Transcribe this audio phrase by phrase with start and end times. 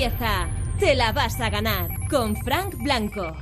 [0.00, 0.48] Empieza,
[0.78, 3.36] te la vas a ganar con Frank Blanco.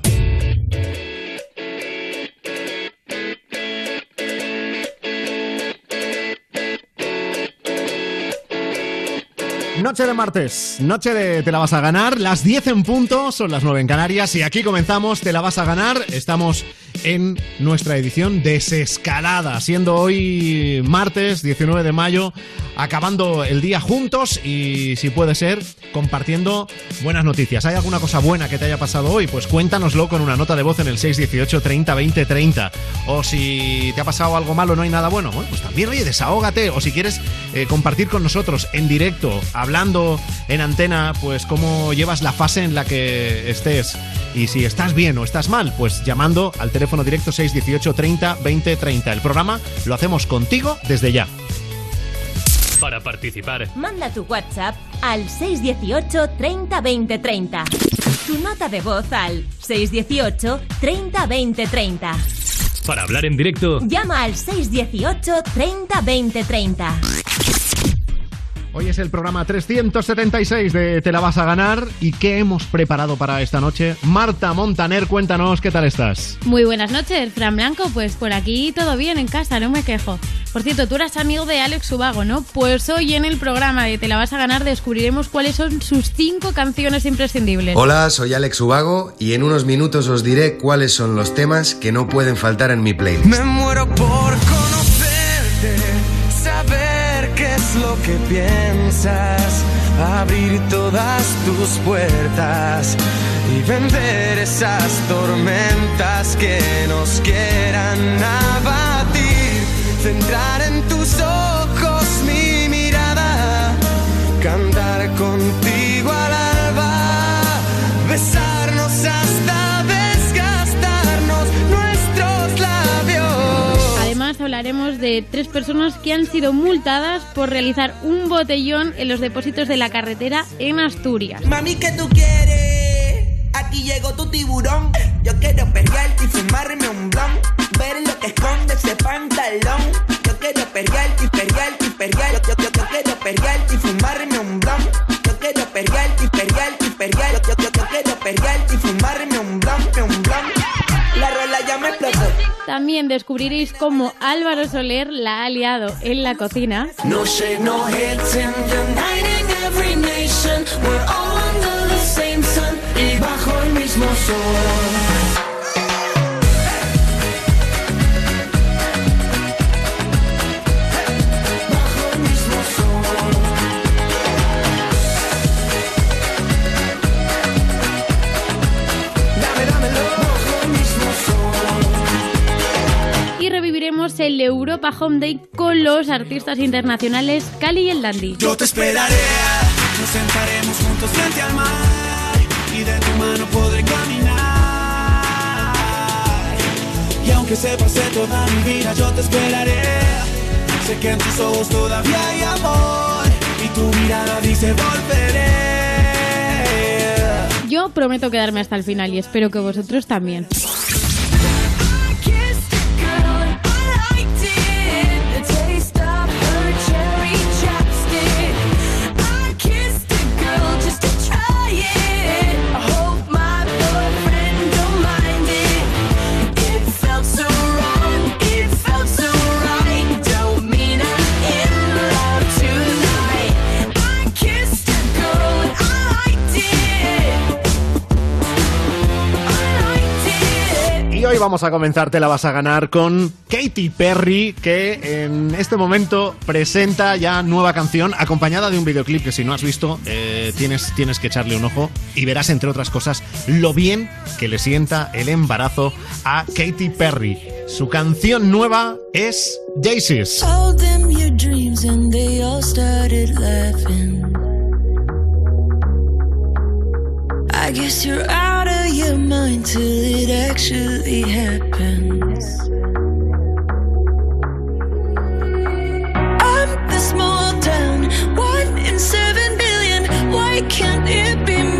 [9.82, 13.50] Noche de martes, noche de Te la vas a ganar, las 10 en punto, son
[13.50, 16.64] las 9 en Canarias y aquí comenzamos Te la vas a ganar, estamos
[17.04, 22.32] en nuestra edición desescalada, siendo hoy martes 19 de mayo,
[22.76, 26.68] acabando el día juntos y si puede ser compartiendo
[27.02, 27.64] buenas noticias.
[27.64, 29.26] ¿Hay alguna cosa buena que te haya pasado hoy?
[29.26, 32.72] Pues cuéntanoslo con una nota de voz en el 618 30 20 30.
[33.06, 36.70] O si te ha pasado algo malo, no hay nada bueno, pues también, oye, desahógate.
[36.70, 37.20] O si quieres
[37.54, 42.74] eh, compartir con nosotros en directo, hablando en antena, pues cómo llevas la fase en
[42.74, 43.96] la que estés.
[44.34, 48.76] Y si estás bien o estás mal, pues llamando al teléfono directo 618 30 20
[48.76, 49.12] 30.
[49.12, 51.26] El programa lo hacemos contigo desde ya.
[52.80, 57.64] Para participar, Manda tu WhatsApp al 618 30 20 30.
[58.26, 62.16] Tu nota de voz al 618 30 20 30.
[62.86, 66.94] para hablar en directo, Llama al 618 30 20 30.
[68.78, 71.88] Hoy es el programa 376 de Te la vas a ganar.
[71.98, 73.96] ¿Y qué hemos preparado para esta noche?
[74.02, 76.36] Marta Montaner, cuéntanos qué tal estás.
[76.44, 77.90] Muy buenas noches, Fran Blanco.
[77.94, 80.18] Pues por aquí todo bien en casa, no me quejo.
[80.52, 82.42] Por cierto, tú eras amigo de Alex Subago, ¿no?
[82.52, 86.12] Pues hoy en el programa de Te la vas a ganar descubriremos cuáles son sus
[86.12, 87.76] cinco canciones imprescindibles.
[87.78, 91.92] Hola, soy Alex Ubago y en unos minutos os diré cuáles son los temas que
[91.92, 93.24] no pueden faltar en mi playlist.
[93.24, 95.76] Me muero por conocerte,
[96.28, 96.85] saber
[97.80, 99.64] lo que piensas,
[100.20, 102.96] abrir todas tus puertas
[103.54, 109.52] y vender esas tormentas que nos quieran abatir,
[110.02, 113.72] centrar en tus ojos mi mirada,
[114.42, 117.42] cantar contigo al alba,
[118.08, 118.55] besarnos
[124.56, 129.68] hablaremos de tres personas que han sido multadas por realizar un botellón en los depósitos
[129.68, 131.44] de la carretera en Asturias.
[131.44, 133.28] Mami, ¿qué tú quieres?
[133.52, 134.92] Aquí llegó tu tiburón.
[135.22, 137.32] Yo quiero perrearte y fumarme un blon.
[137.78, 139.92] Ver lo que esconde ese pantalón.
[140.24, 142.48] Yo quiero perrearte y perrearte y perrearte.
[142.48, 144.90] Yo, yo, yo quiero perrearte y fumarme un blon.
[145.22, 147.42] Yo quiero perrearte y perrearte y perrearte.
[147.46, 150.46] Yo, yo, yo quiero perrearte y fumarme un blon, un blon.
[151.20, 151.95] La rola ya me.
[152.66, 156.88] También descubriréis cómo Álvaro Soler la ha liado en la cocina.
[157.04, 158.50] No shade, no hits in
[158.90, 160.64] uniting every nation.
[160.82, 165.55] We're all under the same sun y bajo el mismo sol.
[183.46, 188.34] Y reviviremos el Europa Home Day con los artistas internacionales Cali y el Dandy.
[188.40, 189.14] Yo te esperaré,
[190.00, 192.40] nos sentaremos juntos frente al mar
[192.76, 195.76] y de tu mano podré caminar.
[197.24, 199.80] Y aunque se pase toda mi vida, yo te esperaré.
[200.84, 203.26] Sé que en tus ojos todavía hay amor
[203.64, 205.46] y tu mirada dice volveré.
[207.68, 210.48] Yo prometo quedarme hasta el final y espero que vosotros también.
[241.46, 246.34] Vamos a comenzar Te la vas a ganar con Katy Perry, que en este momento
[246.44, 250.92] presenta ya nueva canción, acompañada de un videoclip que si no has visto, eh, tienes,
[250.96, 254.10] tienes que echarle un ojo y verás, entre otras cosas, lo bien
[254.40, 255.92] que le sienta el embarazo
[256.24, 257.38] a Katy Perry.
[257.68, 260.42] Su canción nueva es Daisies.
[267.58, 272.60] I guess you're out of your mind till it actually happens.
[276.40, 278.04] I'm the small town,
[278.36, 280.04] one in seven billion.
[280.30, 281.75] Why can't it be me?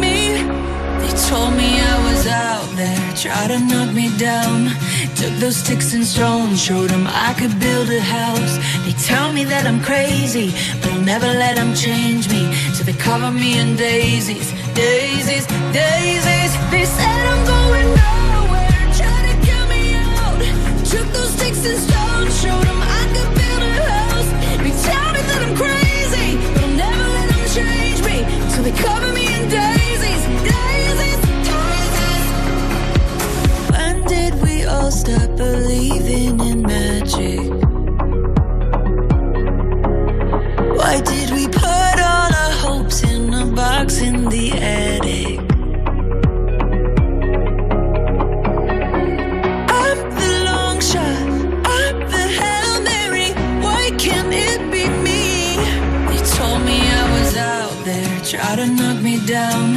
[1.17, 4.69] Told me I was out there Tried to knock me down.
[5.17, 8.59] Took those sticks and stones, showed them I could build a house.
[8.85, 10.53] They tell me that I'm crazy,
[10.83, 12.53] but I'll never let them change me.
[12.75, 16.53] So they cover me in daisies, daisies, daisies.
[16.71, 20.39] They said I'm going nowhere, try to get me out.
[20.85, 24.31] Took those sticks and stones, showed them I could build a house.
[24.61, 28.29] They tell me that I'm crazy, but I'll never let them change me.
[28.53, 29.76] So they cover me in daisies, daisies,
[34.91, 37.41] stop believing in magic?
[40.79, 45.41] Why did we put all our hopes in a box in the attic?
[49.83, 51.29] I'm the long shot,
[51.67, 52.25] I'm the
[52.85, 53.31] Mary.
[53.65, 55.57] Why can't it be me?
[56.09, 58.21] They told me I was out there,
[58.57, 59.77] to knock me down.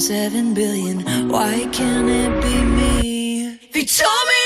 [0.00, 1.28] seven billion.
[1.28, 3.58] Why can't it be me?
[3.72, 4.45] They told me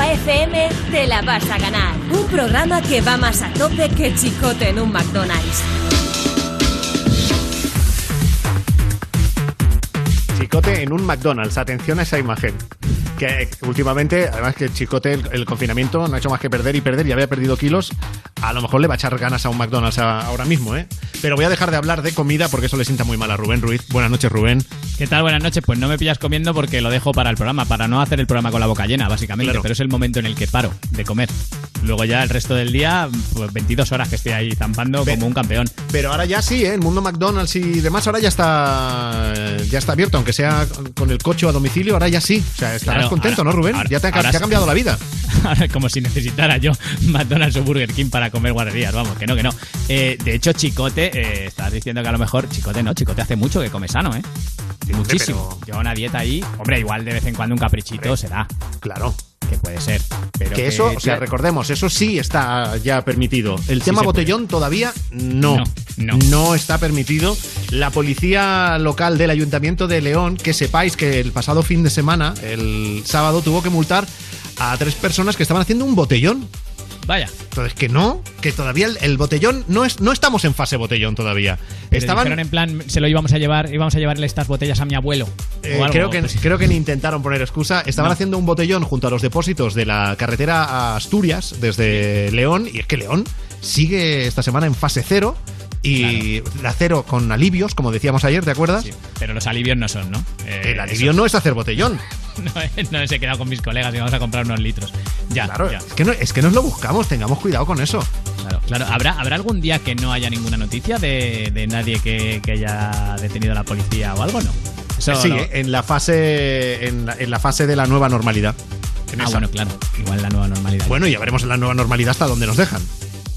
[0.00, 1.94] FM te la vas a ganar.
[2.10, 5.62] Un programa que va más a tope que chicote en un McDonald's.
[10.38, 11.58] Chicote en un McDonald's.
[11.58, 12.54] Atención a esa imagen.
[13.20, 16.80] Que últimamente, además que Chicote, el, el confinamiento, no ha hecho más que perder y
[16.80, 17.92] perder y había perdido kilos.
[18.40, 20.86] A lo mejor le va a echar ganas a un McDonald's a- ahora mismo, ¿eh?
[21.20, 23.36] Pero voy a dejar de hablar de comida porque eso le sienta muy mal a
[23.36, 23.86] Rubén Ruiz.
[23.90, 24.64] Buenas noches, Rubén.
[24.96, 25.20] ¿Qué tal?
[25.20, 25.62] Buenas noches.
[25.66, 28.26] Pues no me pillas comiendo porque lo dejo para el programa, para no hacer el
[28.26, 29.50] programa con la boca llena, básicamente.
[29.50, 29.60] Claro.
[29.62, 31.28] Pero es el momento en el que paro de comer.
[31.82, 35.32] Luego ya el resto del día, pues 22 horas que estoy ahí zampando como un
[35.32, 35.66] campeón.
[35.90, 36.74] Pero ahora ya sí, ¿eh?
[36.74, 39.32] el mundo McDonald's y demás ahora ya está
[39.70, 42.44] ya está abierto, aunque sea con el coche a domicilio, ahora ya sí.
[42.54, 43.74] O sea, estarás Claro, contento, ahora- ¿no, Rubén?
[43.76, 44.38] ahora- ya te ha, ahora te ha sí.
[44.40, 44.98] cambiado la vida.
[45.44, 46.72] Ahora, como si necesitara yo
[47.06, 48.92] McDonald's o Burger King para comer guarderías.
[48.92, 49.50] Vamos, que no, que no.
[49.88, 53.36] Eh, de hecho, Chicote, eh, estabas diciendo que a lo mejor Chicote no, Chicote hace
[53.36, 54.22] mucho que come sano, ¿eh?
[54.92, 55.58] Muchísimo.
[55.64, 56.44] Lleva una dieta ahí.
[56.58, 58.46] Hombre, igual de vez en cuando un caprichito será.
[58.80, 59.14] Claro.
[59.50, 60.00] Que puede ser.
[60.38, 63.56] Pero que eso, o sea, recordemos, eso sí está ya permitido.
[63.66, 65.56] El tema botellón todavía no.
[65.96, 66.54] No, no.
[66.54, 67.36] está permitido.
[67.70, 72.32] La policía local del Ayuntamiento de León, que sepáis que el pasado fin de semana,
[72.42, 74.06] el sábado, tuvo que multar
[74.58, 76.48] a tres personas que estaban haciendo un botellón.
[77.10, 77.28] Vaya.
[77.42, 81.16] Entonces, que no, que todavía el, el botellón no es, no estamos en fase botellón
[81.16, 81.58] todavía.
[81.88, 84.84] Pero Estaban, en plan, se lo íbamos a llevar, íbamos a llevarle estas botellas a
[84.84, 85.28] mi abuelo.
[85.64, 87.80] Eh, algo, creo, que, pues, creo que ni intentaron poner excusa.
[87.84, 88.12] Estaban No.
[88.12, 92.68] haciendo un botellón junto a los depósitos de la carretera a Asturias desde León.
[92.72, 93.24] Y es que León
[93.60, 95.36] sigue esta semana en fase cero.
[95.82, 98.84] Y la cero con alivios, como decíamos ayer, ¿te acuerdas?
[99.18, 100.22] Pero los alivios no son, ¿no?
[100.46, 101.98] Eh, El alivio no es hacer botellón.
[102.40, 104.94] No, eh, no se he quedado con mis colegas y vamos a comprar unos litros.
[105.28, 105.78] Ya, Claro, ya.
[105.78, 108.02] es que, no, es que nos lo buscamos, tengamos cuidado con eso.
[108.40, 108.86] Claro, claro.
[108.86, 113.16] ¿Habrá, ¿Habrá algún día que no haya ninguna noticia de, de nadie que, que haya
[113.20, 114.50] detenido a la policía o algo, no?
[114.96, 118.54] Eso sí, en la fase en la, en la fase de la nueva normalidad.
[119.12, 119.32] En Ah, esa.
[119.32, 119.70] bueno, claro.
[119.98, 120.86] Igual la nueva normalidad.
[120.86, 122.80] Bueno, y ya veremos en la nueva normalidad hasta dónde nos dejan.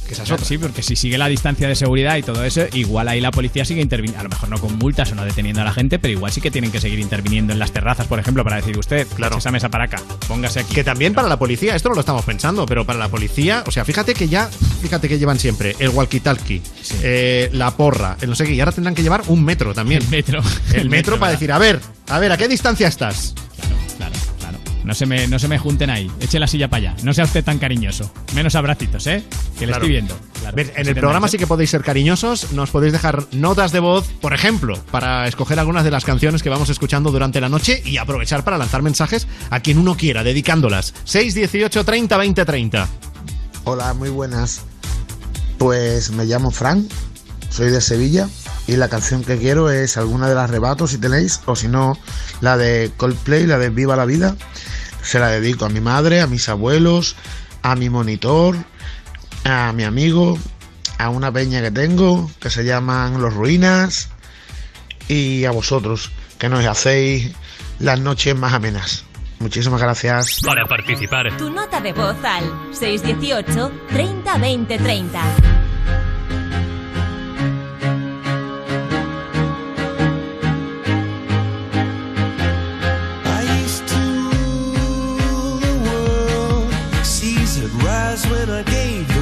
[0.07, 0.47] Que esa es Claro, otra.
[0.47, 3.65] sí, porque si sigue la distancia de seguridad y todo eso, igual ahí la policía
[3.65, 4.19] sigue interviniendo.
[4.19, 6.41] A lo mejor no con multas o no deteniendo a la gente, pero igual sí
[6.41, 9.51] que tienen que seguir interviniendo en las terrazas, por ejemplo, para decir usted, claro, esa
[9.51, 10.73] mesa para acá, póngase aquí.
[10.75, 13.71] Que también para la policía, esto no lo estamos pensando, pero para la policía, o
[13.71, 14.49] sea, fíjate que ya,
[14.81, 16.61] fíjate que llevan siempre el walkie-talkie,
[17.01, 20.01] eh, la porra, el no sé qué, y ahora tendrán que llevar un metro también.
[20.03, 20.39] El metro.
[20.39, 20.43] El,
[20.83, 21.79] El metro, metro, para decir, a ver,
[22.09, 23.33] a ver, ¿a qué distancia estás?
[24.83, 26.11] No se, me, no se me junten ahí.
[26.19, 26.95] Eche la silla para allá.
[27.03, 28.11] No sea usted tan cariñoso.
[28.35, 29.23] Menos abracitos, ¿eh?
[29.57, 29.83] Que le Claro.
[29.83, 30.17] estoy viendo.
[30.41, 30.55] Claro.
[30.55, 34.05] Ves, en el programa sí que podéis ser cariñosos, nos podéis dejar notas de voz,
[34.21, 37.97] por ejemplo, para escoger algunas de las canciones que vamos escuchando durante la noche y
[37.97, 40.93] aprovechar para lanzar mensajes a quien uno quiera, dedicándolas.
[41.05, 42.89] 618 30 20 30.
[43.63, 44.61] Hola, muy buenas.
[45.57, 46.91] Pues me llamo Frank,
[47.53, 48.27] soy de Sevilla
[48.65, 51.97] y la canción que quiero es alguna de las rebatos si tenéis, o si no,
[52.41, 54.35] la de Coldplay, la de Viva la Vida.
[55.03, 57.15] Se la dedico a mi madre, a mis abuelos,
[57.61, 58.55] a mi monitor,
[59.43, 60.39] a mi amigo,
[60.97, 64.09] a una peña que tengo que se llaman Los Ruinas
[65.07, 67.33] y a vosotros que nos hacéis
[67.79, 69.05] las noches más amenas.
[69.37, 70.39] Muchísimas gracias.
[70.43, 75.62] Para participar, Tu nota de voz al 618 30 20 30.
[88.45, 89.12] When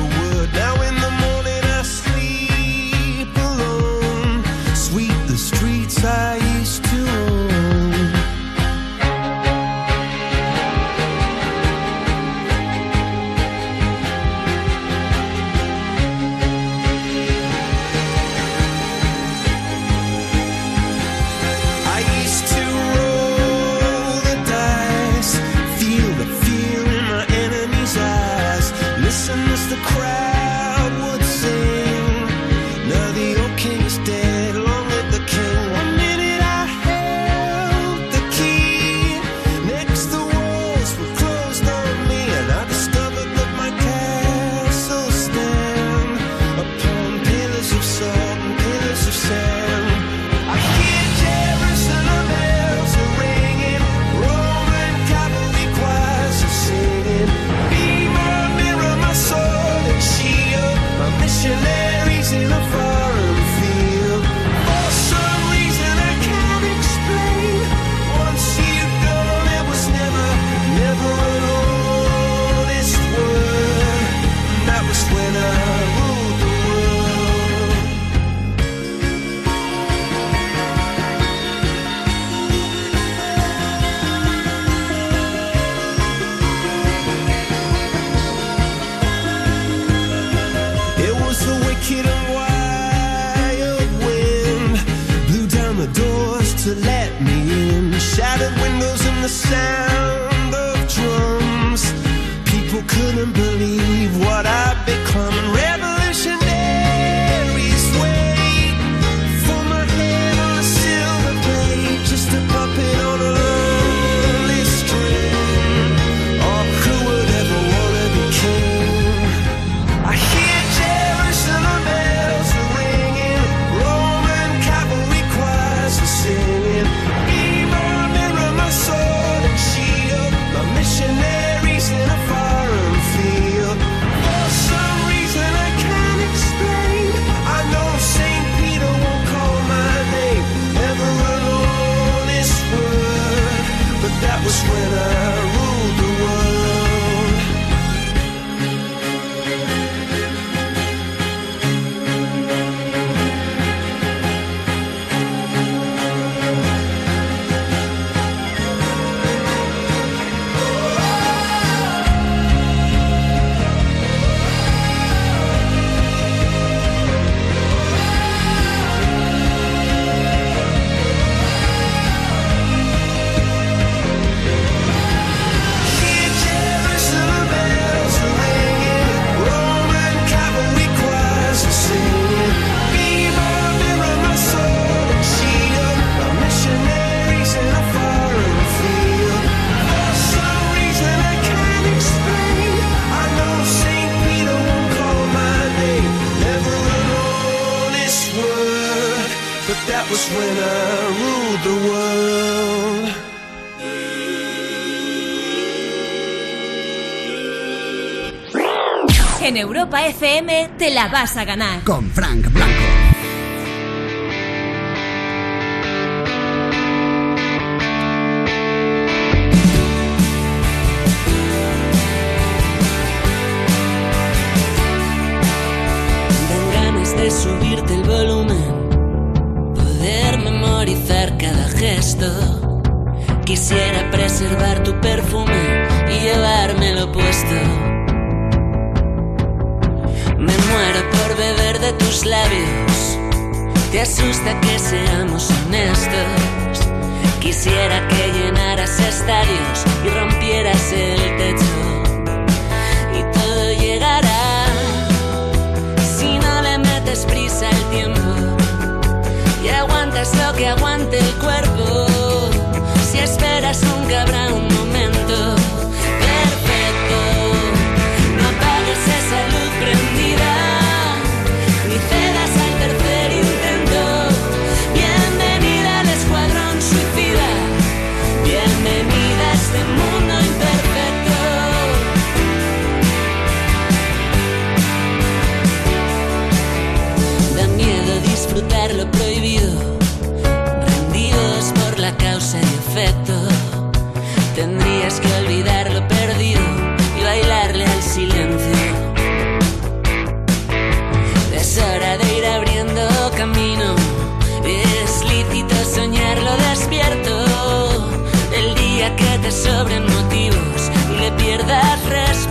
[210.82, 211.84] te la vas a ganar.
[211.84, 212.74] Con Frank Blanco.
[226.50, 228.90] De ganas de subirte el volumen,
[229.76, 232.82] poder memorizar cada gesto.
[233.46, 238.01] Quisiera preservar tu perfume y llevármelo puesto.
[240.42, 243.20] Me muero por beber de tus labios.
[243.92, 246.80] Te asusta que seamos honestos.
[247.40, 251.76] Quisiera que llenaras estadios y rompieras el techo.
[253.20, 254.66] Y todo llegará
[256.18, 258.32] si no le metes prisa al tiempo.
[259.64, 262.08] Y aguantas lo que aguante el cuerpo.
[263.12, 265.56] Si esperas nunca habrá un momento
[309.62, 312.51] sobre motivos y le pierdas respeto.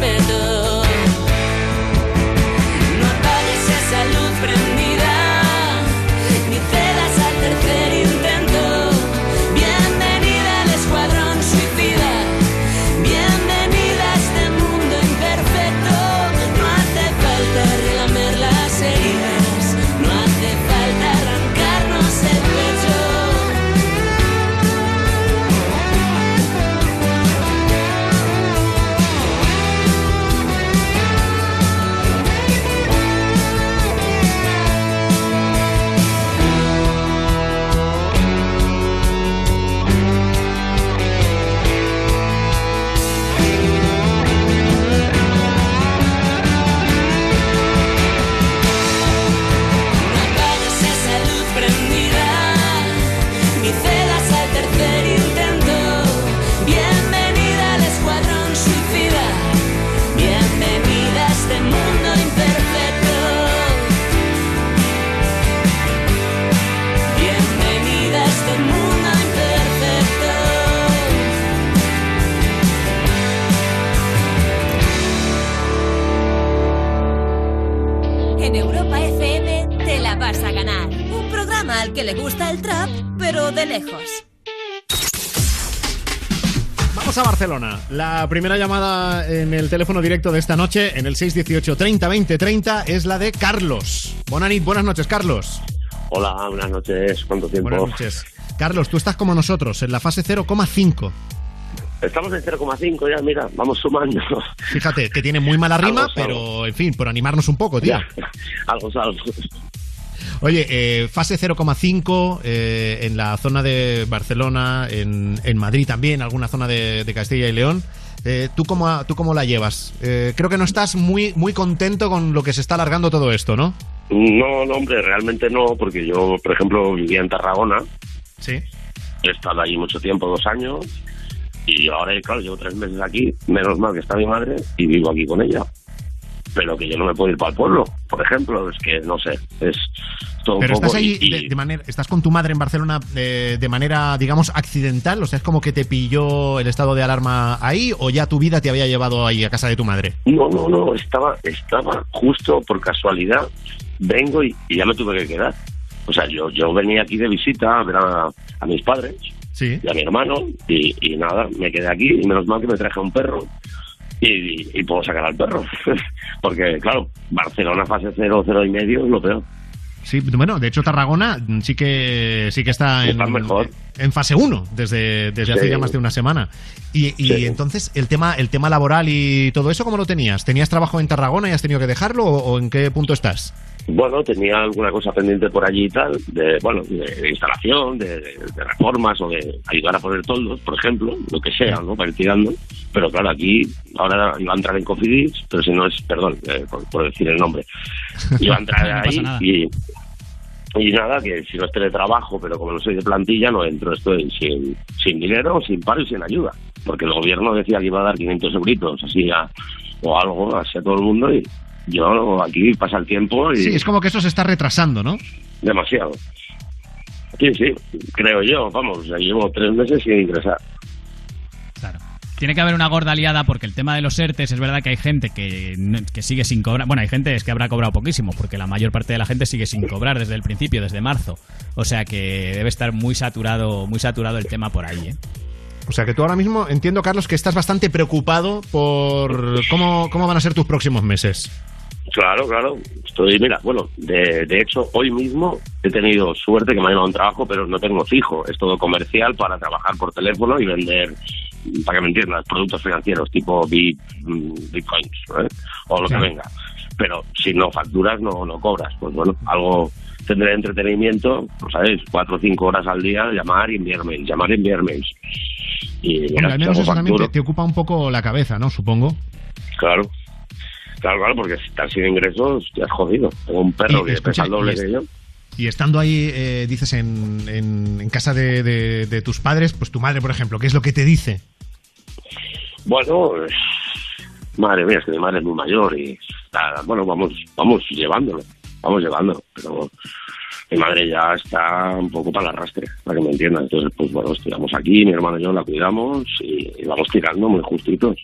[82.13, 84.03] le gusta el trap, pero de lejos.
[86.97, 87.79] Vamos a Barcelona.
[87.89, 92.39] La primera llamada en el teléfono directo de esta noche, en el 618 30 20
[92.87, 94.17] es la de Carlos.
[94.29, 95.63] Bonanit, buenas noches, Carlos.
[96.11, 97.25] Hola, buenas noches.
[97.27, 97.71] ¿Cuánto tiempo?
[97.71, 98.25] Buenas noches.
[98.59, 101.13] Carlos, tú estás como nosotros, en la fase 0,5.
[102.03, 104.21] Estamos en 0,5 ya, mira, vamos sumando.
[104.59, 107.99] Fíjate, que tiene muy mala rima, pero en fin, por animarnos un poco, tío.
[108.67, 109.17] Algo salvo.
[110.43, 116.49] Oye, eh, fase 0,5 eh, en la zona de Barcelona, en, en Madrid también, alguna
[116.49, 117.83] zona de, de Castilla y León.
[118.25, 119.95] Eh, ¿tú, cómo, ¿Tú cómo la llevas?
[120.03, 123.33] Eh, creo que no estás muy, muy contento con lo que se está alargando todo
[123.33, 123.75] esto, ¿no?
[124.11, 127.79] No, no, hombre, realmente no, porque yo, por ejemplo, vivía en Tarragona.
[128.39, 128.61] Sí.
[129.23, 130.87] He estado allí mucho tiempo, dos años.
[131.67, 133.33] Y ahora, claro, llevo tres meses aquí.
[133.47, 135.63] Menos mal que está mi madre y vivo aquí con ella.
[136.55, 138.69] Pero que yo no me puedo ir para el pueblo, por ejemplo.
[138.69, 139.77] Es que, no sé, es
[140.45, 143.57] todo Pero estás ahí y- de, de manera, estás con tu madre en Barcelona eh,
[143.61, 147.59] de manera, digamos, accidental, o sea, es como que te pilló el estado de alarma
[147.61, 150.15] ahí o ya tu vida te había llevado ahí a casa de tu madre.
[150.25, 153.49] No, no, no, estaba, estaba justo por casualidad,
[153.99, 155.55] vengo y, y ya me tuve que quedar.
[156.07, 158.29] O sea, yo, yo venía aquí de visita a ver a,
[158.61, 159.15] a mis padres
[159.53, 159.79] Sí.
[159.83, 162.75] y a mi hermano y, y nada, me quedé aquí y menos mal que me
[162.77, 163.47] traje un perro
[164.21, 165.65] y, y puedo sacar al perro.
[166.43, 169.43] Porque, claro, Barcelona fase cero, cero y medio es lo peor.
[170.03, 173.71] Sí, bueno, de hecho Tarragona sí que sí que está en, Está mejor.
[173.99, 176.49] en fase 1 desde, desde hace ya más de una semana.
[176.93, 177.47] Y, y Sí.
[177.47, 180.45] entonces el tema el tema laboral y todo eso cómo lo tenías?
[180.45, 183.53] ¿Tenías trabajo en Tarragona y has tenido que dejarlo o, o en qué punto estás?
[183.93, 188.65] Bueno, tenía alguna cosa pendiente por allí y tal, de, bueno, de, instalación, de, de
[188.65, 191.97] reformas o de ayudar a poner toldos, por ejemplo, lo que sea, ¿no?
[191.97, 192.53] Para ir tirando.
[192.93, 193.63] Pero claro, aquí
[193.97, 197.29] ahora iba a entrar en Cofidis, pero si no es, perdón, eh, por, por decir
[197.29, 197.65] el nombre,
[198.41, 199.69] iba a entrar ahí y,
[200.77, 203.93] y nada, que si no es teletrabajo, pero como no soy de plantilla, no entro,
[203.93, 206.53] estoy sin, sin dinero, sin paro y sin ayuda.
[206.85, 209.49] Porque el gobierno decía que iba a dar 500 euritos así a,
[210.03, 211.43] o algo así a todo el mundo y
[211.91, 215.17] yo aquí pasa el tiempo y Sí, es como que eso se está retrasando, ¿no?
[215.63, 216.13] demasiado.
[217.39, 220.57] Sí, sí, creo yo, vamos, ya llevo tres meses sin ingresar.
[222.39, 224.89] Tiene que haber una gorda liada porque el tema de los ERTES es verdad que
[224.89, 225.77] hay gente que,
[226.11, 226.87] que sigue sin cobrar.
[226.87, 229.45] Bueno, hay gente es que habrá cobrado poquísimo porque la mayor parte de la gente
[229.45, 231.39] sigue sin cobrar desde el principio, desde marzo.
[231.75, 235.15] O sea que debe estar muy saturado, muy saturado el tema por ahí, ¿eh?
[235.87, 240.27] O sea que tú ahora mismo entiendo, Carlos, que estás bastante preocupado por cómo, cómo
[240.27, 241.51] van a ser tus próximos meses.
[242.13, 242.77] Claro, claro.
[243.05, 247.07] Estoy, mira, bueno, de, de hecho, hoy mismo he tenido suerte que me ha llegado
[247.07, 248.45] un trabajo, pero no tengo fijo.
[248.47, 251.15] Es todo comercial para trabajar por teléfono y vender,
[251.85, 255.49] para que me entiendas, productos financieros tipo bit, mm, bitcoins ¿eh?
[255.89, 256.43] o lo que venga.
[256.97, 258.93] Pero si no facturas, no, no cobras.
[258.99, 259.91] Pues bueno, algo
[260.27, 264.51] tendré entretenimiento, pues sabes, cuatro o cinco horas al día, llamar y enviar mails, llamar
[264.51, 265.11] y enviar mails.
[266.03, 268.69] Y Hombre, al menos eso también te, te ocupa un poco la cabeza, ¿no?
[268.69, 269.15] Supongo.
[269.79, 270.03] Claro.
[271.01, 273.31] Claro, claro, porque si estás sin ingresos, te has jodido.
[273.47, 275.03] Tengo un perro Y, que escucha, pesa el doble y es- que yo.
[275.57, 279.91] Y estando ahí, eh, dices, en, en- en casa de, de- de tus padres, pues
[279.91, 281.41] tu madre, por ejemplo, ¿qué es lo que te dice?
[282.85, 283.33] Bueno,
[284.57, 286.19] madre mía, es que mi madre es muy mayor y
[286.87, 288.43] bueno, vamos, vamos llevándolo,
[288.81, 289.91] vamos llevándolo, pero
[290.71, 293.65] mi madre ya está un poco para el arrastre, para que me entiendan.
[293.65, 297.49] Entonces, pues bueno, estudiamos aquí, mi hermano y yo la cuidamos y, y vamos tirando
[297.49, 298.17] muy justitos.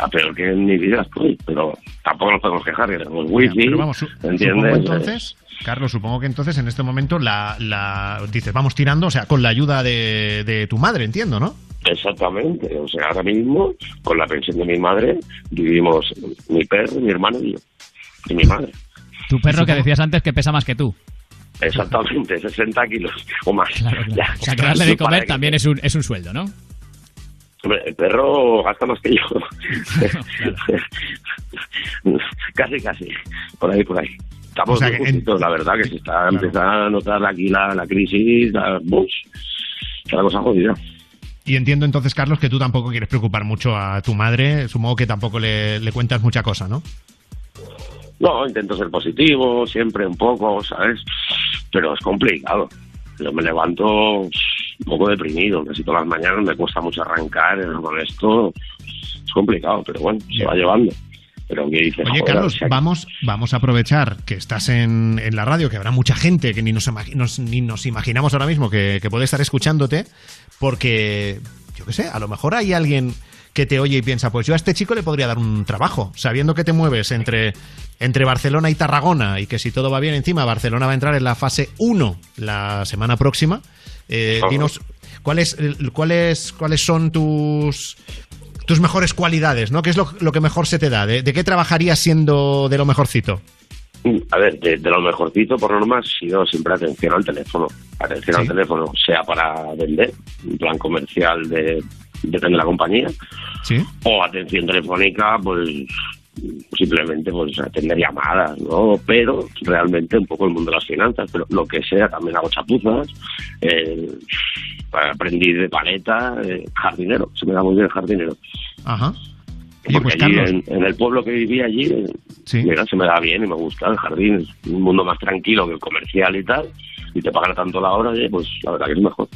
[0.00, 3.64] A peor que en mi vida estoy, pero tampoco nos podemos quejar, que tenemos wifi,
[3.64, 4.76] Pero vamos, su- ¿entiendes?
[4.76, 9.26] entonces, Carlos, supongo que entonces en este momento la, la dices, vamos tirando, o sea,
[9.26, 11.54] con la ayuda de, de tu madre, entiendo, ¿no?
[11.86, 15.18] Exactamente, o sea, ahora mismo, con la pensión de mi madre,
[15.50, 16.12] vivimos
[16.48, 17.58] mi perro, mi hermano y yo,
[18.28, 18.70] y mi madre.
[19.28, 20.94] Tu perro que decías antes que pesa más que tú.
[21.60, 23.12] Exactamente, 60 kilos
[23.44, 23.68] o más.
[24.08, 24.34] Ya.
[24.40, 26.46] O sea, que darle de comer que- también es un, es un sueldo, ¿no?
[27.64, 29.22] Hombre, el perro gasta más que yo.
[32.54, 33.08] casi, casi.
[33.58, 34.08] Por ahí, por ahí.
[34.48, 37.86] Estamos O sea, en- la verdad, que se está empezando a notar aquí la, la
[37.86, 38.78] crisis, la.
[40.04, 40.74] Está la cosa jodida.
[41.46, 45.06] Y entiendo entonces, Carlos, que tú tampoco quieres preocupar mucho a tu madre, supongo que
[45.06, 46.82] tampoco le, le cuentas mucha cosa, ¿no?
[48.20, 51.00] No, intento ser positivo, siempre un poco, ¿sabes?
[51.72, 52.68] Pero es complicado.
[53.18, 54.28] Yo me levanto
[54.80, 58.52] un poco deprimido, casi todas las mañanas me cuesta mucho arrancar con esto.
[58.84, 60.92] Es complicado, pero bueno, se va llevando.
[61.46, 65.76] Pero dices, Oye, Carlos, vamos, vamos a aprovechar que estás en, en la radio, que
[65.76, 69.24] habrá mucha gente que ni nos, nos- ni nos imaginamos ahora mismo que, que puede
[69.26, 70.06] estar escuchándote,
[70.58, 71.40] porque,
[71.76, 73.12] yo qué sé, a lo mejor hay alguien
[73.52, 76.12] que te oye y piensa, pues yo a este chico le podría dar un trabajo,
[76.16, 77.52] sabiendo que te mueves entre,
[78.00, 81.14] entre Barcelona y Tarragona y que si todo va bien encima, Barcelona va a entrar
[81.14, 83.60] en la fase 1 la semana próxima.
[84.08, 84.80] Eh, dinos,
[85.22, 85.56] ¿cuáles,
[85.92, 87.96] cuáles, cuáles son tus,
[88.66, 89.70] tus mejores cualidades?
[89.72, 89.82] ¿no?
[89.82, 91.06] ¿Qué es lo, lo que mejor se te da?
[91.06, 93.40] ¿De, de qué trabajarías siendo de lo mejorcito?
[94.32, 97.66] A ver, de, de lo mejorcito por norma ha sido siempre atención al teléfono.
[97.98, 100.12] Atención al teléfono, sea para vender,
[100.46, 101.82] en plan comercial de,
[102.22, 103.06] de la compañía,
[103.62, 103.82] Sí.
[104.04, 105.86] o atención telefónica, pues
[106.76, 108.94] simplemente pues atender llamadas, ¿no?
[109.06, 112.48] Pero realmente un poco el mundo de las finanzas, pero lo que sea, también hago
[112.50, 113.08] chapuzas,
[113.60, 114.08] eh,
[114.92, 118.36] aprendí de paleta, eh, jardinero, se me da muy bien el jardinero.
[118.84, 119.12] Ajá.
[119.84, 120.50] Porque pues, allí, Carlos.
[120.50, 122.06] en, en el pueblo que vivía allí, eh,
[122.64, 125.66] mira, se me da bien y me gusta el jardín, es un mundo más tranquilo
[125.66, 126.68] que el comercial y tal,
[127.14, 129.28] y te pagan tanto la hora, pues la verdad que es mejor.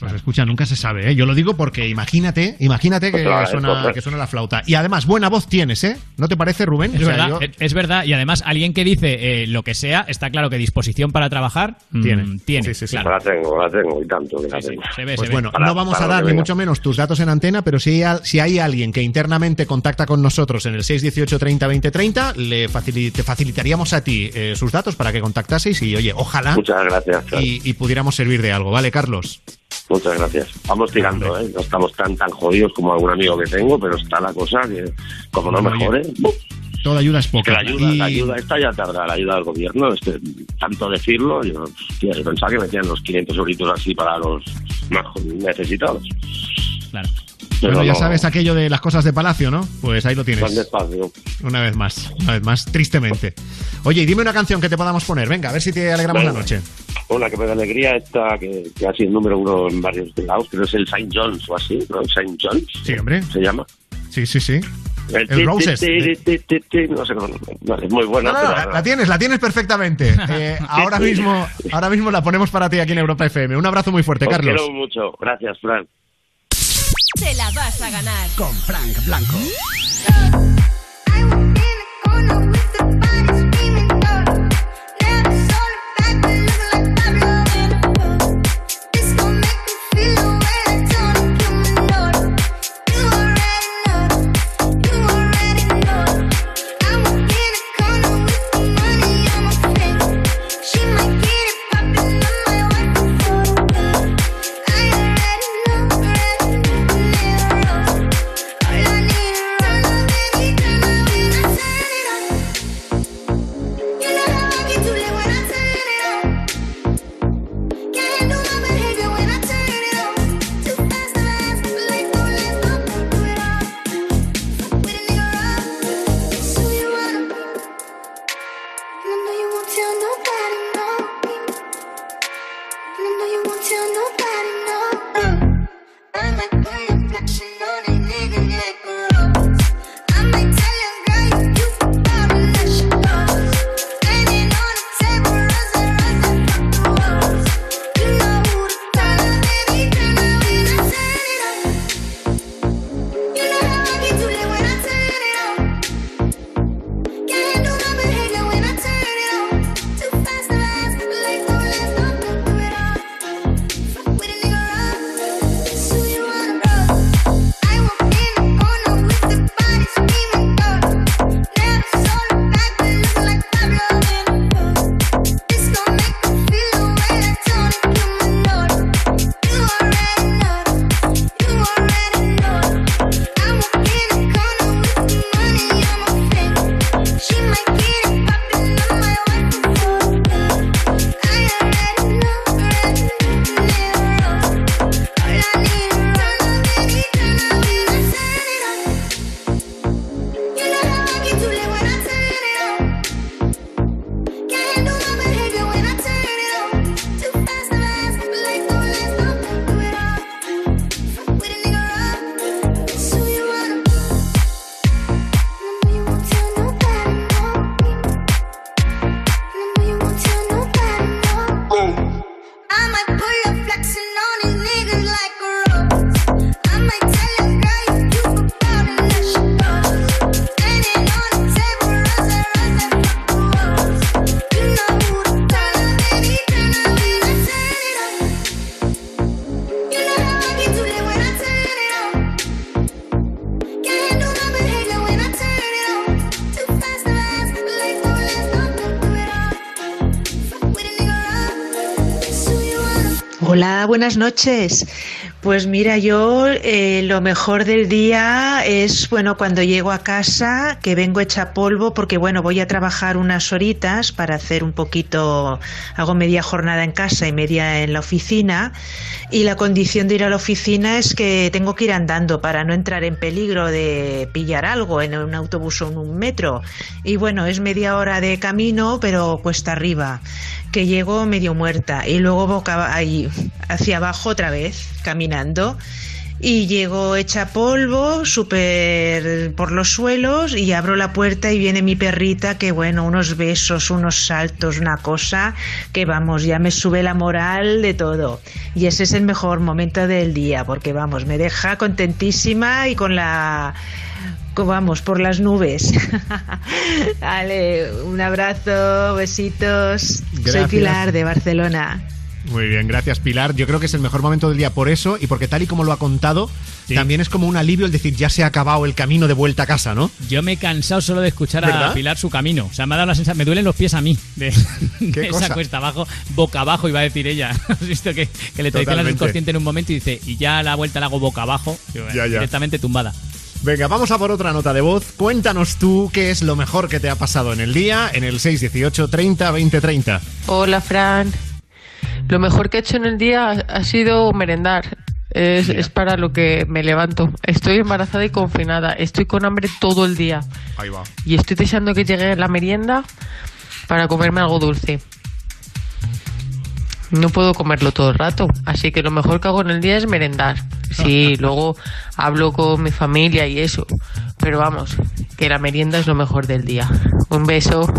[0.00, 1.14] Pues escucha, nunca se sabe, ¿eh?
[1.14, 3.94] Yo lo digo porque imagínate, imagínate que, Claro, suena, entonces.
[3.94, 4.62] que suena la flauta.
[4.66, 5.96] Y además, buena voz tienes, ¿eh?
[6.16, 6.92] ¿No te parece, Rubén?
[6.94, 8.04] Es O sea, verdad, yo- es- verdad.
[8.04, 11.76] Y además, alguien que dice eh, lo que sea, está claro que disposición para trabajar
[11.90, 12.38] mm, Tiene.
[12.44, 12.64] tiene.
[12.66, 12.96] Sí, sí, sí.
[12.96, 13.10] claro.
[13.10, 14.82] La tengo, la tengo y tanto que la tengo.
[14.94, 15.32] Se ve, Pues se ve.
[15.32, 17.90] bueno, Para- no vamos a dar ni mucho menos tus datos en antena, pero si
[17.90, 21.90] hay, al- si hay alguien que internamente contacta con nosotros en el 618 30 20
[21.90, 26.54] 30, le te facilitaríamos a ti eh, sus datos para que contactaseis y, oye, ojalá
[26.56, 27.24] Muchas gracias.
[27.42, 29.40] Y pudiéramos servir de algo, ¿vale, Carlos?
[29.90, 30.48] Muchas gracias.
[30.68, 31.50] Vamos tirando, ¿eh?
[31.52, 34.84] No estamos tan tan jodidos como algún amigo que tengo, pero está la cosa que,
[35.32, 36.34] como no mejore, ¡buf!
[36.82, 37.52] Toda ayuda es que poca.
[37.52, 40.18] la ayuda, Y- la ayuda esta ya tarda, la ayuda del gobierno, este,
[40.58, 44.42] tanto decirlo, yo, hostia, yo pensaba que metían los 500 euritos así para los
[44.88, 46.02] más necesitados.
[46.90, 47.08] Claro.
[47.60, 49.66] Pero Bueno, ya sabes aquello de las cosas de Palacio, ¿no?
[49.82, 50.54] Pues ahí lo tienes.
[50.54, 51.12] despacio.
[51.42, 53.34] Una vez más, una vez más, tristemente.
[53.84, 55.28] Oye, y dime una canción que te podamos poner.
[55.28, 56.32] Venga, a ver si te alegramos Venga.
[56.32, 56.60] la noche.
[57.08, 60.46] Una que me da alegría esta, que, que ha sido número uno en varios lados,
[60.50, 62.02] creo que es el Saint John's o así, ¿no?
[62.04, 62.66] Saint John's.
[62.84, 63.22] Sí, hombre.
[63.24, 63.66] Se llama.
[64.10, 64.60] Sí, sí, sí.
[65.12, 65.82] El, El Roses.
[66.88, 67.28] no sé cómo.
[67.62, 68.32] no, es muy buena.
[68.32, 70.14] No, no, pero- la, la tienes, la tienes perfectamente.
[70.30, 73.56] Eh, ahora mismo, ahora mismo la ponemos para ti aquí en Europa FM.
[73.56, 74.54] Un abrazo muy fuerte, Os Carlos.
[74.56, 75.12] quiero mucho.
[75.20, 75.86] Gracias, Fran.
[77.20, 78.30] Te la vas a ganar.
[78.34, 79.36] Con Frank Blanco.
[253.90, 254.86] Buenas noches.
[255.40, 260.94] Pues mira, yo eh, lo mejor del día es, bueno, cuando llego a casa, que
[260.94, 265.58] vengo hecha polvo, porque bueno, voy a trabajar unas horitas para hacer un poquito,
[265.96, 268.72] hago media jornada en casa y media en la oficina,
[269.32, 272.62] y la condición de ir a la oficina es que tengo que ir andando para
[272.62, 276.62] no entrar en peligro de pillar algo en un autobús o en un metro.
[277.02, 280.20] Y bueno, es media hora de camino, pero cuesta arriba
[280.72, 283.28] que llego medio muerta y luego boca ahí
[283.68, 285.76] hacia abajo otra vez caminando
[286.40, 291.96] y llego hecha polvo, súper por los suelos y abro la puerta y viene mi
[291.96, 295.54] perrita que bueno, unos besos, unos saltos, una cosa
[295.92, 298.40] que vamos, ya me sube la moral de todo.
[298.74, 303.16] Y ese es el mejor momento del día porque vamos, me deja contentísima y con
[303.16, 303.74] la
[304.64, 305.92] vamos, por las nubes.
[307.20, 310.22] Vale, un abrazo, besitos.
[310.44, 310.66] Soy.
[310.66, 312.02] Pilar de Barcelona.
[312.50, 313.54] Muy bien, gracias Pilar.
[313.54, 315.66] Yo creo que es el mejor momento del día por eso y porque tal y
[315.66, 316.50] como lo ha contado,
[316.92, 319.62] también es como un alivio el decir ya se ha acabado el camino de vuelta
[319.62, 320.10] a casa, ¿no?
[320.28, 321.94] Yo me he cansado solo de escuchar a.
[321.94, 322.68] Pilar su camino.
[322.70, 324.52] O sea, me ha dado la sensación, me duelen los pies a mí de,
[325.00, 325.54] de esa cosa?
[325.54, 327.50] cuesta abajo, boca abajo, iba a decir ella.
[327.68, 329.18] ¿Has visto que, que le traicionas el Totalmente.
[329.18, 331.78] subconsciente en un momento y dice, y ya a la vuelta la hago boca abajo?
[331.94, 332.24] Ya, ya.
[332.26, 333.12] Directamente tumbada.
[333.62, 335.12] Venga, vamos a por otra nota de voz.
[335.16, 338.40] Cuéntanos tú qué es lo mejor que te ha pasado en el día en el
[338.40, 340.20] 618 30 20 30.
[340.46, 341.30] Hola, Fran.
[342.28, 344.96] Lo mejor que he hecho en el día ha- sido merendar.
[345.30, 347.30] Es, es para lo que me levanto.
[347.44, 348.92] Estoy embarazada y confinada.
[348.92, 350.40] Estoy con hambre todo el día.
[350.76, 351.02] Ahí va.
[351.24, 353.04] Y estoy deseando que llegue la merienda
[353.86, 355.00] para comerme algo dulce.
[357.10, 359.96] No puedo comerlo todo el rato, así que lo mejor que hago en el día
[359.96, 360.56] es merendar.
[360.92, 361.76] Sí, luego
[362.16, 363.84] hablo con mi familia y eso.
[364.38, 364.96] Pero vamos,
[365.36, 366.88] que la merienda es lo mejor del día.
[367.28, 367.92] Un beso.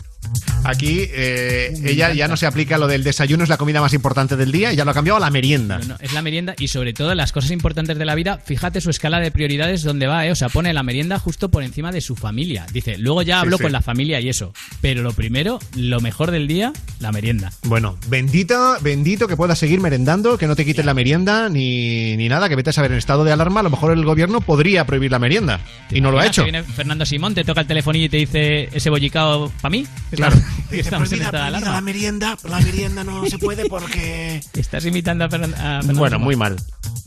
[0.71, 4.35] Aquí eh, ella ya no se aplica lo del desayuno es la comida más importante
[4.35, 5.79] del día, ya lo ha cambiado a la merienda.
[5.79, 8.89] No, es la merienda y sobre todo las cosas importantes de la vida, fíjate su
[8.89, 10.31] escala de prioridades donde va, ¿eh?
[10.31, 12.65] O sea, pone la merienda justo por encima de su familia.
[12.71, 13.63] Dice, luego ya hablo sí.
[13.63, 14.53] con la familia y eso.
[14.81, 17.51] Pero lo primero, lo mejor del día, la merienda.
[17.63, 22.29] Bueno, bendita, bendito que puedas seguir merendando, que no te quiten la merienda ni, ni
[22.29, 24.85] nada, que vete a saber en estado de alarma, a lo mejor el gobierno podría
[24.85, 26.43] prohibir la merienda y no lo ha hecho.
[26.43, 29.85] Viene Fernando Simón, te toca el telefonillo y te dice ese bollicao para mí.
[30.11, 30.35] Claro.
[30.71, 31.81] Y estamos en estado de alarma.
[31.81, 34.41] merienda, la merienda no se puede porque...
[34.53, 36.23] Estás imitando a, Fernan- a Fernando Bueno, Simón.
[36.25, 36.55] muy mal.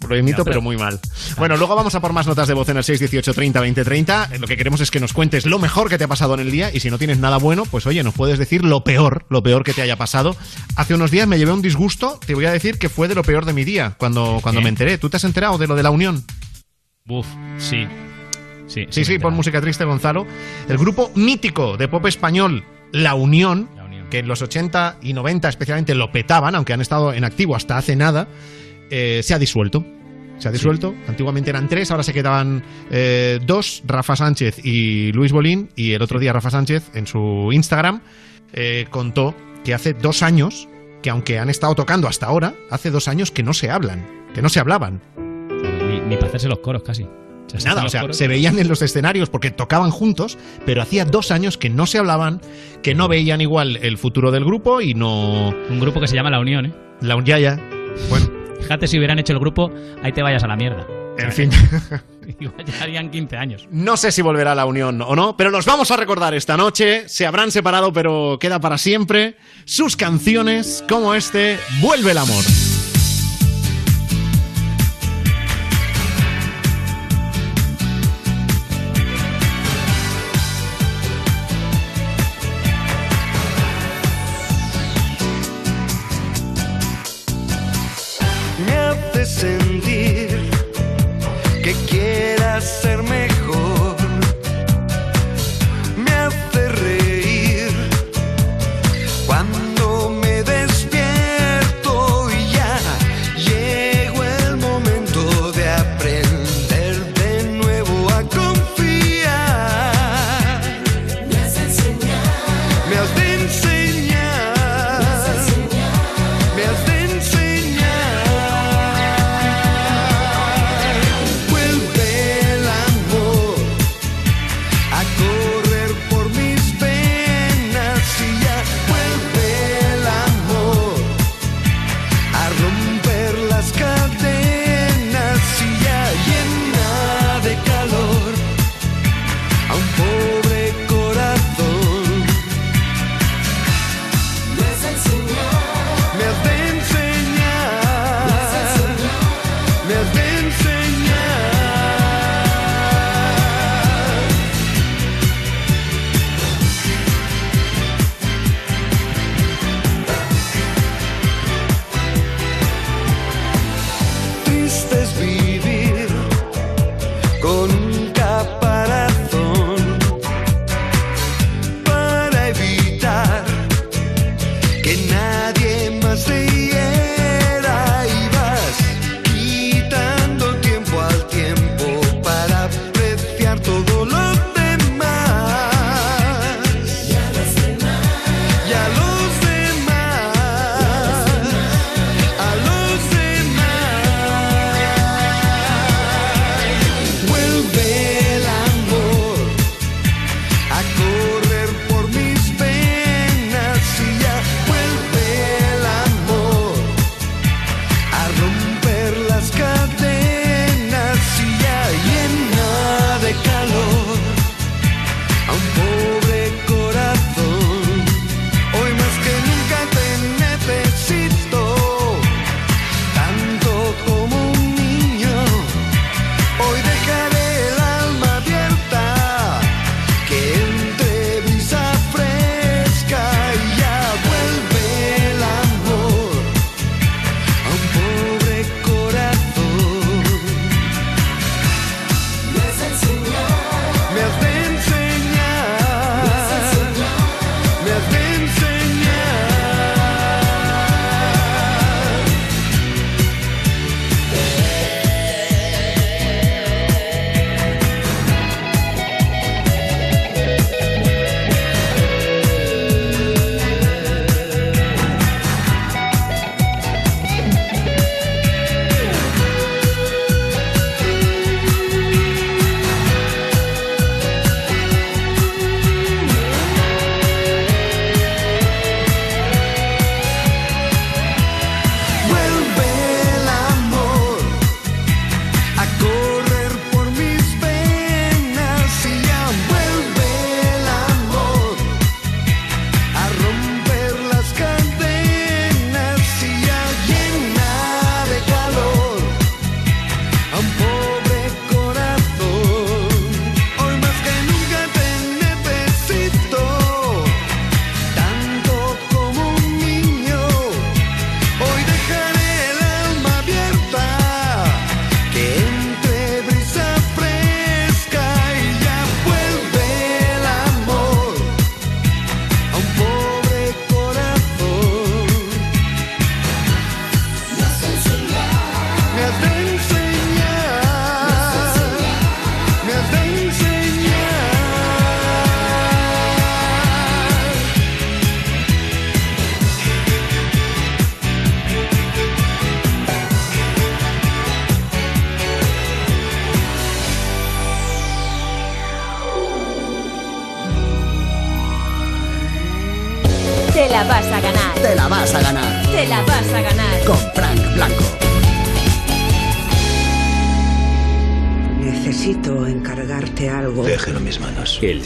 [0.08, 0.54] Lo imito, No, pero...
[0.54, 1.00] pero- muy mal.
[1.38, 4.30] Bueno, luego vamos a por más notas de voz en el 618 30 20 30.
[4.38, 6.50] Lo que queremos es que nos cuentes lo mejor que te ha pasado en el
[6.50, 9.42] día y si no tienes nada bueno, pues oye, nos puedes decir lo peor, lo
[9.42, 10.36] peor que te haya pasado.
[10.76, 13.22] Hace unos días me llevé un disgusto, te voy a decir que fue de lo
[13.22, 14.98] peor de mi día cuando, cuando me enteré.
[14.98, 16.22] ¿Tú te has enterado de lo de la Unión?
[17.08, 17.26] Uf,
[17.58, 17.86] sí.
[18.66, 20.26] Sí, Sí, sí, pon música triste, Gonzalo.
[20.68, 22.64] El grupo mítico de pop español,
[22.94, 23.68] La Unión,
[24.08, 27.76] que en los 80 y 90 especialmente lo petaban, aunque han estado en activo hasta
[27.76, 28.28] hace nada,
[28.88, 29.84] eh, se ha disuelto.
[30.38, 30.94] Se ha disuelto.
[31.08, 35.70] Antiguamente eran tres, ahora se quedaban eh, dos, Rafa Sánchez y Luis Bolín.
[35.74, 38.00] Y el otro día Rafa Sánchez en su Instagram
[38.52, 39.34] eh, contó
[39.64, 40.68] que hace dos años,
[41.02, 44.40] que aunque han estado tocando hasta ahora, hace dos años que no se hablan, que
[44.40, 45.00] no se hablaban.
[45.18, 47.08] Ni, ni para hacerse los coros casi.
[47.64, 51.58] Nada, o sea, se veían en los escenarios porque tocaban juntos, pero hacía dos años
[51.58, 52.40] que no se hablaban,
[52.82, 55.54] que no veían igual el futuro del grupo y no.
[55.70, 56.74] Un grupo que se llama La Unión, ¿eh?
[57.00, 57.60] La ya, ya.
[58.08, 58.28] Bueno,
[58.60, 59.70] Fíjate si hubieran hecho el grupo,
[60.02, 60.86] ahí te vayas a la mierda.
[61.18, 61.50] en fin.
[62.40, 63.68] Igual ya harían 15 años.
[63.70, 67.08] No sé si volverá la unión o no, pero los vamos a recordar esta noche.
[67.08, 69.36] Se habrán separado, pero queda para siempre.
[69.64, 72.44] Sus canciones, como este, Vuelve el amor.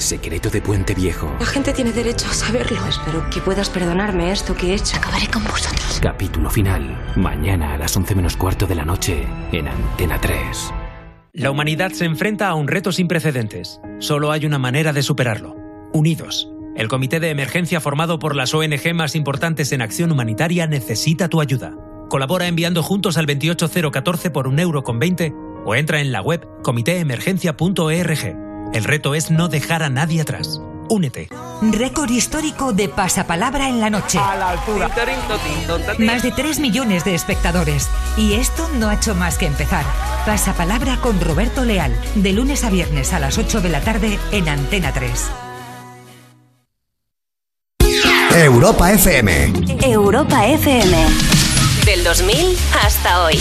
[0.09, 1.31] Secreto de Puente Viejo.
[1.39, 2.79] La gente tiene derecho a saberlo.
[2.87, 4.97] Espero que puedas perdonarme esto que he hecho.
[4.97, 6.01] Acabaré con vosotros.
[6.03, 6.99] Capítulo final.
[7.15, 10.73] Mañana a las 11 menos cuarto de la noche en Antena 3.
[11.35, 13.83] La humanidad se enfrenta a un reto sin precedentes.
[13.99, 15.55] Solo hay una manera de superarlo.
[15.93, 16.51] Unidos.
[16.75, 21.43] El comité de emergencia formado por las ONG más importantes en acción humanitaria necesita tu
[21.43, 21.75] ayuda.
[22.09, 25.35] Colabora enviando juntos al 28014 por un euro con 20
[25.67, 28.48] o entra en la web comitéemergencia.org.
[28.79, 30.61] El reto es no dejar a nadie atrás.
[30.89, 31.29] Únete.
[31.63, 34.21] Récord histórico de pasapalabra en la noche.
[35.99, 37.89] Más de 3 millones de espectadores.
[38.17, 39.85] Y esto no ha hecho más que empezar.
[40.25, 41.93] Pasapalabra con Roberto Leal.
[42.15, 45.29] De lunes a viernes a las 8 de la tarde en Antena 3.
[48.37, 49.55] Europa FM.
[49.83, 51.05] Europa FM.
[51.85, 53.41] Del 2000 hasta hoy.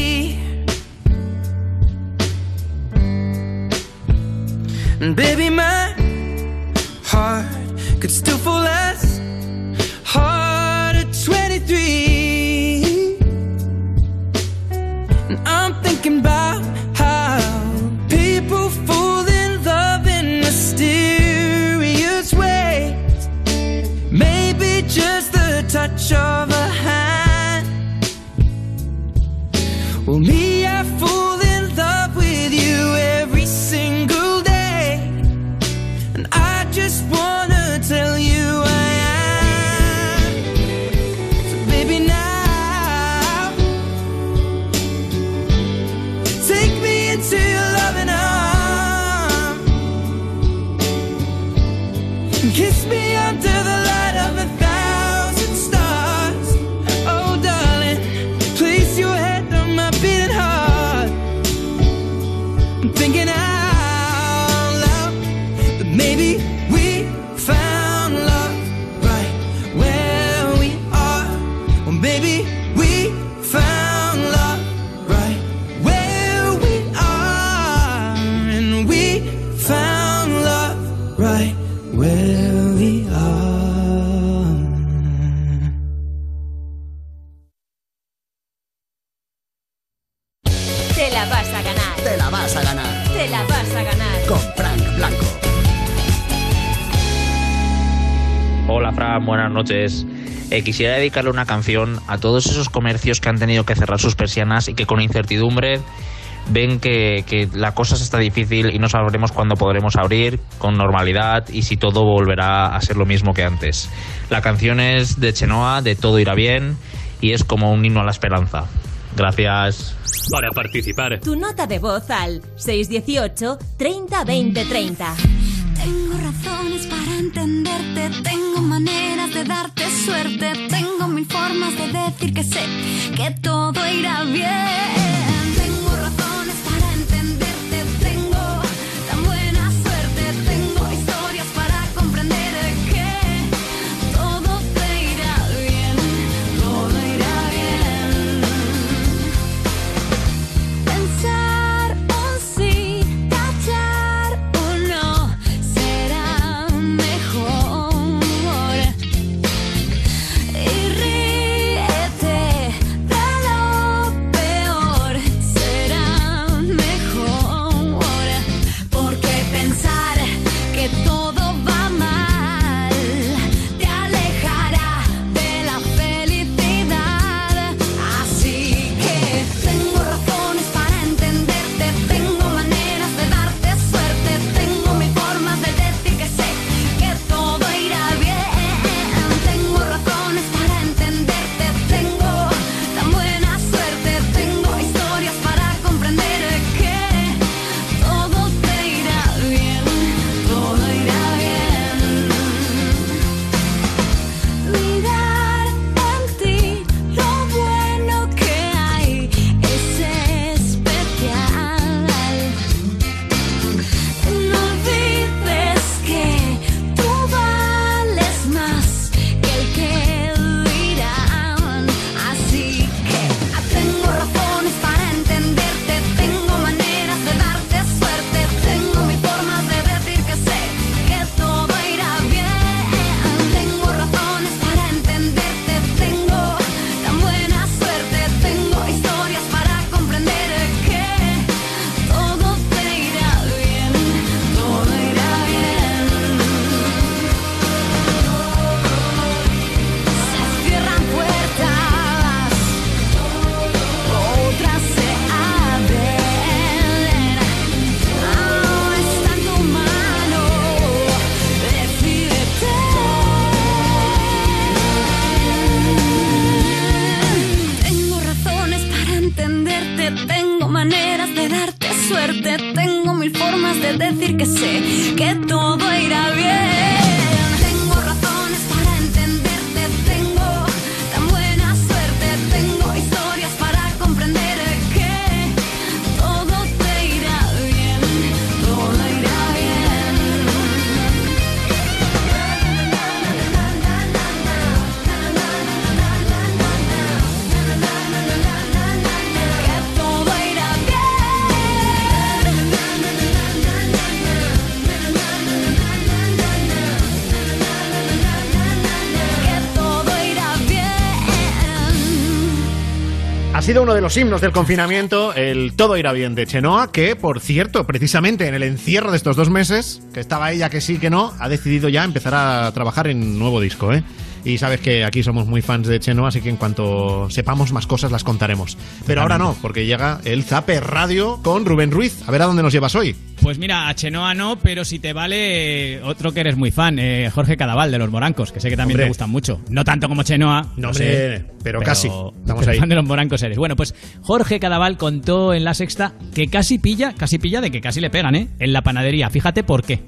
[5.01, 5.95] And baby, my
[7.03, 7.47] heart
[7.99, 9.10] could still fall as
[99.21, 100.05] Fran, buenas noches.
[100.49, 104.15] Eh, quisiera dedicarle una canción a todos esos comercios que han tenido que cerrar sus
[104.15, 105.79] persianas y que con incertidumbre
[106.49, 111.47] ven que, que la cosa está difícil y no sabremos cuándo podremos abrir con normalidad
[111.49, 113.89] y si todo volverá a ser lo mismo que antes.
[114.29, 116.77] La canción es de Chenoa, de Todo irá bien,
[117.21, 118.65] y es como un himno a la esperanza.
[119.15, 119.95] Gracias.
[120.31, 125.15] Para participar, Tu nota de voz al 618 30 20 30.
[125.83, 132.43] Tengo razones para entenderte, tengo maneras de darte suerte, tengo mil formas de decir que
[132.43, 132.61] sé
[133.15, 135.11] que todo irá bien.
[313.71, 317.39] Sido uno de los himnos del confinamiento, el Todo irá bien de Chenoa, que, por
[317.39, 321.09] cierto, precisamente en el encierro de estos dos meses, que estaba ella que sí que
[321.09, 324.03] no, ha decidido ya empezar a trabajar en nuevo disco, ¿eh?
[324.43, 327.87] Y sabes que aquí somos muy fans de Chenoa, así que en cuanto sepamos más
[327.87, 328.77] cosas las contaremos.
[329.05, 332.27] Pero ahora no, porque llega el Zape Radio con Rubén Ruiz.
[332.27, 333.15] A ver a dónde nos llevas hoy.
[333.41, 336.99] Pues mira, a Chenoa no, pero si te vale eh, otro que eres muy fan,
[336.99, 339.05] eh, Jorge Cadaval de los Morancos, que sé que también Hombre.
[339.05, 339.61] te gustan mucho.
[339.69, 342.09] No tanto como Chenoa, no, Hombre, sé, pero casi.
[342.51, 342.79] Estamos pero ahí.
[342.79, 343.57] fan de los Morancos eres.
[343.57, 347.81] Bueno, pues Jorge Cadaval contó en la sexta que casi pilla, casi pilla de que
[347.81, 348.49] casi le pegan, ¿eh?
[348.59, 349.29] En la panadería.
[349.29, 350.01] Fíjate por qué.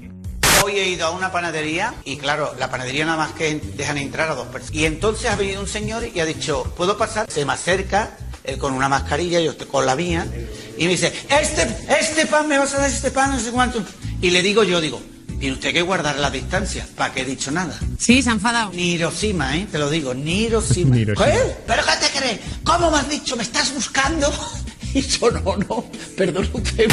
[0.64, 4.30] Hoy he ido a una panadería y claro, la panadería nada más que dejan entrar
[4.30, 4.74] a dos personas.
[4.74, 7.30] Y entonces ha venido un señor y ha dicho, ¿puedo pasar?
[7.30, 10.26] Se me acerca, él con una mascarilla, yo estoy con la mía,
[10.78, 11.68] y me dice, este,
[12.00, 13.82] este pan, me vas a dar este pan, no sé cuánto.
[14.22, 15.02] Y le digo yo, digo,
[15.44, 17.78] tiene usted que guardar la distancia, ¿para qué he dicho nada?
[17.98, 18.72] Sí, se ha enfadado.
[18.72, 19.66] Ni Hiroshima, ¿eh?
[19.70, 20.96] Te lo digo, ni Hiroshima.
[20.96, 21.12] ¿Qué?
[21.14, 22.40] ¿Pero qué te crees?
[22.64, 23.36] ¿Cómo me has dicho?
[23.36, 24.32] ¿Me estás buscando?
[24.94, 25.84] Y yo, no, no,
[26.16, 26.86] perdón usted.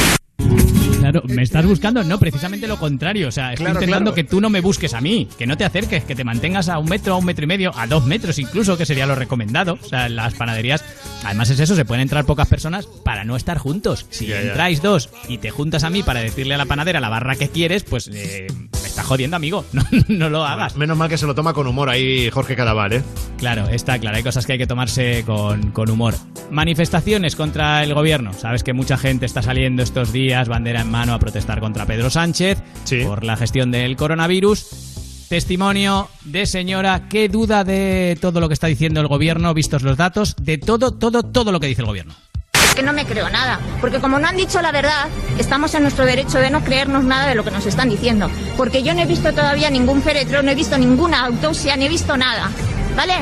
[0.98, 3.28] Claro, me estás buscando, no, precisamente lo contrario.
[3.28, 4.14] O sea, estoy Claro, intentando claro.
[4.16, 6.78] que tú no me busques a mí, que no te acerques, que te mantengas a
[6.78, 9.78] un metro, a un metro y medio, a dos metros incluso, que sería lo recomendado.
[9.80, 10.84] O sea, en las panaderías,
[11.24, 14.06] además es eso, se pueden entrar pocas personas para no estar juntos.
[14.10, 17.36] Si entráis dos y te juntas a mí para decirle a la panadera la barra
[17.36, 19.64] que quieres, pues eh, me estás jodiendo, amigo.
[19.72, 20.76] No, no lo hagas.
[20.76, 23.02] Menos mal que se lo toma con humor ahí Jorge Cadaval, ¿eh?
[23.38, 26.14] Claro, está claro, hay cosas que hay que tomarse con, con humor.
[26.50, 28.32] Manifestaciones contra el gobierno.
[28.32, 32.10] Sabes que mucha gente está saliendo estos días, bandera en mano, a protestar contra Pedro
[32.10, 32.62] Sánchez
[33.04, 34.91] por la gestión del coronavirus.
[35.32, 39.96] Testimonio de señora que duda de todo lo que está diciendo el gobierno, vistos los
[39.96, 42.12] datos, de todo, todo, todo lo que dice el gobierno.
[42.52, 45.06] Es que no me creo nada, porque como no han dicho la verdad,
[45.38, 48.30] estamos en nuestro derecho de no creernos nada de lo que nos están diciendo.
[48.58, 51.88] Porque yo no he visto todavía ningún féretro, no he visto ninguna autopsia, ni he
[51.88, 52.50] visto nada.
[52.94, 53.14] ¿Vale?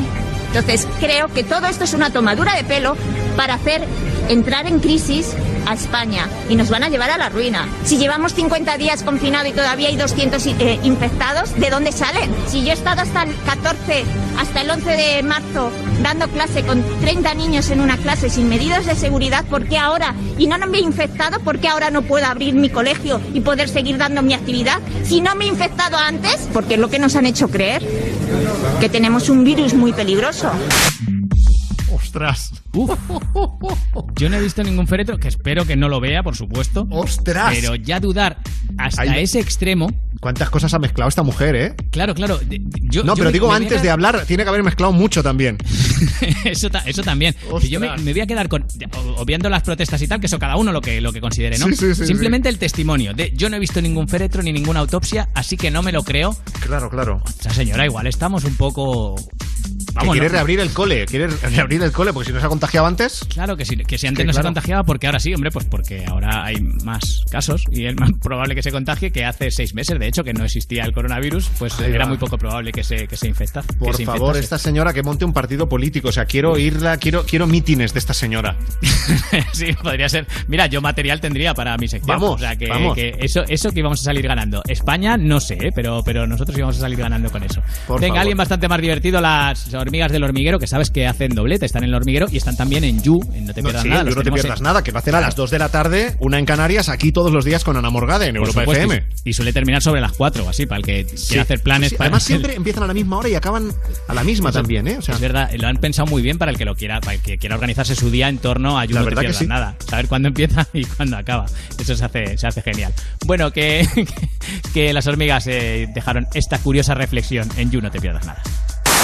[0.48, 2.96] Entonces creo que todo esto es una tomadura de pelo
[3.36, 3.86] para hacer
[4.30, 5.34] entrar en crisis
[5.66, 7.68] a España y nos van a llevar a la ruina.
[7.84, 12.30] Si llevamos 50 días confinado y todavía hay 200 eh, infectados, ¿de dónde salen?
[12.46, 14.04] Si yo he estado hasta el 14,
[14.38, 15.70] hasta el 11 de marzo
[16.02, 20.14] dando clase con 30 niños en una clase sin medidas de seguridad, ¿por qué ahora?
[20.38, 23.40] Y no, no me he infectado, ¿por qué ahora no puedo abrir mi colegio y
[23.40, 24.80] poder seguir dando mi actividad?
[25.04, 27.82] Si no me he infectado antes, porque es lo que nos han hecho creer,
[28.80, 30.50] que tenemos un virus muy peligroso.
[31.92, 32.52] Ostras.
[34.16, 36.86] Yo no he visto ningún féretro, que espero que no lo vea, por supuesto.
[36.90, 37.52] ¡Ostras!
[37.54, 38.38] Pero ya dudar
[38.78, 39.90] hasta ese extremo.
[40.20, 41.74] ¿Cuántas cosas ha mezclado esta mujer, eh?
[41.90, 42.38] Claro, claro.
[42.90, 44.62] Yo, no, yo pero me- digo me voy a antes de hablar, tiene que haber
[44.62, 45.56] mezclado mucho también.
[46.44, 47.34] eso, ta- eso también.
[47.68, 48.66] Yo me, me voy a quedar con.
[49.16, 51.66] Obviando las protestas y tal, que eso cada uno lo que, lo que considere, ¿no?
[51.68, 54.80] Sí, sí, sí, Simplemente el testimonio de yo no he visto ningún féretro ni ninguna
[54.80, 56.36] autopsia, así que no me lo creo.
[56.60, 57.22] Claro, claro.
[57.24, 59.14] O sea, señora, igual estamos un poco.
[59.16, 60.32] que Vamos, quiere ¿no?
[60.34, 63.24] reabrir el cole, quiere reabrir el cole, porque si no se ha contagiado antes.
[63.32, 65.64] Claro que sí, que si antes Que no se contagiaba, porque ahora sí, hombre, pues
[65.64, 69.74] porque ahora hay más casos y es más probable que se contagie que hace seis
[69.74, 72.08] meses, de hecho, que no existía el coronavirus, pues era va.
[72.10, 73.62] muy poco probable que se, que se infecta.
[73.62, 74.40] que Por se favor, infectase.
[74.40, 76.08] esta señora que monte un partido político.
[76.08, 78.56] O sea, quiero irla, quiero, quiero mítines de esta señora.
[79.52, 80.26] sí, podría ser.
[80.46, 82.20] Mira, yo material tendría para mi sección.
[82.20, 82.94] Vamos, o sea, que, vamos.
[82.94, 84.62] que eso, eso que íbamos a salir ganando.
[84.68, 85.72] España, no sé, ¿eh?
[85.74, 87.62] pero, pero nosotros íbamos a salir ganando con eso.
[87.86, 88.18] Por Venga, favor.
[88.20, 91.90] alguien bastante más divertido, las hormigas del hormiguero, que sabes que hacen doblete, están en
[91.90, 94.04] el hormiguero y están también en You, en No te No, pierdas sí, nada.
[94.04, 95.68] los no te pierdas en- nada, que va a hacer a las 2 de la
[95.68, 98.84] tarde, una en Canarias, aquí todos los días con Ana Morgade en Por Europa supuesto,
[98.84, 99.06] FM.
[99.24, 101.60] Y, y suele terminar sobre las 4 o así, para el que Sí, quiera hacer
[101.62, 101.90] planes.
[101.90, 103.72] sí, para Además, el- siempre empiezan a la misma hora y acaban
[104.08, 104.96] a la misma también, ¿eh?
[104.98, 107.14] O sea, es verdad, lo han pensado muy bien para el que lo quiera, para
[107.14, 109.76] el que quiera organizarse su día en torno a You La No Te Pierdas nada.
[109.88, 111.46] Saber cuándo empieza y cuándo acaba.
[111.78, 112.92] Eso se hace, se hace genial.
[113.26, 113.86] Bueno, que,
[114.74, 118.42] que las hormigas eh, dejaron esta curiosa reflexión en You No Te Pierdas nada.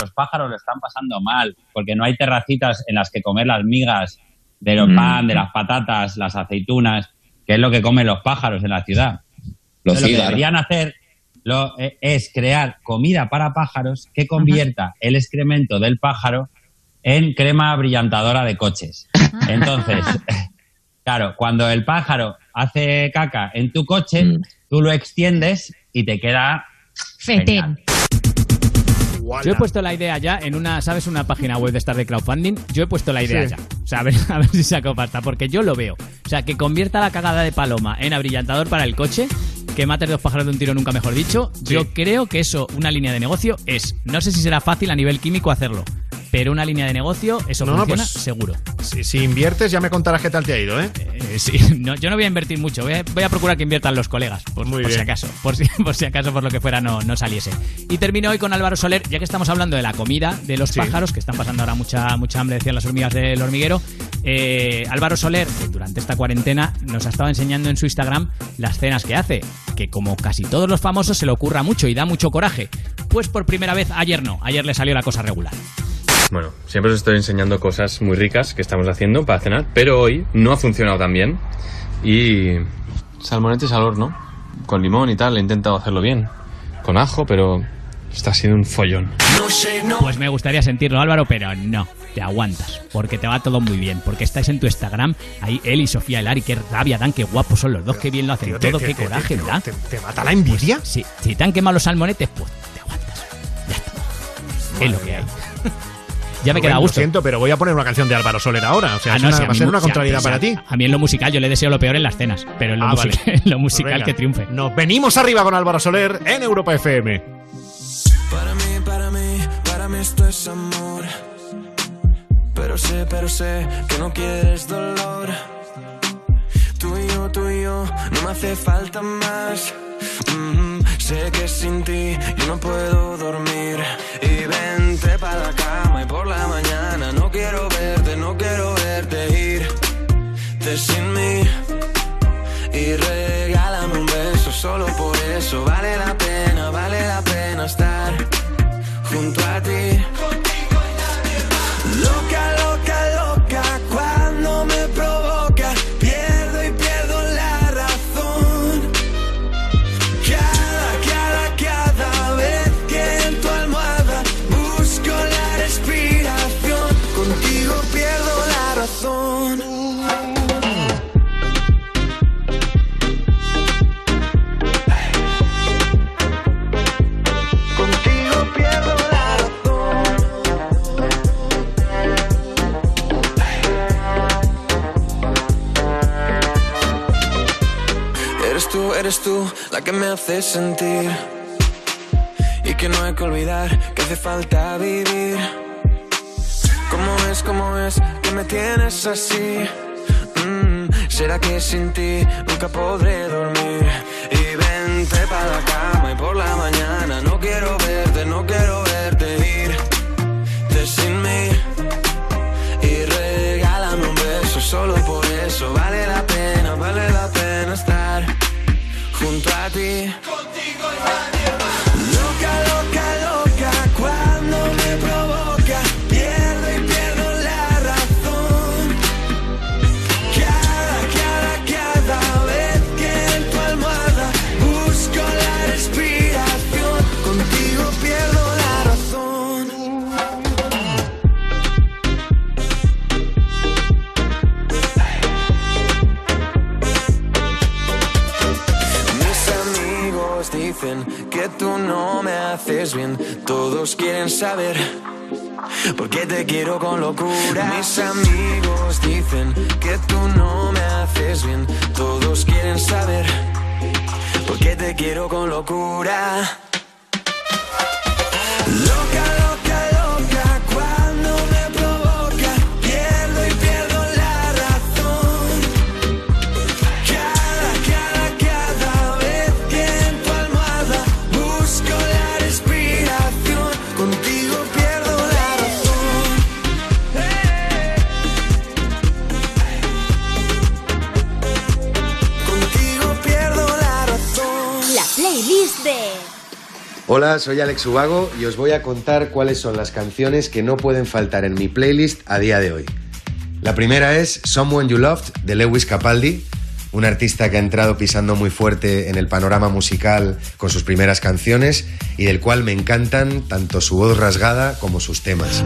[0.00, 3.64] Los pájaros lo están pasando mal porque no hay terracitas en las que comer las
[3.64, 4.18] migas
[4.60, 4.96] de los Mm.
[4.96, 7.10] pan, de las patatas, las aceitunas,
[7.46, 9.20] que es lo que comen los pájaros en la ciudad.
[9.84, 10.94] Los Entonces, lo que deberían hacer
[11.44, 16.48] lo- eh, es crear comida para pájaros que convierta el excremento del pájaro
[17.02, 19.08] en crema brillantadora de coches.
[19.48, 20.04] Entonces,
[21.04, 24.24] claro, cuando el pájaro hace caca en tu coche,
[24.68, 26.66] tú lo extiendes y te queda
[27.18, 27.78] Fetén.
[29.44, 31.06] Yo he puesto la idea ya en una, ¿sabes?
[31.06, 32.54] Una página web de estar de crowdfunding.
[32.72, 33.54] Yo he puesto la idea Sí.
[33.56, 33.76] ya.
[33.82, 35.94] O sea, a ver, a ver si saco pasta, porque yo lo veo.
[35.94, 39.28] O sea, que convierta la cagada de paloma en abrillantador para el coche,
[39.74, 41.50] que mates dos pájaros de un tiro, nunca mejor dicho.
[41.62, 43.94] Yo creo que eso, una línea de negocio, es.
[44.04, 45.84] No sé si será fácil a nivel químico hacerlo,
[46.30, 48.54] pero una línea de negocio, eso No, no, funciona pues- seguro.
[48.82, 50.90] Si, si inviertes, ya me contarás qué tal te ha ido, ¿eh?
[51.14, 53.62] Eh, sí, no, yo no voy a invertir mucho, voy a, voy a procurar que
[53.64, 56.60] inviertan los colegas, por, por si acaso, por si, por si acaso por lo que
[56.60, 57.50] fuera no, no saliese.
[57.90, 60.70] Y termino hoy con Álvaro Soler, ya que estamos hablando de la comida de los
[60.70, 60.80] Sí.
[60.80, 63.80] pájaros, que están pasando ahora mucha, mucha hambre, decían las hormigas del hormiguero.
[64.22, 68.78] Eh, Álvaro Soler, que durante esta cuarentena, nos ha estado enseñando en su Instagram las
[68.78, 69.40] cenas que hace,
[69.76, 72.68] que como casi todos los famosos se le ocurra mucho y da mucho coraje.
[73.08, 75.52] Pues por primera vez, ayer no, ayer le salió la cosa regular.
[76.30, 80.26] Bueno, siempre os estoy enseñando cosas muy ricas que estamos haciendo para cenar, pero hoy
[80.32, 81.38] no ha funcionado tan bien.
[82.02, 82.56] Y
[83.22, 84.16] salmonetes al horno,
[84.66, 86.28] con limón y tal, he intentado hacerlo bien.
[86.82, 87.62] Con ajo, pero
[88.12, 89.10] está siendo un follón.
[90.00, 94.00] Pues me gustaría sentirlo, Álvaro, pero no, te aguantas, porque te va todo muy bien,
[94.04, 97.60] porque estáis en tu Instagram, ahí él y Sofía Elari, qué rabia dan, qué guapos
[97.60, 100.80] son los dos, qué bien lo hacen todo, qué coraje te- te mata la envidia?
[100.82, 103.24] Sí, si te han quemado los salmonetes, pues te aguantas,
[103.68, 105.24] ya está, es lo que hay.
[106.44, 107.00] Ya me Rubén, queda a lo gusto.
[107.00, 108.96] siento, pero voy a poner una canción de Álvaro Soler ahora.
[108.96, 110.54] O sea, Ah, no, una- si va a ser una contrariedad para ti.
[110.68, 112.80] A mí en lo musical yo le deseo lo peor en las cenas, pero en
[112.80, 113.10] lo, Ah, vale.
[113.10, 114.46] musical, en lo musical Pues venga, que triunfe.
[114.50, 117.22] Nos venimos arriba con Álvaro Soler en Europa FM.
[118.30, 121.04] Para mí, para mí, para mí esto es amor.
[122.54, 125.28] Pero sé, pero sé que no quieres dolor.
[126.78, 129.74] Tú y yo, tú y yo, no me hace falta más.
[130.36, 130.75] Mm,
[131.06, 133.76] sé que sin ti yo no puedo dormir.
[134.22, 139.18] Y vente para la cama y por la mañana no quiero verte, no quiero verte
[139.54, 141.34] irte sin mí.
[142.72, 148.12] Y regálame un beso, solo por eso vale la pena, vale la pena estar
[149.08, 149.95] junto a ti.
[189.06, 191.08] Eres tú, la que me hace sentir
[192.64, 195.38] y que no hay que olvidar que hace falta vivir.
[196.90, 199.64] ¿Cómo es, cómo es que me tienes así?
[200.44, 203.86] Mm, ¿Será que sin ti nunca podré dormir?
[204.32, 209.28] Y vente para la cama y por la mañana no quiero verte, no quiero verte
[209.68, 211.50] irte sin mí.
[212.82, 216.35] Y regálame un beso, solo por eso vale la pena,
[219.70, 220.12] ti.
[220.26, 221.35] Loca,
[251.30, 253.16] que tú no me haces bien.
[253.44, 254.76] Todos quieren saber
[255.96, 257.72] por qué te quiero con locura.
[257.76, 261.66] Mis amigos dicen que tú no me haces bien.
[261.94, 263.26] Todos quieren saber
[264.46, 266.58] por qué te quiero con locura.
[297.08, 300.76] Hola, soy Alex Ubago y os voy a contar cuáles son las canciones que no
[300.76, 302.84] pueden faltar en mi playlist a día de hoy.
[303.62, 306.44] La primera es Someone You Loved de Lewis Capaldi,
[306.90, 311.20] un artista que ha entrado pisando muy fuerte en el panorama musical con sus primeras
[311.20, 311.86] canciones
[312.16, 315.62] y del cual me encantan tanto su voz rasgada como sus temas.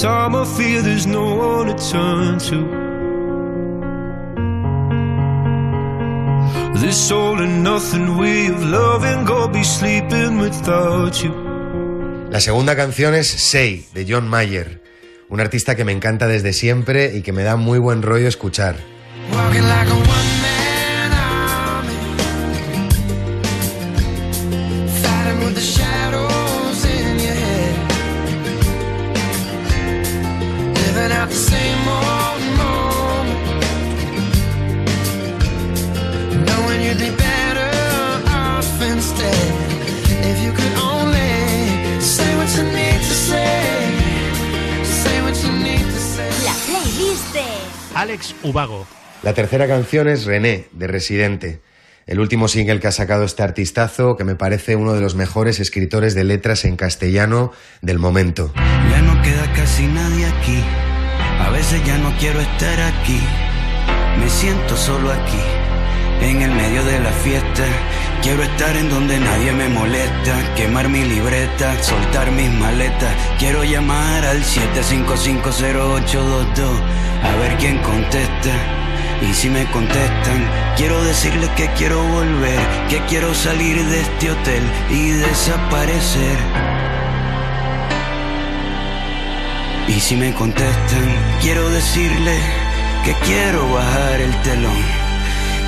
[0.00, 2.58] Time I feel there's no one to turn to.
[6.80, 11.32] This all and nothing way of loving, go be sleeping without you.
[12.30, 14.79] La segunda canción es Say, de John Mayer,
[15.30, 18.76] un artista que me encanta desde siempre y que me da muy buen rollo escuchar.
[48.42, 48.86] Ubago.
[49.22, 51.60] La tercera canción es René, de Residente,
[52.06, 55.60] el último single que ha sacado este artistazo que me parece uno de los mejores
[55.60, 58.52] escritores de letras en castellano del momento.
[58.56, 60.58] Ya no queda casi nadie aquí.
[61.38, 63.20] A veces ya no quiero estar aquí.
[64.18, 65.38] Me siento solo aquí,
[66.20, 67.64] en el medio de la fiesta.
[68.22, 70.54] Quiero estar en donde nadie me molesta.
[70.56, 73.14] Quemar mi libreta, soltar mis maletas.
[73.38, 76.80] Quiero llamar al 7550822
[77.22, 78.50] a ver quién contesta.
[79.22, 82.58] Y si me contestan, quiero decirles que quiero volver,
[82.88, 86.38] que quiero salir de este hotel y desaparecer.
[89.88, 91.04] Y si me contestan,
[91.42, 92.42] quiero decirles
[93.04, 94.82] que quiero bajar el telón,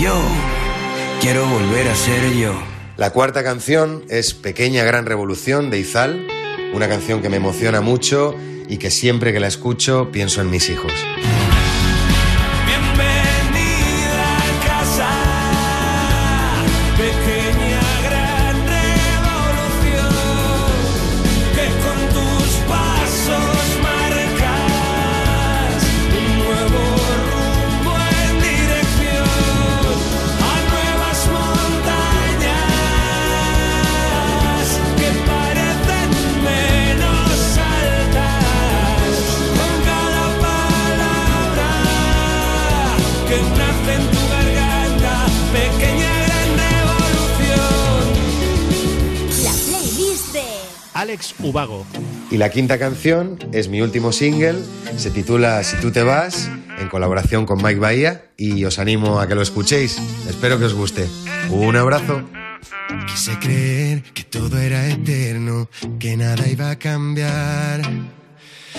[0.00, 0.20] Yo
[1.20, 2.52] quiero volver a ser yo.
[2.96, 6.26] La cuarta canción es Pequeña Gran Revolución de Izal,
[6.74, 8.34] una canción que me emociona mucho
[8.68, 10.92] y que siempre que la escucho pienso en mis hijos.
[51.54, 51.86] Ubago.
[52.32, 54.56] Y la quinta canción es mi último single,
[54.96, 56.50] se titula Si tú te vas,
[56.80, 59.98] en colaboración con Mike Bahía, y os animo a que lo escuchéis.
[60.28, 61.06] Espero que os guste.
[61.50, 62.22] Un abrazo.
[63.06, 65.68] Quise creer que todo era eterno,
[66.00, 67.82] que nada iba a cambiar.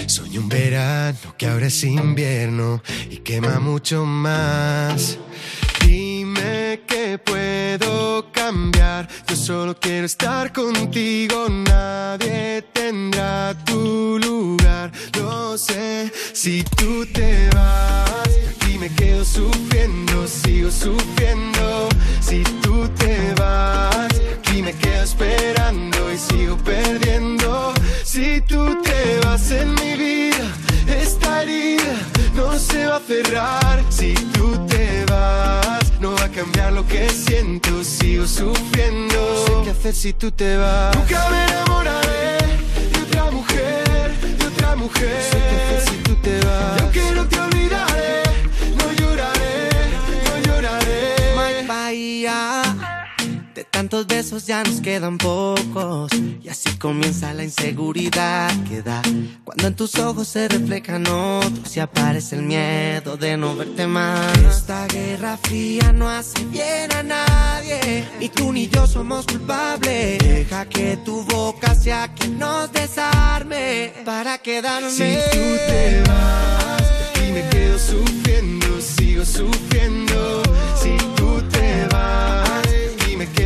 [0.07, 5.17] Soy un verano que ahora es invierno y quema mucho más.
[5.79, 8.33] Dime que puedo
[9.27, 14.91] yo solo quiero estar contigo, nadie tendrá tu lugar.
[15.17, 18.29] Lo sé, si tú te vas,
[18.69, 21.89] y me quedo sufriendo, sigo sufriendo.
[22.21, 24.07] Si tú te vas,
[24.53, 27.73] y me quedo esperando y sigo perdiendo.
[28.03, 30.47] Si tú te vas en mi vida,
[30.87, 31.95] esta herida
[32.35, 33.83] no se va a cerrar.
[33.89, 39.13] Si tú te vas, no va a cambiar lo que siento, sigo sufriendo.
[39.13, 40.95] No sé qué hacer si tú te vas.
[40.95, 42.37] Nunca me enamoraré
[42.91, 45.09] de otra mujer, de otra mujer.
[45.09, 46.77] No sé qué hacer si tú te vas.
[46.77, 48.23] Y aunque no te olvidaré,
[48.77, 49.69] no lloraré,
[50.25, 51.15] no lloraré.
[51.37, 52.64] Mike Bahía, te
[53.75, 56.09] tantos besos ya nos quedan pocos.
[56.41, 59.01] Y así comienza la inseguridad que da.
[59.43, 64.37] Cuando en tus ojos se reflejan otros y aparece el miedo de no verte más.
[64.37, 68.07] Esta guerra fría no hace bien a nadie.
[68.17, 70.19] Ni tú ni yo somos culpables.
[70.19, 74.89] Deja que tu boca sea quien nos desarme para quedarme.
[74.89, 76.81] Si tú te vas
[77.27, 80.43] y me quedo sufriendo, sigo sufriendo.
[80.81, 82.44] Si tú te vas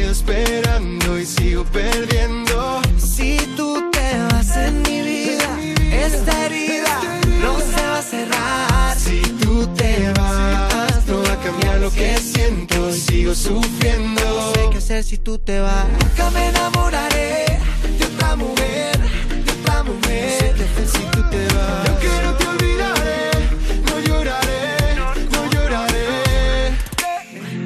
[0.09, 2.81] esperando y sigo perdiendo.
[2.97, 5.47] Si tú te vas en mi vida,
[5.91, 6.99] esta herida
[7.41, 8.97] no se va a cerrar.
[8.97, 14.21] Si tú te vas, no va a cambiar lo que siento, sigo sufriendo.
[14.21, 15.85] No sé qué hacer si tú te vas.
[15.87, 17.59] Nunca me enamoraré
[17.97, 18.97] de otra mujer,
[19.45, 20.31] de otra mujer.
[20.31, 21.85] No sé qué hacer si tú te vas.
[21.85, 23.31] Y aunque no te olvidaré,
[23.85, 24.95] no lloraré,
[25.31, 26.07] no lloraré.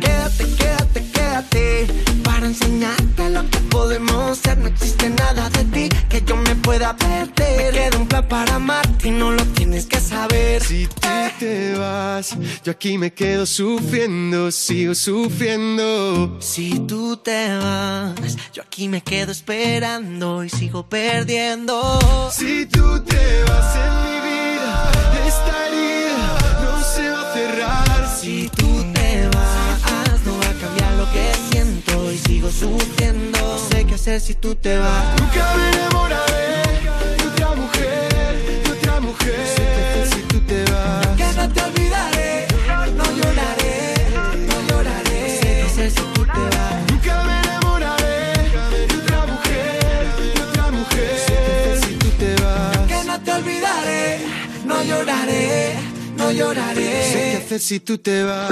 [0.01, 2.12] Quédate, quédate, quédate
[2.43, 6.93] Para enseñarte lo que podemos ser No existe nada de ti que yo me pueda
[6.93, 11.07] perder Me queda un plan para amarte y no lo tienes que saber Si tú
[11.39, 16.37] te vas, yo aquí me quedo sufriendo, sigo sufriendo.
[16.41, 23.43] Si tú te vas, yo aquí me quedo esperando y sigo perdiendo Si tú te
[23.43, 24.91] vas en mi vida,
[25.27, 28.17] esta herida no se va a cerrar.
[28.19, 28.62] Si tú
[32.51, 33.39] sigo sufriendo.
[33.39, 35.21] No sé qué hacer si tú te vas.
[35.21, 36.63] Nunca me enamoraré
[37.17, 39.39] de otra mujer, de otra mujer.
[39.39, 41.07] No sé qué hacer si tú te vas.
[41.17, 42.47] Que no te olvidaré,
[42.95, 43.95] no lloraré,
[44.47, 45.19] no lloraré.
[45.21, 46.91] No sé qué hacer si tú te vas.
[46.91, 48.33] Nunca me enamoraré
[48.87, 51.11] de otra mujer, de otra mujer.
[51.13, 52.77] No sé qué hacer si tú te vas.
[52.87, 54.19] Que no te olvidaré,
[54.65, 55.75] no lloraré,
[56.17, 57.05] no lloraré.
[57.05, 58.51] No sé qué hacer si tú te vas.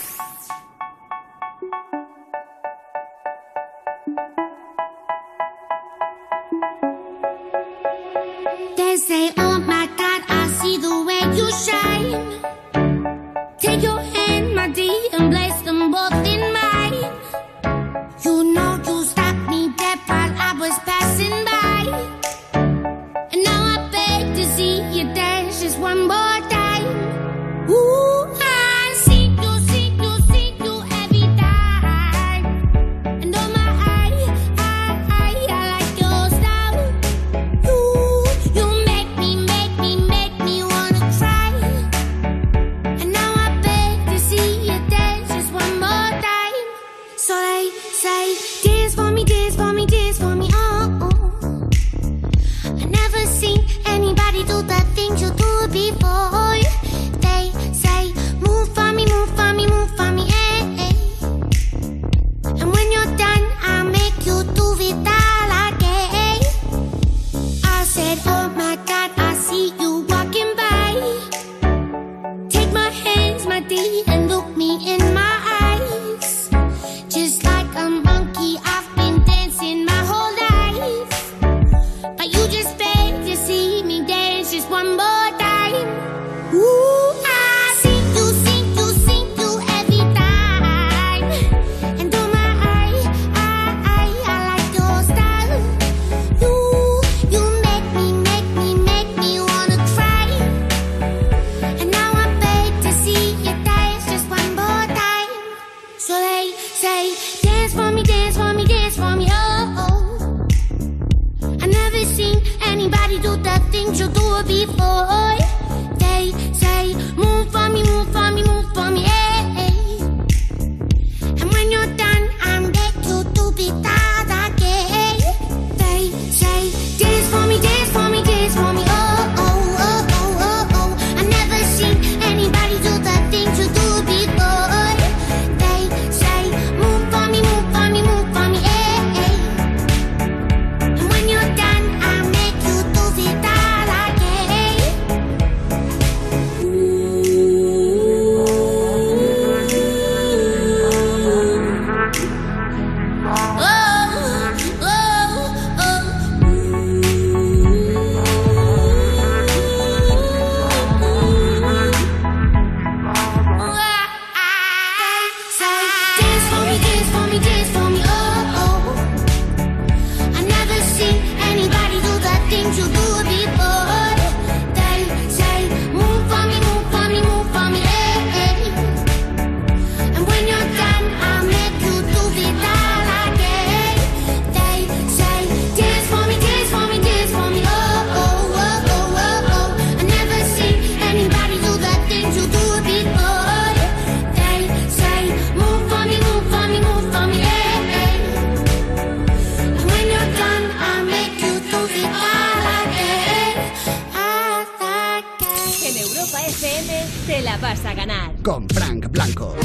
[207.61, 208.35] Vas a ganar.
[208.43, 209.55] Con Frank Blanco.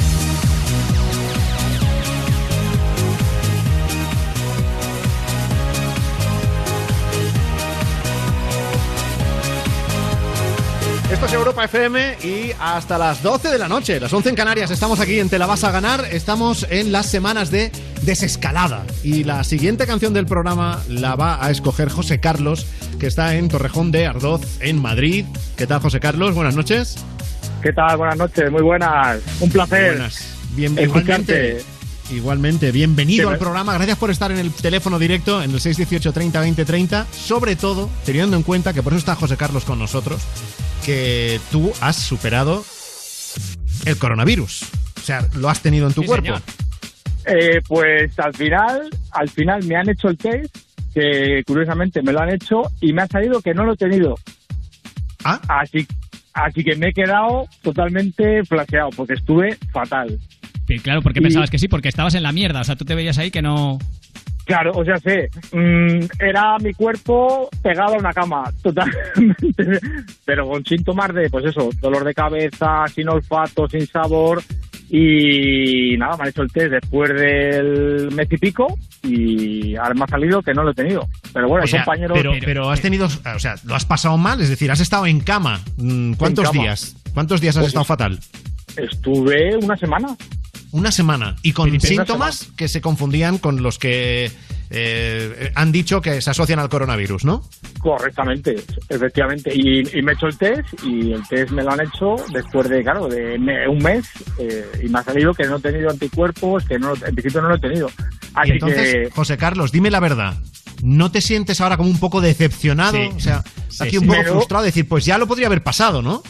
[11.11, 14.71] Esto es Europa FM y hasta las 12 de la noche, las 11 en Canarias,
[14.71, 17.71] estamos aquí en Te la vas a ganar, estamos en las semanas de
[18.03, 22.67] desescalada y la siguiente canción del programa la va a escoger José Carlos,
[22.99, 25.25] que está en Torrejón de Ardoz, en Madrid.
[25.57, 26.35] ¿Qué tal José Carlos?
[26.35, 26.97] Buenas noches.
[27.63, 27.97] ¿Qué tal?
[27.97, 29.19] Buenas noches, muy buenas.
[29.41, 29.93] Un placer.
[29.97, 30.35] Buenas.
[30.55, 31.63] Bien, igualmente,
[32.11, 33.75] igualmente, bienvenido Sí, al programa.
[33.75, 37.07] Gracias por estar en el teléfono directo en el 618 30 20 30.
[37.13, 40.23] Sobre todo, teniendo en cuenta que por eso está José Carlos con nosotros,
[40.85, 42.65] que tú has superado
[43.85, 44.63] el coronavirus.
[44.97, 46.27] O sea, lo has tenido en tu Sí, cuerpo.
[46.27, 46.43] señor.
[47.27, 50.57] Eh, pues al final, al final me han hecho el test,
[50.95, 54.15] que curiosamente me lo han hecho y me ha salido que no lo he tenido.
[55.25, 55.41] ¿Ah?
[55.49, 55.87] Así,
[56.35, 60.19] así que me he quedado totalmente flasheado porque estuve fatal.
[60.69, 62.61] Sí, claro, porque Y- pensabas que sí, porque estabas en la mierda.
[62.61, 63.79] O sea, tú te veías ahí que no.
[64.45, 69.81] Claro, o sea, sé, mm, era mi cuerpo pegado a una cama, totalmente,
[70.25, 74.41] pero con síntomas de, pues eso, dolor de cabeza, sin olfato, sin sabor,
[74.89, 80.05] y nada, me han hecho el test después del mes y pico, y ahora me
[80.05, 81.07] ha salido que no lo he tenido.
[81.33, 82.15] Pero bueno, O sea, compañero...
[82.15, 85.21] pero, pero has tenido, o sea, lo has pasado mal, es decir, has estado en
[85.21, 85.61] cama.
[85.77, 86.63] Mm, ¿Cuántos cama.
[86.63, 86.97] días?
[87.15, 88.19] ¿Cuántos días has Pues- estado fatal?
[88.77, 90.17] Estuve una semana.
[90.73, 91.37] Una semana.
[91.43, 94.31] Y con síntomas que se confundían con los que
[94.71, 97.43] eh, han dicho que se asocian al coronavirus, ¿no?
[97.81, 98.57] Correctamente,
[98.89, 99.53] efectivamente.
[99.55, 102.69] Y, y me he hecho el test y el test me lo han hecho después
[102.69, 104.07] de, claro, de me- un mes
[104.39, 107.49] eh, y me ha salido que no he tenido anticuerpos, que no, en principio no
[107.49, 107.89] lo he tenido.
[108.35, 109.11] Así y entonces, que...
[109.11, 110.35] José Carlos, dime la verdad.
[110.83, 112.99] ¿No te sientes ahora como un poco decepcionado?
[112.99, 113.09] Sí.
[113.17, 113.99] O sea, Sí, aquí sí.
[113.99, 116.23] un poco Pero- frustrado, decir, pues ya lo podría haber pasado, ¿no?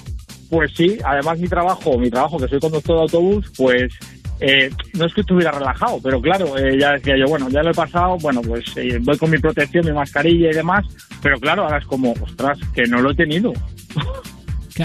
[0.49, 3.93] Pues sí, además mi trabajo, mi trabajo que soy conductor de autobús, pues
[4.41, 7.71] eh, no es que estuviera relajado, pero claro, eh, ya decía yo, bueno, ya lo
[7.71, 10.85] he pasado, bueno, pues eh, voy con mi protección, mi mascarilla y demás,
[11.23, 13.53] pero claro, ahora es como, ostras, que no lo he tenido.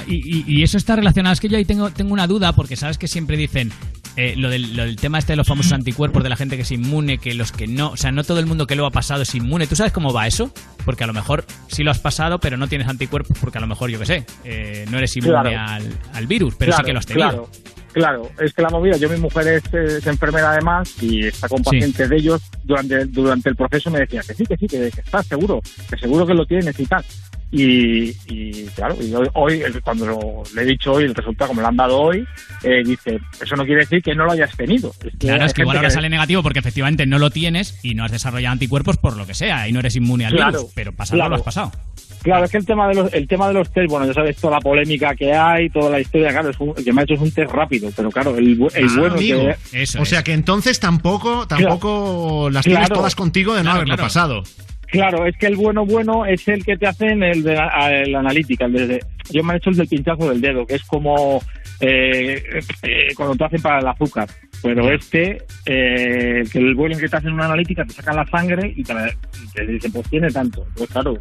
[0.07, 1.34] Y, y- y eso está relacionado.
[1.34, 3.71] Es que yo ahí tengo, tengo una duda, porque sabes que siempre dicen
[4.15, 6.61] eh, lo, del, lo del tema este de los famosos anticuerpos, de la gente que
[6.61, 7.89] es inmune, que los que no.
[7.89, 9.67] O sea, no todo el mundo que lo ha pasado es inmune.
[9.67, 10.53] ¿Tú sabes cómo va eso?
[10.85, 13.67] Porque a lo mejor sí lo has pasado, pero no tienes anticuerpos, porque a lo
[13.67, 15.59] mejor, yo qué sé, eh, no eres inmune Claro.
[15.73, 17.27] al, al virus, pero sí que lo has tenido.
[17.30, 17.49] Claro,
[17.93, 21.59] claro, es que la movida, yo mi mujer es, es enfermera además y está con
[21.59, 21.63] Sí.
[21.65, 25.01] pacientes de ellos, durante, durante el proceso me decía que sí, que sí, que, que
[25.01, 27.03] estás seguro, que seguro que lo tienes y tal.
[27.53, 31.57] Y, y, claro, y hoy, hoy, cuando lo- le he dicho hoy el resultado, como
[31.57, 32.26] me lo han dado hoy,
[32.63, 34.93] eh, dice, eso no quiere decir que no lo hayas tenido.
[35.03, 37.93] Es que Claro, es que igual ahora sale negativo porque efectivamente no lo tienes y
[37.93, 40.72] no has desarrollado anticuerpos por lo que sea y no eres inmune al Claro, virus,
[40.73, 41.30] pero pasarlo claro.
[41.31, 41.72] lo has pasado.
[42.23, 44.38] Claro, es que el tema de los, el tema de los test, bueno, ya sabes
[44.38, 47.03] toda la polémica que hay, toda la historia, claro, es un- el que me ha
[47.03, 49.41] hecho es un test rápido, pero claro, el, el Ah, bueno amigo.
[49.72, 49.84] que...
[49.99, 52.95] o sea que entonces tampoco, tampoco las tienes Claro.
[52.95, 54.03] todas contigo de no Claro, haberlo claro.
[54.07, 54.43] pasado.
[54.88, 58.14] Claro, es que el bueno bueno es el que te hacen el de la, el
[58.14, 58.99] analítica, el de,
[59.31, 61.41] yo me han hecho el del pinchazo del dedo, que es como
[61.80, 62.43] eh,
[62.84, 64.27] eh, cuando te hacen para el azúcar.
[64.61, 68.27] Pero este, eh, que el bueno es que te hacen una analítica, te sacan la
[68.27, 68.93] sangre y te,
[69.53, 70.65] te dicen, pues tiene tanto.
[70.75, 71.17] Pues claro.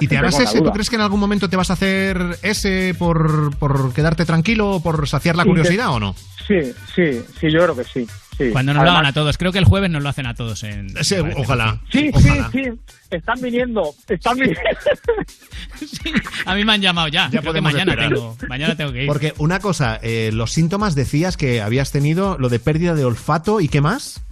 [0.00, 0.60] ¿Y te harás ese?
[0.60, 4.70] ¿Tú crees que en algún momento te vas a hacer ese por, por quedarte tranquilo
[4.70, 6.14] o por saciar la Sí, curiosidad o no?
[6.46, 8.06] Sí, sí, sí, yo creo que sí.
[8.36, 8.50] sí.
[8.50, 9.36] Cuando nos lo hagan a todos.
[9.36, 10.62] Creo que el jueves nos lo hacen a todos.
[10.64, 10.88] En,
[11.36, 11.80] ojalá.
[11.90, 12.62] Sí, sí, sí.
[13.10, 14.60] Están viniendo, están viniendo.
[16.46, 17.28] A mí me han llamado ya.
[17.28, 18.12] Creo que mañana esperar.
[18.12, 19.06] tengo, mañana tengo que ir.
[19.08, 23.60] Porque una cosa, eh, los síntomas decías que habías tenido lo de pérdida de olfato
[23.60, 24.24] y qué más?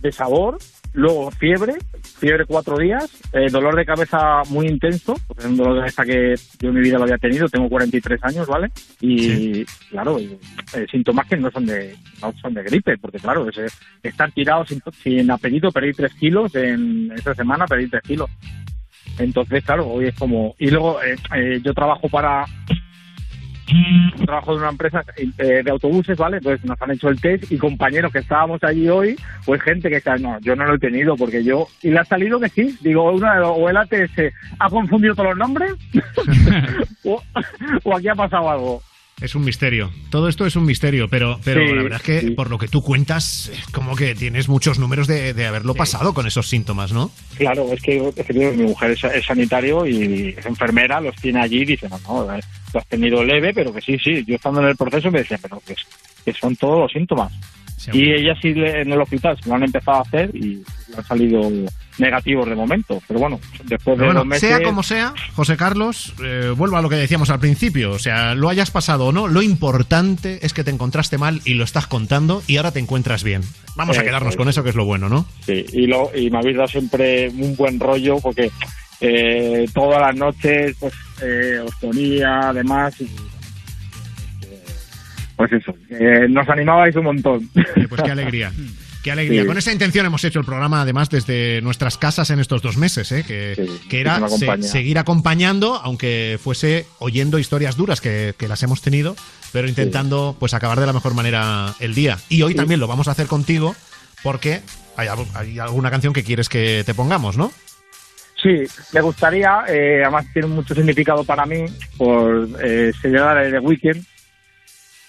[0.00, 0.58] de sabor,
[0.94, 1.74] luego fiebre,
[2.18, 6.04] fiebre cuatro días, eh, dolor de cabeza muy intenso, porque es un dolor de cabeza
[6.04, 8.68] que yo en mi vida lo había tenido, tengo 43 años, ¿vale?
[9.00, 13.72] Y claro, eh, síntomas que no son de no son de gripe, porque claro, es,
[14.02, 18.28] estar tirado sin, sin apetito, perdí tres kilos en esta semana, perdí tres kilos.
[19.18, 20.56] Entonces, claro, hoy es como...
[20.58, 22.44] Y luego eh, eh, yo trabajo para
[24.24, 26.38] trabajo de una empresa eh, de autobuses, ¿vale?
[26.38, 29.96] Entonces nos han hecho el test y compañeros que estábamos allí hoy, pues gente que
[29.96, 32.76] está, no, yo no lo he tenido porque yo, y le ha salido que sí,
[32.80, 35.72] digo, una, o el ATS ha confundido todos los nombres,
[37.04, 37.22] o,
[37.84, 38.82] o aquí ha pasado algo.
[39.20, 39.90] Es un misterio.
[40.10, 42.68] Todo esto es un misterio, pero, pero Sí, la verdad es que por lo que
[42.68, 46.92] tú cuentas, es como que tienes muchos números de, de haberlo pasado con esos síntomas,
[46.92, 47.10] ¿no?
[47.36, 51.40] Claro, es que, es que mi mujer es, es sanitario y es enfermera, los tiene
[51.40, 52.40] allí y dice, no, no, eh,
[52.72, 54.24] lo has tenido leve, pero que sí, sí.
[54.26, 55.62] Yo estando en el proceso me decía, pero
[56.24, 57.32] que son todos los síntomas.
[57.92, 60.62] Y ella sí le- en el hospital se lo han empezado a hacer y
[60.96, 61.40] han salido
[61.98, 63.00] negativos de momento.
[63.06, 64.48] Pero bueno, después de Pero bueno, dos meses...
[64.48, 68.34] sea como sea, José Carlos, eh, vuelvo a lo que decíamos al principio, o sea,
[68.34, 71.86] lo hayas pasado o no, lo importante es que te encontraste mal y lo estás
[71.86, 73.42] contando y ahora te encuentras bien.
[73.76, 75.26] Vamos a quedarnos con eso que es lo bueno, ¿no?
[75.44, 78.50] Sí, y, lo, y me habéis dado siempre un buen rollo porque
[79.00, 80.92] eh, todas las noches pues
[81.22, 83.08] eh, os ponía además y
[85.36, 87.48] pues eso, eh, nos animabais un montón.
[87.88, 88.52] Pues qué alegría.
[89.04, 89.42] Qué alegría.
[89.42, 89.46] Sí.
[89.46, 93.12] Con esa intención hemos hecho el programa, además, desde nuestras casas en estos dos meses,
[93.12, 93.22] ¿eh?
[93.22, 98.80] que, que era se- seguir acompañando, aunque fuese oyendo historias duras que, que las hemos
[98.80, 99.14] tenido,
[99.52, 102.16] pero intentando pues acabar de la mejor manera el día.
[102.30, 103.76] Y hoy también lo vamos a hacer contigo,
[104.22, 104.62] porque
[104.96, 107.52] hay, al- hay alguna canción que quieres que te pongamos, ¿no?
[108.42, 108.62] Sí,
[108.94, 111.64] me gustaría, eh, además tiene mucho significado para mí,
[111.98, 114.02] por eh, señora de The Weeknd,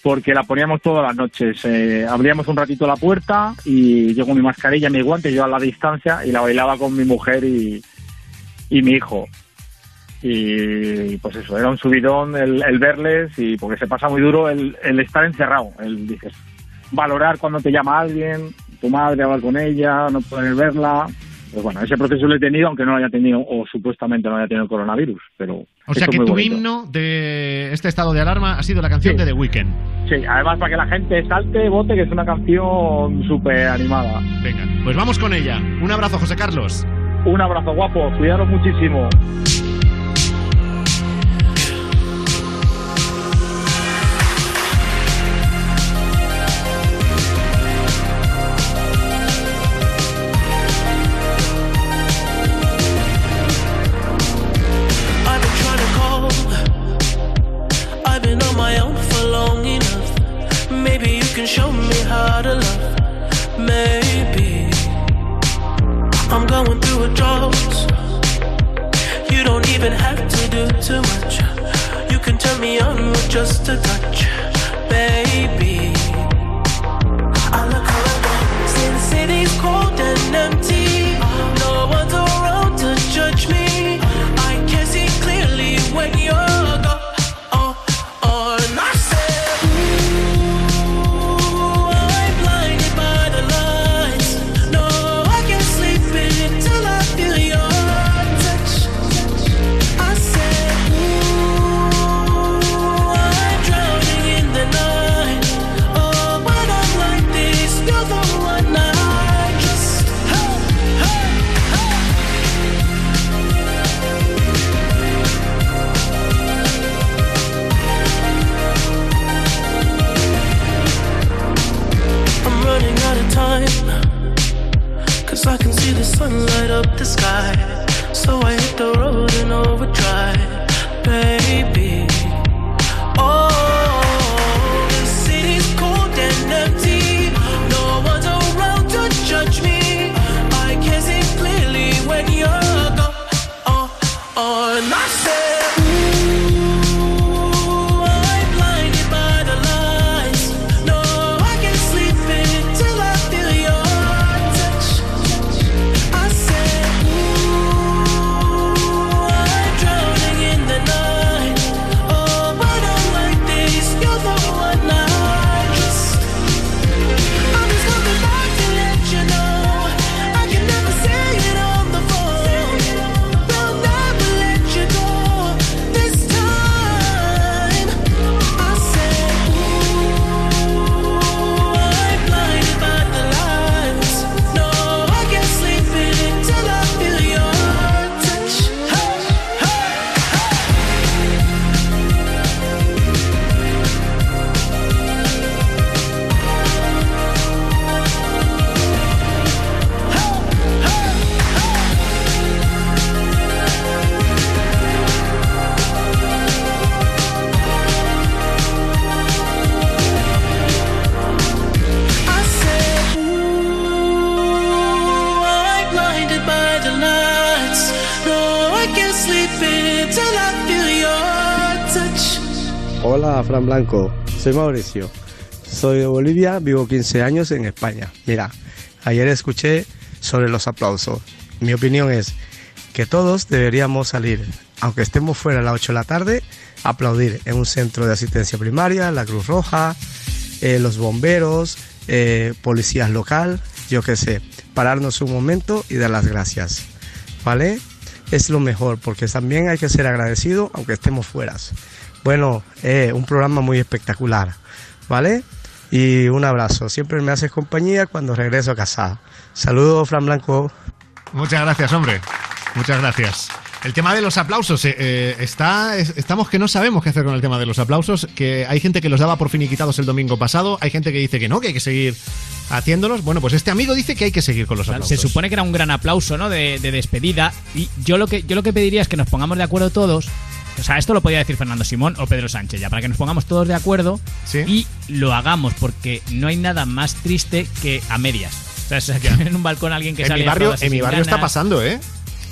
[0.06, 1.66] porque la poníamos todas las noches.
[1.66, 5.48] Eh, abríamos un ratito la puerta y yo con mi mascarilla, mi guante, yo a
[5.48, 7.82] la distancia y la bailaba con mi mujer y,
[8.70, 9.28] y mi hijo.
[10.22, 14.78] Y pues eso, era un subidón el, verles y porque se pasa muy duro el,
[14.84, 15.72] el estar encerrado.
[15.80, 16.34] El, dices,
[16.92, 21.08] valorar cuando te llama alguien, tu madre, hablar con ella, no poder verla.
[21.56, 24.36] Pues bueno, ese proceso lo he tenido, aunque no lo haya tenido, o supuestamente no
[24.36, 25.64] haya tenido el coronavirus, pero...
[25.88, 26.54] O sea que tu bonito.
[26.54, 30.10] himno de este estado de alarma ha sido la canción de The Weeknd.
[30.10, 34.20] Sí, además para que la gente salte, vote, que es una canción súper animada.
[34.44, 35.62] Venga, pues vamos con ella.
[35.82, 36.86] Un abrazo, José Carlos.
[37.24, 39.08] Un abrazo guapo, cuidaros muchísimo.
[67.16, 67.56] Drought.
[69.32, 71.40] You don't even have to do too much.
[72.12, 74.28] You can turn me on with just a touch,
[74.90, 75.94] baby.
[77.58, 80.75] I look around, since city's cold and empty.
[223.66, 224.14] Blanco.
[224.40, 225.10] Soy Mauricio.
[225.70, 228.12] Soy de Bolivia, vivo 15 años en España.
[228.26, 228.52] Mira,
[229.04, 229.86] ayer escuché
[230.20, 231.20] sobre los aplausos.
[231.60, 232.34] Mi opinión es
[232.94, 234.46] que todos deberíamos salir,
[234.82, 236.44] aunque estemos fuera a las 8 de la tarde,
[236.84, 239.96] aplaudir en un centro de asistencia primaria, la Cruz Roja,
[240.62, 241.78] eh, los bomberos,
[242.08, 243.60] eh, policías local,
[243.90, 244.42] yo qué sé.
[244.74, 246.84] pararnos un momento y dar las gracias.
[247.44, 247.80] ¿Vale?
[248.32, 251.56] Es lo mejor, porque también hay que ser agradecido aunque estemos fuera.
[252.26, 254.54] Bueno, eh, un programa muy espectacular.
[255.08, 255.44] ¿Vale?
[255.92, 256.90] Y un abrazo.
[256.90, 259.20] Siempre me haces compañía cuando regreso a casa.
[259.54, 260.72] Saludos, Fran Blanco.
[261.32, 262.20] Muchas gracias, hombre.
[262.74, 263.48] Muchas gracias.
[263.84, 267.24] El tema de los aplausos, eh, eh, está, es- estamos que no sabemos qué hacer
[267.24, 270.08] con el tema de los aplausos, que hay gente que los daba por finiquitados el
[270.08, 272.16] domingo pasado, hay gente que dice que no, que hay que seguir
[272.72, 273.24] haciéndolos.
[273.24, 275.10] Bueno, pues este amigo dice que hay que seguir con los aplausos.
[275.10, 276.50] Se supone que era un gran aplauso, ¿no?
[276.50, 277.54] De, de despedida.
[277.76, 280.28] Y yo lo que yo lo que pediría es que nos pongamos de acuerdo todos.
[280.80, 283.18] O sea, esto lo podía decir Fernando Simón o Pedro Sánchez, ya para que nos
[283.18, 284.20] pongamos todos de acuerdo
[284.54, 288.54] y lo hagamos, porque no hay nada más triste que a medias.
[288.92, 291.22] O sea, que en un balcón alguien que en sale mi barrio, en mi barrio
[291.22, 292.00] está pasando, ¿eh?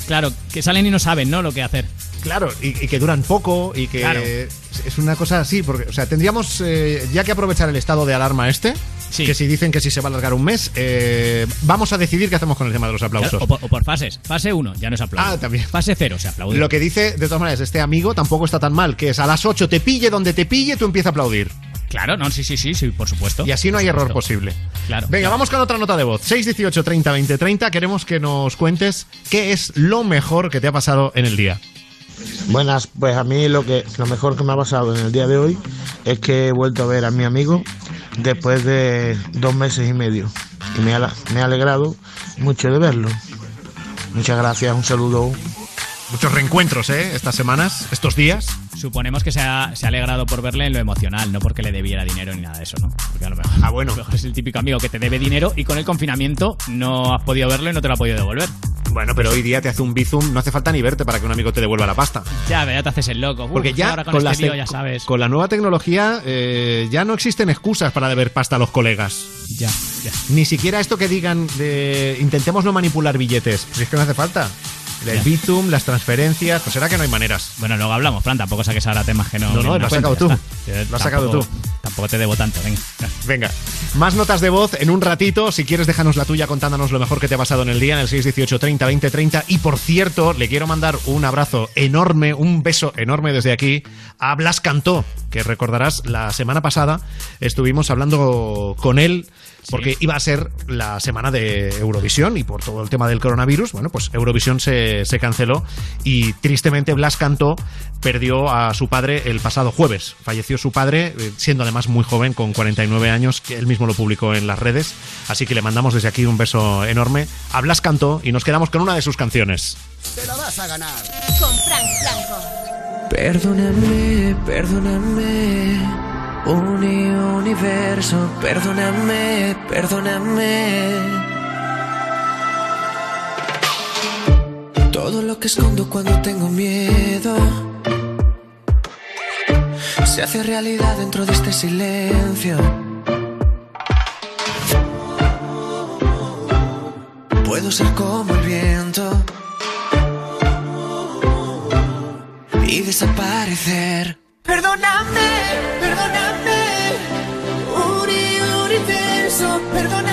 [0.07, 1.41] Claro, que salen y no saben, ¿no?
[1.41, 1.85] Lo que hacer.
[2.23, 4.21] Claro, y, y que duran poco y que Claro.
[4.21, 8.13] es una cosa así, porque, o sea, tendríamos eh, ya que aprovechar el estado de
[8.13, 8.73] alarma este,
[9.15, 12.29] que si dicen que si se va a alargar un mes, eh, vamos a decidir
[12.29, 13.29] qué hacemos con el tema de los aplausos.
[13.31, 14.19] Claro, o, por, o por fases.
[14.23, 15.31] Fase 1, ya no se aplaude.
[15.33, 15.65] Ah, también.
[15.67, 16.57] Fase 0, se aplaude.
[16.57, 19.27] Lo que dice, de todas maneras, este amigo tampoco está tan mal, que es a
[19.27, 21.51] las 8 te pille donde te pille, tú empiezas a aplaudir.
[21.89, 23.45] Claro, no, sí, sí, sí, sí, por supuesto.
[23.45, 24.51] Y así no hay error posible.
[24.87, 25.05] Claro.
[25.11, 26.21] Venga, vamos con otra nota de voz.
[26.21, 27.69] 618 30 20 30.
[27.69, 31.59] Queremos que nos cuentes qué es lo mejor que te ha pasado en el día.
[32.47, 35.27] Buenas, pues a mí lo que lo mejor que me ha pasado en el día
[35.27, 35.57] de hoy
[36.05, 37.63] es que he vuelto a ver a mi amigo
[38.17, 40.29] después de dos meses y medio
[40.77, 41.95] y me ha, me ha alegrado
[42.37, 43.09] mucho de verlo.
[44.13, 45.31] Muchas gracias, un saludo.
[46.11, 47.15] Muchos reencuentros, ¿eh?
[47.15, 48.47] Estas semanas, estos días.
[48.83, 51.71] Suponemos que se ha, se ha alegrado por verle en lo emocional, no porque le
[51.71, 52.89] debiera dinero ni nada de eso, ¿no?
[53.11, 53.93] Porque a lo mejor, ah, bueno.
[53.93, 56.57] a lo mejor es el típico amigo que te debe dinero y con el confinamiento
[56.67, 58.49] no has podido verlo y no te lo ha podido devolver.
[58.91, 61.25] Bueno, pero hoy día te hace un bizum, no hace falta ni verte para que
[61.25, 62.23] un amigo te devuelva la pasta.
[62.49, 63.45] Ya, ya te haces el loco.
[63.45, 65.05] Uf, Porque ya ahora con, con, este lío te- ya sabes.
[65.05, 69.25] con la nueva tecnología eh, ya no existen excusas para deber pasta a los colegas.
[69.57, 69.69] Ya,
[70.03, 70.11] ya.
[70.27, 73.65] Ni siquiera esto que digan de intentemos no manipular billetes.
[73.71, 74.49] Si es que no hace falta.
[75.05, 75.23] El Ya.
[75.23, 77.53] Bizum, las transferencias, pues será que no hay maneras.
[77.57, 79.51] Bueno, luego hablamos, Fran, tampoco saques ahora temas que no.
[79.53, 80.27] No, no, lo has sacado tú.
[80.27, 81.47] Lo has sacado tú.
[81.81, 82.79] Tampoco te debo tanto, venga.
[83.25, 83.51] Venga,
[83.95, 85.51] más notas de voz en un ratito.
[85.51, 87.95] Si quieres, déjanos la tuya contándonos lo mejor que te ha pasado en el día
[87.95, 89.43] en el 618 30 20 30.
[89.47, 93.83] Y por cierto, le quiero mandar un abrazo enorme, un beso enorme desde aquí
[94.19, 97.01] a Blas Cantó, que recordarás la semana pasada
[97.39, 99.27] estuvimos hablando con él.
[99.69, 103.71] Porque iba a ser la semana de Eurovisión y por todo el tema del coronavirus,
[103.71, 105.63] bueno, pues Eurovisión se, se canceló
[106.03, 107.55] y tristemente Blas Cantó
[108.03, 110.15] perdió a su padre el pasado jueves.
[110.21, 113.93] Falleció su padre, eh, siendo además muy joven, con 49 años, que él mismo lo
[113.93, 114.93] publicó en las redes.
[115.29, 118.69] Así que le mandamos desde aquí un beso enorme a Blas Cantó y nos quedamos
[118.69, 119.77] con una de sus canciones.
[120.15, 120.93] Te la vas a ganar.
[121.39, 123.09] Con Frank Blanco.
[123.09, 126.12] Perdóname, perdóname.
[126.45, 130.91] Uni universo, perdóname, perdóname.
[134.91, 137.35] Todo lo que escondo cuando tengo miedo
[140.05, 142.57] se hace realidad dentro de este silencio.
[147.45, 149.23] Puedo ser como el viento
[152.67, 154.22] y desaparecer.
[154.43, 155.29] Perdóname,
[155.79, 156.59] perdóname,
[158.01, 160.12] Uni universo, perdóname, perdóname,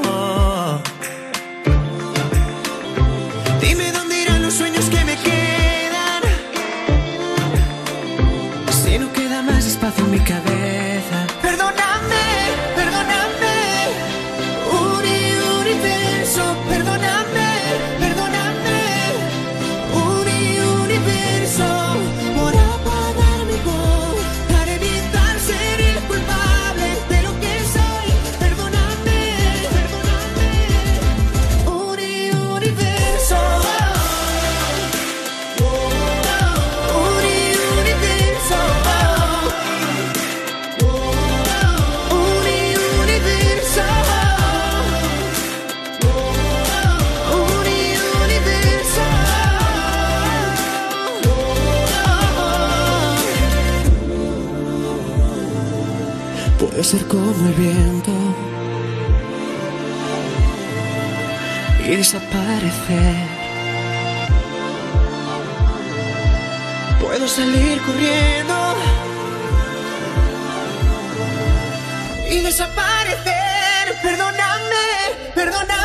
[56.91, 58.11] Ser como el viento
[61.87, 63.15] y desaparecer.
[66.99, 68.75] Puedo salir corriendo
[72.29, 73.85] y desaparecer.
[74.03, 74.85] Perdóname,
[75.33, 75.80] perdóname.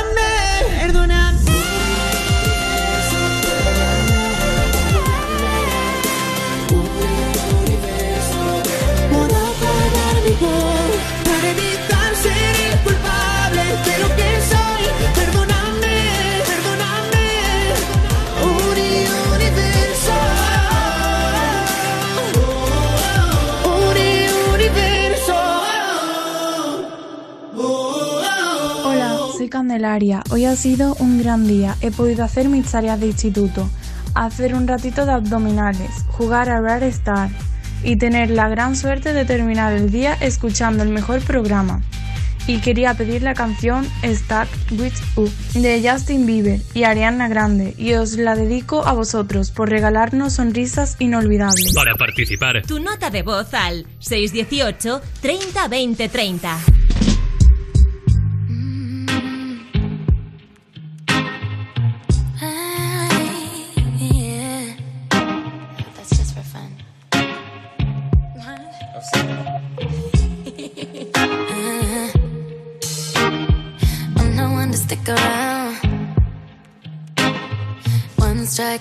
[30.31, 31.77] Hoy ha sido un gran día.
[31.83, 33.69] He podido hacer mis tareas de instituto,
[34.15, 37.29] hacer un ratito de abdominales, jugar a Rare Star
[37.83, 41.83] y tener la gran suerte de terminar el día escuchando el mejor programa.
[42.47, 44.49] Y quería pedir la canción Stuck
[44.79, 49.69] With You de Justin Bieber y Ariana Grande y os la dedico a vosotros por
[49.69, 51.75] regalarnos sonrisas inolvidables.
[51.75, 56.59] Para participar, Tu nota de voz al 618 30 20 30.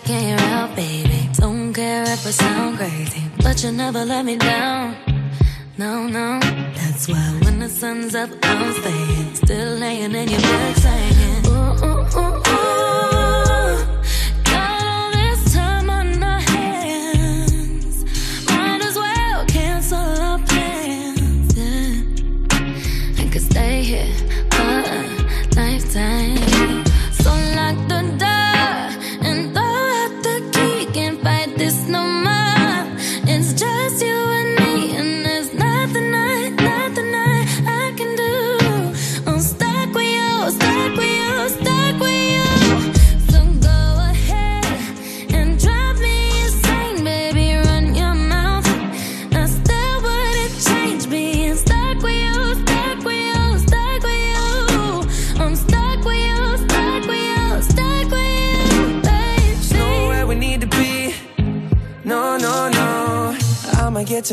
[0.03, 1.30] And you're out, baby.
[1.35, 4.93] Don't care if I sound crazy, but you never let me down.
[5.77, 6.38] No, no,
[6.76, 9.35] that's why when the sun's up, I'm staying.
[9.35, 11.24] Still laying in your bed saying,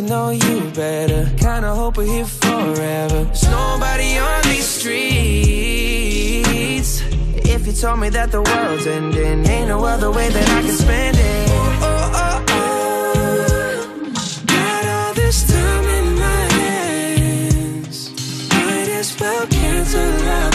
[0.02, 1.30] know you better.
[1.36, 3.24] Kinda hope we're here forever.
[3.24, 5.02] There's nobody on these streets.
[7.54, 10.72] If you told me that the world's ending, ain't no other way that I can
[10.72, 11.50] spend it.
[11.50, 14.12] Oh, oh, oh, oh.
[14.46, 18.10] Got all this time in my hands.
[18.50, 20.51] Might as well cancel our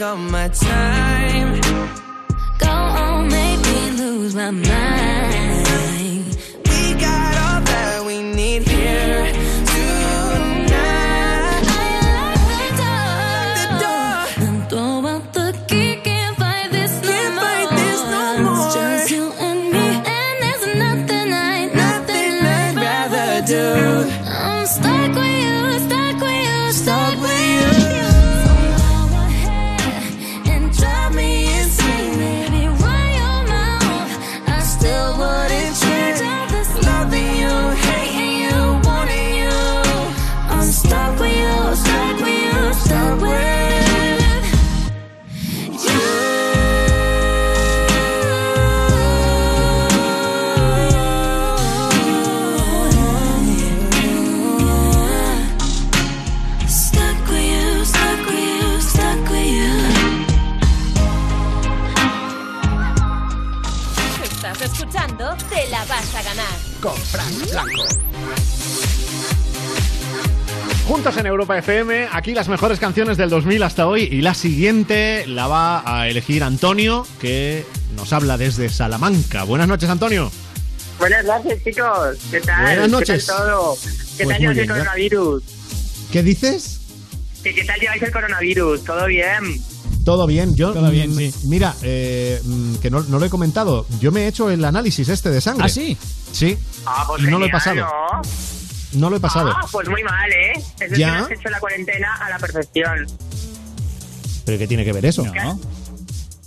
[0.00, 1.60] Oh, all my time.
[2.58, 5.07] Go on, make me lose my mind.
[70.98, 75.28] Juntos en Europa FM, aquí las mejores canciones del 2000 hasta hoy y la siguiente
[75.28, 77.64] la va a elegir Antonio, que
[77.94, 79.44] nos habla desde Salamanca.
[79.44, 80.32] Buenas noches, Antonio.
[80.98, 82.18] Buenas noches, chicos.
[82.32, 82.64] ¿Qué tal?
[82.64, 83.24] Buenas noches.
[83.24, 83.76] ¿Qué tal todo?
[84.16, 85.42] ¿Qué Pues tal lleváis el coronavirus?
[86.10, 86.80] ¿Qué dices?
[87.44, 88.82] ¿Qué, ¿Qué tal lleváis el coronavirus?
[88.84, 89.62] ¿Todo bien?
[90.04, 90.72] Todo bien, yo.
[90.72, 91.34] Todo bien, mm, sí.
[91.44, 93.86] Mira, eh, mm, que no, no lo he comentado.
[94.00, 95.64] Yo me he hecho el análisis este de sangre.
[95.64, 95.96] ¿Ah, sí?
[96.32, 96.58] Sí.
[96.84, 98.20] Ah, pues y no lo he genial, pasado.
[98.24, 98.57] ¿no?
[98.94, 99.52] No lo he pasado.
[99.54, 100.52] Ah, pues muy mal, ¿eh?
[100.80, 101.26] Es ¿Ya?
[101.26, 103.06] que has hecho la cuarentena a la perfección.
[104.44, 105.24] ¿Pero qué tiene que ver eso?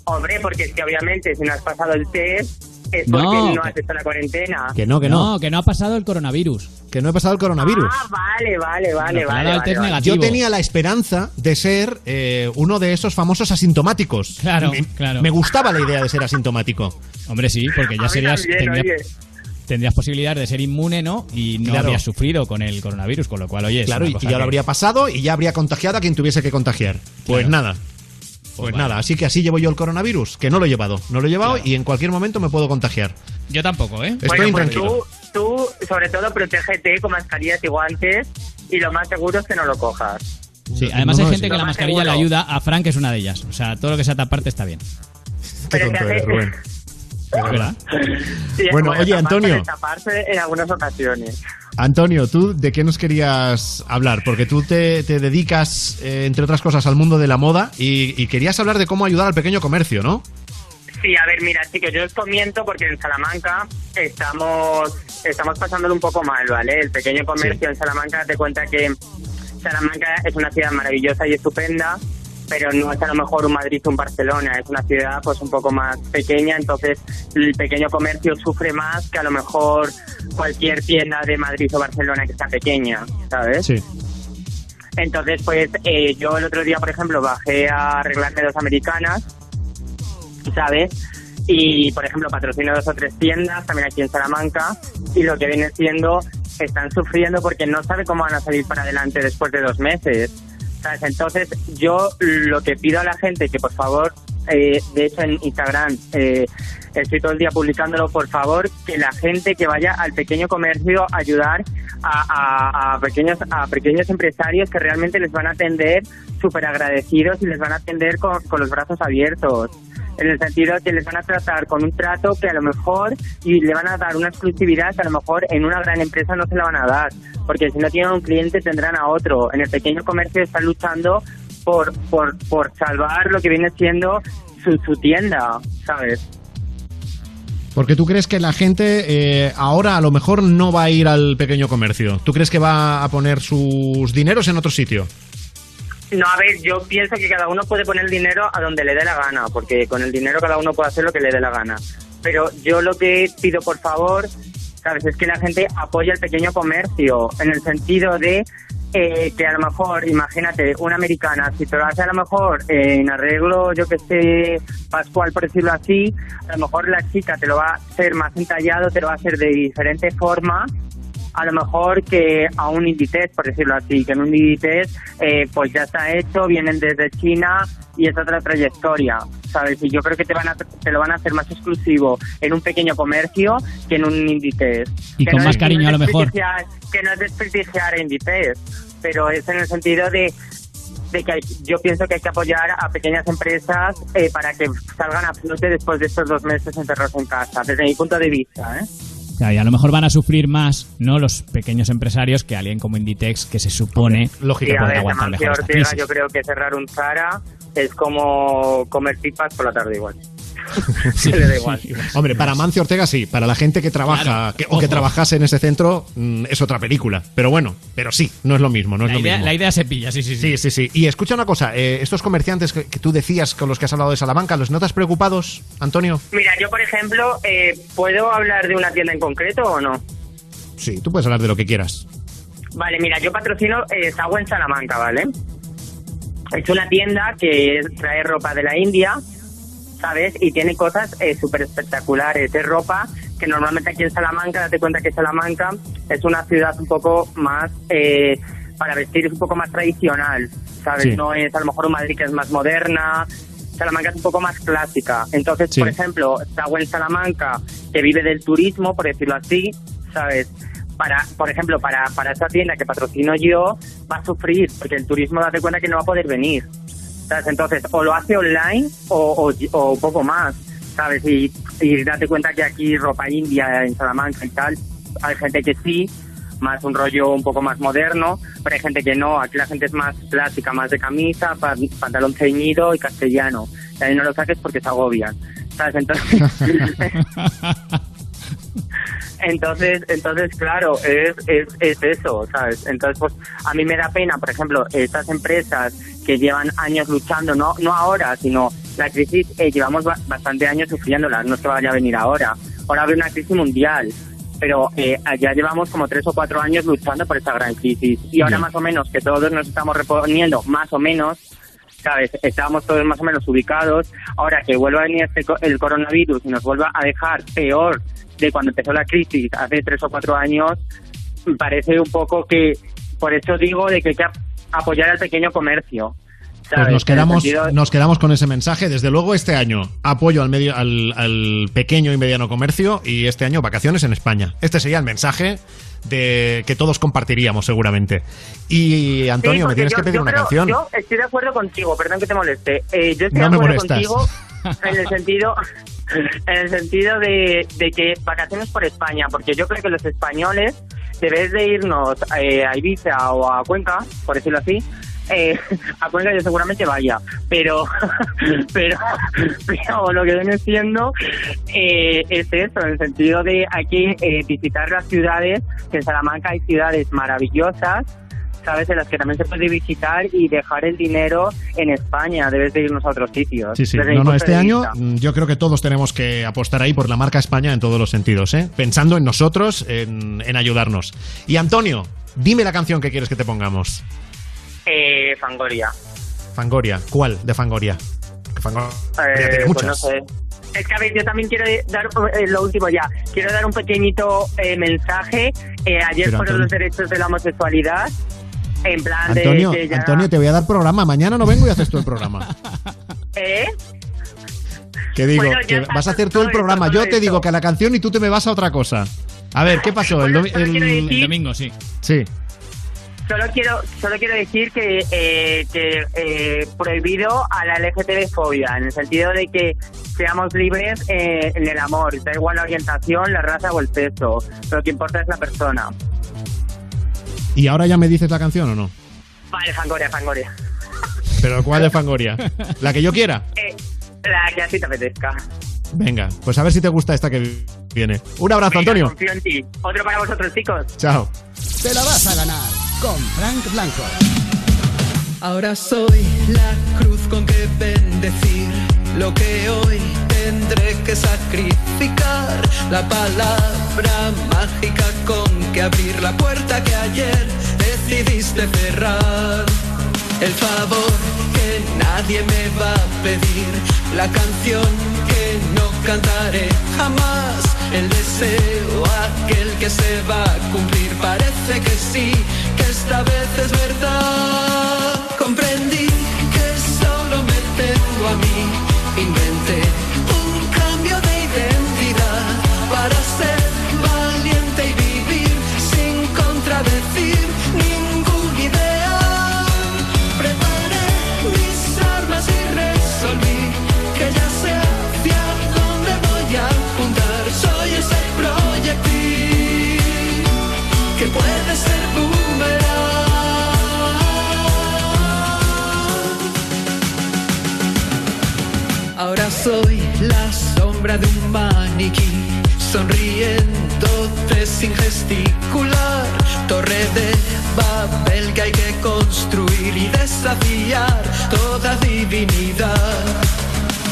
[0.05, 3.61] Hombre, porque es que obviamente si no has pasado el test es No, porque no
[3.61, 4.68] que- has hecho la cuarentena.
[4.76, 5.34] Que no, que no.
[5.34, 6.68] No, que no ha pasado el coronavirus.
[6.91, 7.85] Que no he pasado el coronavirus.
[7.89, 9.26] Ah, vale, vale, vale, vale.
[9.26, 9.89] dado el vale, test vale.
[9.89, 10.15] negativo.
[10.15, 14.39] Yo tenía la esperanza de ser eh, uno de esos famosos asintomáticos.
[14.41, 15.22] Claro, me, claro.
[15.22, 16.99] Me gustaba la idea de ser asintomático.
[17.30, 18.41] Hombre, sí, porque ya serías.
[18.41, 19.15] también, tendrías, oye.
[19.72, 21.26] Tendrías posibilidad de ser inmune, ¿no?
[21.34, 21.80] Y no Claro.
[21.88, 25.07] habrías sufrido con el coronavirus, con lo cual, oye, Claro, y ya lo habría pasado
[25.07, 26.98] y ya habría contagiado a quien tuviese que contagiar.
[27.26, 27.49] Pues Claro.
[27.49, 27.76] nada.
[28.57, 28.77] Pues vale.
[28.84, 30.99] nada, así que así llevo yo el coronavirus, que no lo he llevado.
[31.10, 33.15] No lo he llevado y en cualquier momento me puedo contagiar.
[33.49, 34.10] Yo tampoco, ¿eh?
[34.22, 35.03] Estoy Bueno, pues tú,
[35.34, 38.27] tú, sobre todo, protégete con mascarillas y guantes
[38.69, 40.22] y lo más seguro es que no lo cojas.
[40.77, 41.52] Sí, además No, hay no, gente sí.
[41.52, 42.19] que la mascarilla le seguro.
[42.26, 42.41] ayuda.
[42.41, 43.45] A Frank es una de ellas.
[43.49, 44.80] O sea, todo lo que sea taparte está bien.
[44.80, 46.52] Qué Pero tonto eres, Rubén.
[48.55, 49.61] Sí, Bueno, oye, Antonio.
[49.63, 51.41] Taparse en algunas ocasiones.
[51.77, 54.23] Antonio, ¿tú de qué nos querías hablar?
[54.25, 58.21] Porque tú te, te dedicas, eh, entre otras cosas, al mundo de la moda y,
[58.21, 60.21] y querías hablar de cómo ayudar al pequeño comercio, ¿no?
[61.01, 64.93] Sí, a ver, mira, chicos, yo os comiento porque en Salamanca estamos
[65.23, 66.79] estamos pasándolo un poco mal, ¿vale?
[66.79, 68.93] El pequeño comercio en Salamanca te cuenta que
[69.61, 71.97] Salamanca es una ciudad maravillosa y estupenda,
[72.51, 75.39] pero no es a lo mejor un Madrid o un Barcelona, es una ciudad pues
[75.39, 76.99] un poco más pequeña, entonces
[77.33, 79.89] el pequeño comercio sufre más que a lo mejor
[80.35, 83.65] cualquier tienda de Madrid o Barcelona que está pequeña, ¿sabes?
[83.65, 83.75] Sí.
[84.97, 89.25] Entonces, pues eh, yo el otro día, por ejemplo, bajé a arreglarme dos americanas,
[90.53, 90.91] ¿sabes?
[91.47, 94.75] Y, por ejemplo, patrocino dos o tres tiendas también aquí en Salamanca
[95.15, 96.19] y lo que viene siendo,
[96.59, 100.29] están sufriendo porque no saben cómo van a salir para adelante después de dos meses.
[101.01, 104.13] Entonces, yo lo que pido a la gente que, por favor,
[104.47, 106.45] eh, de hecho en Instagram eh,
[106.95, 111.05] estoy todo el día publicándolo, por favor, que la gente que vaya al pequeño comercio
[111.11, 111.63] ayudar
[112.03, 116.01] a pequeños a pequeños empresarios que realmente les van a atender
[116.41, 119.69] súper agradecidos y les van a atender con, con los brazos abiertos.
[120.22, 122.61] En el sentido de que les van a tratar con un trato que a lo
[122.61, 125.99] mejor y le van a dar una exclusividad que a lo mejor en una gran
[125.99, 127.10] empresa no se la van a dar.
[127.48, 129.52] Porque si no tienen un cliente tendrán a otro.
[129.52, 131.23] En el pequeño comercio están luchando
[131.64, 134.22] por, por, por salvar lo que viene siendo
[134.64, 136.30] su, su tienda, ¿sabes?
[137.73, 141.07] Porque tú crees que la gente eh, ahora a lo mejor no va a ir
[141.07, 142.19] al pequeño comercio.
[142.23, 145.07] ¿Tú crees que va a poner sus dineros en otro sitio?
[146.11, 148.93] No, a ver, yo pienso que cada uno puede poner el dinero a donde le
[148.93, 151.39] dé la gana, porque con el dinero cada uno puede hacer lo que le dé
[151.39, 151.77] la gana.
[152.21, 154.27] Pero yo lo que pido, por favor,
[154.75, 158.43] sabes, es que la gente apoye el pequeño comercio, en el sentido de
[158.93, 162.61] eh, que a lo mejor, imagínate, una americana, si te lo hace a lo mejor
[162.67, 166.13] en arreglo, yo que sé, pascual, por decirlo así,
[166.49, 169.13] a lo mejor la chica te lo va a hacer más entallado, te lo va
[169.13, 170.65] a hacer de diferente forma,
[171.33, 175.47] a lo mejor que a un Inditex, por decirlo así, que en un Inditex eh,
[175.53, 177.65] pues ya está hecho, vienen desde China
[177.97, 179.17] y es otra trayectoria,
[179.51, 179.77] ¿sabes?
[179.83, 182.53] Y yo creo que te van a, te lo van a hacer más exclusivo en
[182.53, 183.57] un pequeño comercio
[183.89, 184.89] que en un Inditex.
[185.17, 186.31] Y Que con no más es- cariño, a lo mejor.
[186.31, 188.59] Que no es desprestigiar Inditex,
[189.01, 190.33] pero es en el sentido de
[191.11, 194.65] de que hay- yo pienso que hay que apoyar a pequeñas empresas eh, para que
[194.95, 198.29] salgan a flote después de estos dos meses encerrados en casa, desde mi punto de
[198.29, 198.85] vista, ¿eh?
[199.33, 201.19] O sea, y a lo mejor van a sufrir más, ¿no?
[201.19, 204.97] Los pequeños empresarios que alguien como Inditex, que se supone Sí, a que ver, puede
[204.99, 205.97] aguantar mejor esta crisis.
[205.97, 207.41] yo creo que cerrar un Zara
[207.75, 210.15] es como comer pipas por la tarde igual.
[211.15, 211.31] Sí.
[211.31, 211.79] Le da igual.
[212.13, 215.35] Hombre, para Mancio Ortega sí, para la gente que trabaja Claro, que- o que trabajase
[215.35, 217.23] en ese centro mm, es otra película.
[217.35, 219.45] Pero bueno, pero sí, no es lo mismo, no es La lo idea, mismo.
[219.45, 220.57] la idea se pilla, sí, sí, sí.
[220.57, 220.89] Sí, sí, sí.
[220.93, 223.93] Y escucha una cosa, eh, estos comerciantes que, que tú decías con los que has
[223.93, 226.19] hablado de Salamanca, ¿los notas preocupados, Antonio?
[226.31, 230.01] Mira, yo por ejemplo, eh, ¿puedo hablar de una tienda en concreto o no?
[230.77, 232.07] Sí, tú puedes hablar de lo que quieras.
[232.73, 235.25] Vale, mira, yo patrocino eh, Sagua en Salamanca, ¿vale?
[236.55, 239.15] Es una tienda que trae ropa de la India,
[240.01, 240.33] ¿sabes?
[240.41, 242.53] Y tiene cosas eh, súper espectaculares.
[242.53, 243.07] Es ropa
[243.39, 245.69] que normalmente aquí en Salamanca, date cuenta que Salamanca
[246.09, 248.37] es una ciudad un poco más, eh,
[248.77, 250.49] para vestir es un poco más tradicional,
[250.83, 251.03] ¿sabes?
[251.03, 251.15] Sí.
[251.15, 253.25] No es a lo mejor un Madrid que es más moderna.
[253.77, 255.25] Salamanca es un poco más clásica.
[255.31, 255.79] Entonces, Sí.
[255.81, 257.61] por ejemplo, Sagua en Salamanca,
[257.93, 259.71] que vive del turismo, por decirlo así,
[260.13, 260.49] ¿sabes?
[260.97, 263.75] para, por ejemplo, para, para esta tienda que patrocino yo,
[264.11, 266.63] va a sufrir, porque el turismo date cuenta que no va a poder venir.
[267.31, 267.47] ¿Sabes?
[267.47, 270.53] Entonces, o lo hace online o, o, o poco más,
[270.97, 271.23] ¿sabes?
[271.25, 271.49] Y,
[271.79, 274.77] y date cuenta que aquí ropa india en Salamanca y tal,
[275.21, 276.09] hay gente que sí,
[276.59, 279.85] más un rollo un poco más moderno, pero hay gente que no, aquí la gente
[279.85, 283.65] es más clásica, más de camisa, pa- pantalón ceñido y castellano.
[284.01, 285.33] Y ahí no lo saques porque se agobian.
[285.77, 285.95] ¿Sabes?
[285.95, 286.41] Entonces,
[289.43, 292.85] entonces, entonces claro, es, es, es eso, ¿sabes?
[292.88, 293.34] Entonces, pues
[293.65, 295.93] a mí me da pena, por ejemplo, estas empresas
[296.26, 300.89] que llevan años luchando, no, no ahora, sino la crisis, eh, llevamos ba- bastante años
[300.89, 302.55] sufriéndola, no es que vaya a venir ahora.
[302.88, 304.11] Ahora habrá una crisis mundial,
[304.59, 308.19] pero eh, ya llevamos como tres o cuatro años luchando por esta gran crisis.
[308.31, 311.38] Y ahora más o menos que todos nos estamos reponiendo, más o menos,
[312.01, 312.31] ¿sabes?
[312.41, 314.11] Estábamos todos más o menos ubicados.
[314.37, 318.01] Ahora que vuelva a venir este el coronavirus y nos vuelva a dejar peor
[318.37, 320.71] de cuando empezó la crisis hace tres o cuatro años,
[321.57, 322.73] parece un poco que,
[323.19, 324.35] por eso digo de que hay que ap-
[324.71, 326.15] apoyar al pequeño comercio.
[326.76, 328.89] Pues nos quedamos, sentido- nos quedamos con ese mensaje.
[328.89, 333.45] Desde luego, este año apoyo al, medio, al, al pequeño y mediano comercio y este
[333.45, 334.56] año vacaciones en España.
[334.61, 335.60] Este sería el mensaje
[336.06, 338.23] de que todos compartiríamos seguramente.
[338.69, 340.68] Y Antonio, Sí, me tienes yo- que pedir una creo- canción.
[340.69, 342.84] Yo estoy de acuerdo contigo, perdón que te moleste.
[342.91, 344.27] Eh, yo estoy No de acuerdo contigo
[344.84, 345.56] en el sentido,
[346.48, 350.76] en el sentido de, de que vacaciones por España, porque yo creo que los españoles,
[351.19, 354.80] debes de irnos eh, a Ibiza o a Cuenca, por decirlo así,
[355.33, 355.59] eh,
[355.99, 357.85] a Cuenca yo seguramente vaya, pero,
[358.73, 358.97] pero,
[359.65, 361.13] pero lo que viene siendo
[361.73, 366.03] eh, es eso, en el sentido de hay que eh, visitar las ciudades, que en
[366.03, 368.05] Salamanca hay ciudades maravillosas,
[368.63, 372.73] sabes, en las que también se puede visitar y dejar el dinero en España, debes
[372.73, 373.77] de irnos a otros sitios.
[373.77, 377.09] Sí, No, no, este año mm, yo creo que todos tenemos que apostar ahí por
[377.09, 378.69] la marca España en todos los sentidos, ¿eh?
[378.75, 381.13] Pensando en nosotros, en, en ayudarnos.
[381.47, 382.03] Y Antonio,
[382.35, 384.03] dime la canción que quieres que te pongamos.
[384.93, 385.89] Eh, Fangoria.
[386.55, 386.99] Fangoria.
[387.09, 387.93] ¿Cuál de Fangoria?
[387.95, 388.57] Eh,
[389.38, 389.85] tiene pues muchas.
[389.88, 390.22] no sé.
[390.73, 393.09] Es que a ver, yo también quiero dar eh, lo último ya.
[393.34, 395.51] Quiero dar un pequeñito eh, mensaje.
[395.85, 398.09] Eh, ayer Pero, fueron Antonio- los derechos de la homosexualidad.
[398.84, 399.97] En plan de Antonio, que ya.
[399.97, 401.05] Antonio, te voy a dar programa.
[401.05, 402.47] Mañana no vengo y haces tú el programa.
[403.35, 403.65] ¿Eh?
[405.15, 406.88] Que digo, Bueno, que vas a hacer tú el todo programa.
[406.88, 407.22] Yo todo te esto.
[407.22, 409.05] digo que a la canción y tú te me vas a otra cosa.
[409.53, 410.26] A ver, ¿qué pasó?
[410.26, 411.72] El, domi- solo quiero el- decir- El domingo, sí.
[412.01, 412.23] Sí.
[413.31, 418.91] Solo quiero, solo quiero decir que, eh, que eh, prohibido a la LGTB-fobia, en el
[418.91, 419.77] sentido de que
[420.17, 424.43] seamos libres eh, en el amor, da igual la orientación, la raza o el sexo,
[424.69, 425.87] lo que importa es la persona.
[427.55, 428.89] ¿Y ahora ya me dices la canción o no?
[429.49, 430.53] Vale, Fangoria, Fangoria.
[431.41, 432.35] ¿Pero cuál de Fangoria?
[432.81, 433.43] ¿La que yo quiera?
[433.55, 433.73] Eh,
[434.25, 435.37] la que así te apetezca.
[435.93, 437.63] Venga, pues a ver si te gusta esta que
[437.95, 438.19] viene.
[438.39, 439.07] Un abrazo, Venga, Antonio.
[439.07, 439.65] Confío en ti.
[439.83, 440.97] Otro para vosotros, chicos.
[440.97, 441.31] Chao.
[441.81, 444.03] Te la vas a ganar con Frank Blanco.
[445.39, 448.69] Ahora soy la cruz con que bendecir
[449.17, 452.61] lo que hoy tendré que sacrificar.
[452.91, 457.47] La palabra mágica con que abrir la puerta que ayer
[457.79, 459.65] decidiste cerrar.
[460.41, 461.13] El favor
[461.53, 463.69] que nadie me va a pedir.
[464.15, 464.89] La canción
[465.27, 467.61] que no cantaré jamás.
[467.93, 471.11] El deseo aquel que se va a cumplir.
[471.22, 472.31] Parece que sí,
[472.76, 475.13] que esta vez es verdad.
[475.38, 476.07] Comprendí
[476.55, 476.68] que
[476.99, 478.81] solo me tengo a mí.
[509.63, 512.31] Soy la sombra de un maniquí,
[512.79, 516.25] sonriéndote sin gesticular.
[516.67, 517.31] Torre de
[517.75, 521.21] Babel que hay que construir y desafiar
[521.51, 523.21] toda divinidad.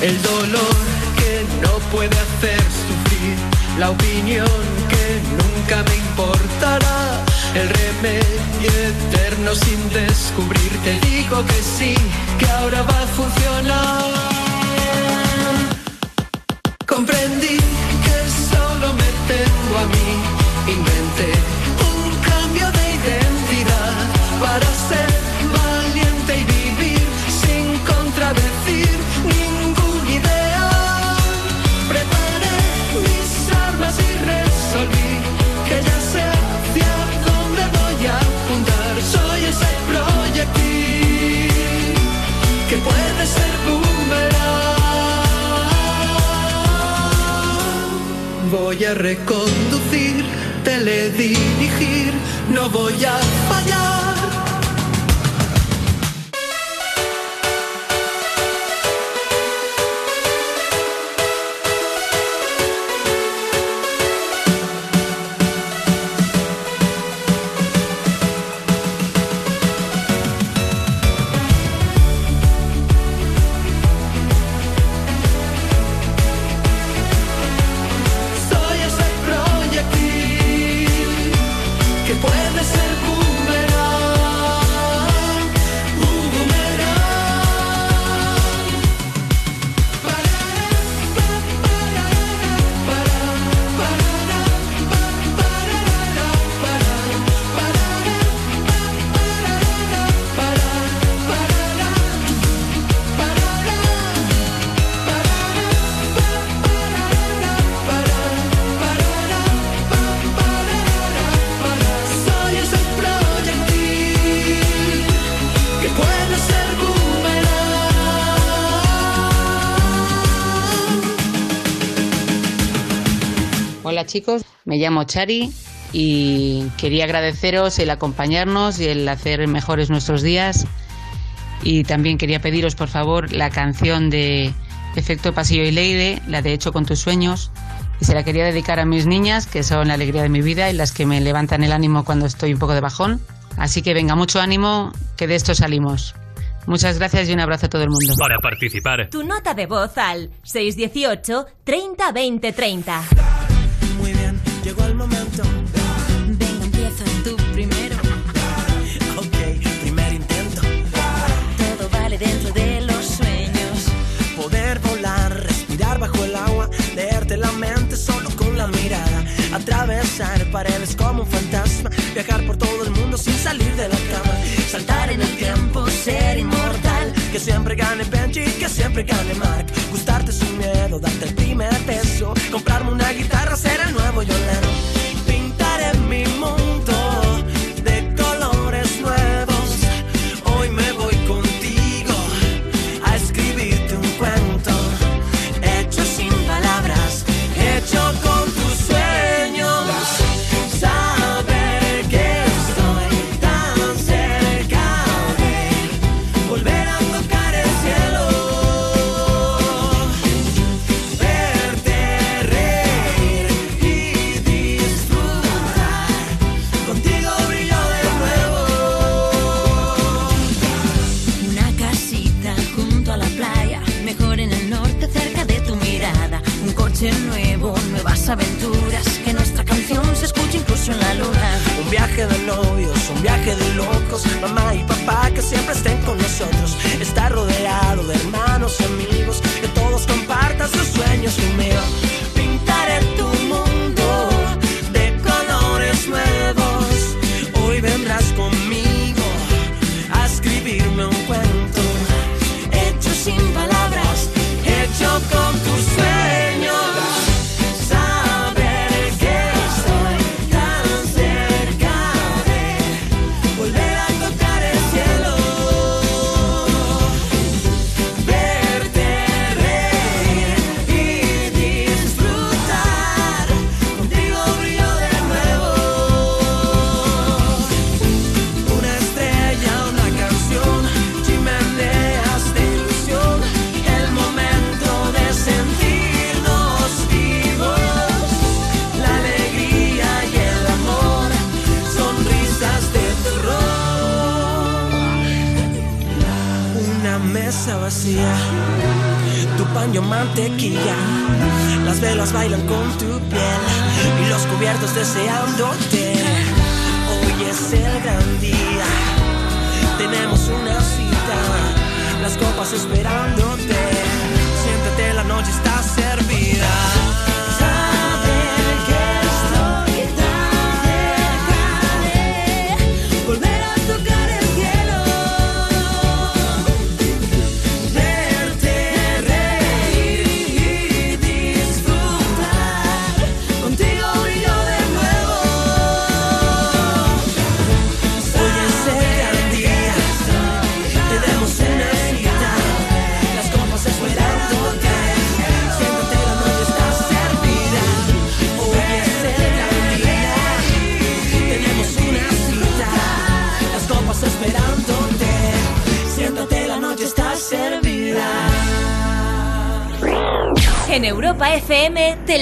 [0.02, 0.76] El dolor
[1.18, 3.36] que no puede hacer sufrir,
[3.80, 5.06] la opinión que
[5.40, 7.24] nunca me importará.
[7.56, 11.96] El remedio eterno sin descubrir, te digo que sí,
[12.38, 14.39] que ahora va a funcionar.
[48.94, 50.26] Reconducir,
[50.64, 52.14] teledirigir,
[52.54, 53.18] no voy a
[53.50, 53.79] fallar.
[124.20, 125.50] Chicos, me llamo Chari
[125.94, 130.68] y quería agradeceros el acompañarnos y el hacer mejores nuestros días.
[131.64, 134.54] Y también quería pediros por favor la canción de
[134.98, 137.50] Efecto Pasillo y Leire, la de Hecho con tus sueños.
[138.02, 140.70] Y se la quería dedicar a mis niñas, que son la alegría de mi vida
[140.70, 143.22] y las que me levantan el ánimo cuando estoy un poco de bajón.
[143.58, 146.14] Así que venga, mucho ánimo, que de esto salimos.
[146.66, 148.14] Muchas gracias y un abrazo a todo el mundo.
[148.20, 153.04] Para participar, Tu nota de voz al 618 30 20 30.
[169.54, 174.34] Atravesar paredes como un fantasma, viajar por todo el mundo sin salir de la cama,
[174.70, 180.32] saltar en el tiempo, ser inmortal, que siempre gane Benji, que siempre gane Mark, gustarte
[180.32, 184.99] sin miedo, darte el primer beso, comprarme una guitarra, ser el nuevo Yolano,
[231.90, 234.99] viaje de novios, un viaje de locos, mamá y papá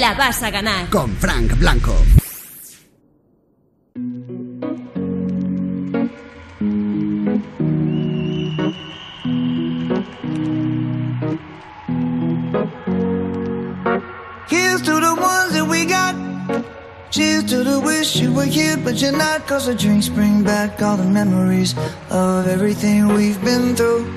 [0.08, 0.90] la vas a ganar.
[0.90, 1.94] Con Frank Blanco.
[14.50, 16.16] Here's to the ones that we got.
[17.10, 19.46] Cheers to the wish you were here, but you're not.
[19.46, 21.76] Cause the drinks bring back all the memories
[22.10, 24.17] of everything we've been through.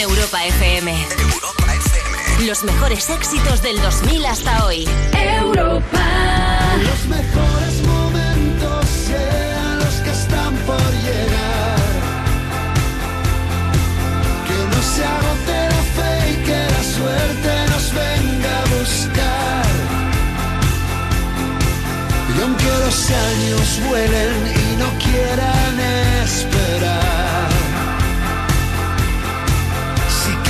[0.00, 0.96] Europa FM.
[2.46, 4.88] Los mejores éxitos del 2000 hasta hoy.
[5.12, 6.00] Europa.
[6.82, 11.80] Los mejores momentos sean los que están por llegar.
[14.46, 19.66] Que no se agote la fe y que la suerte nos venga a buscar.
[22.36, 25.80] Y aunque los años vuelen y no quieran
[26.24, 27.29] esperar,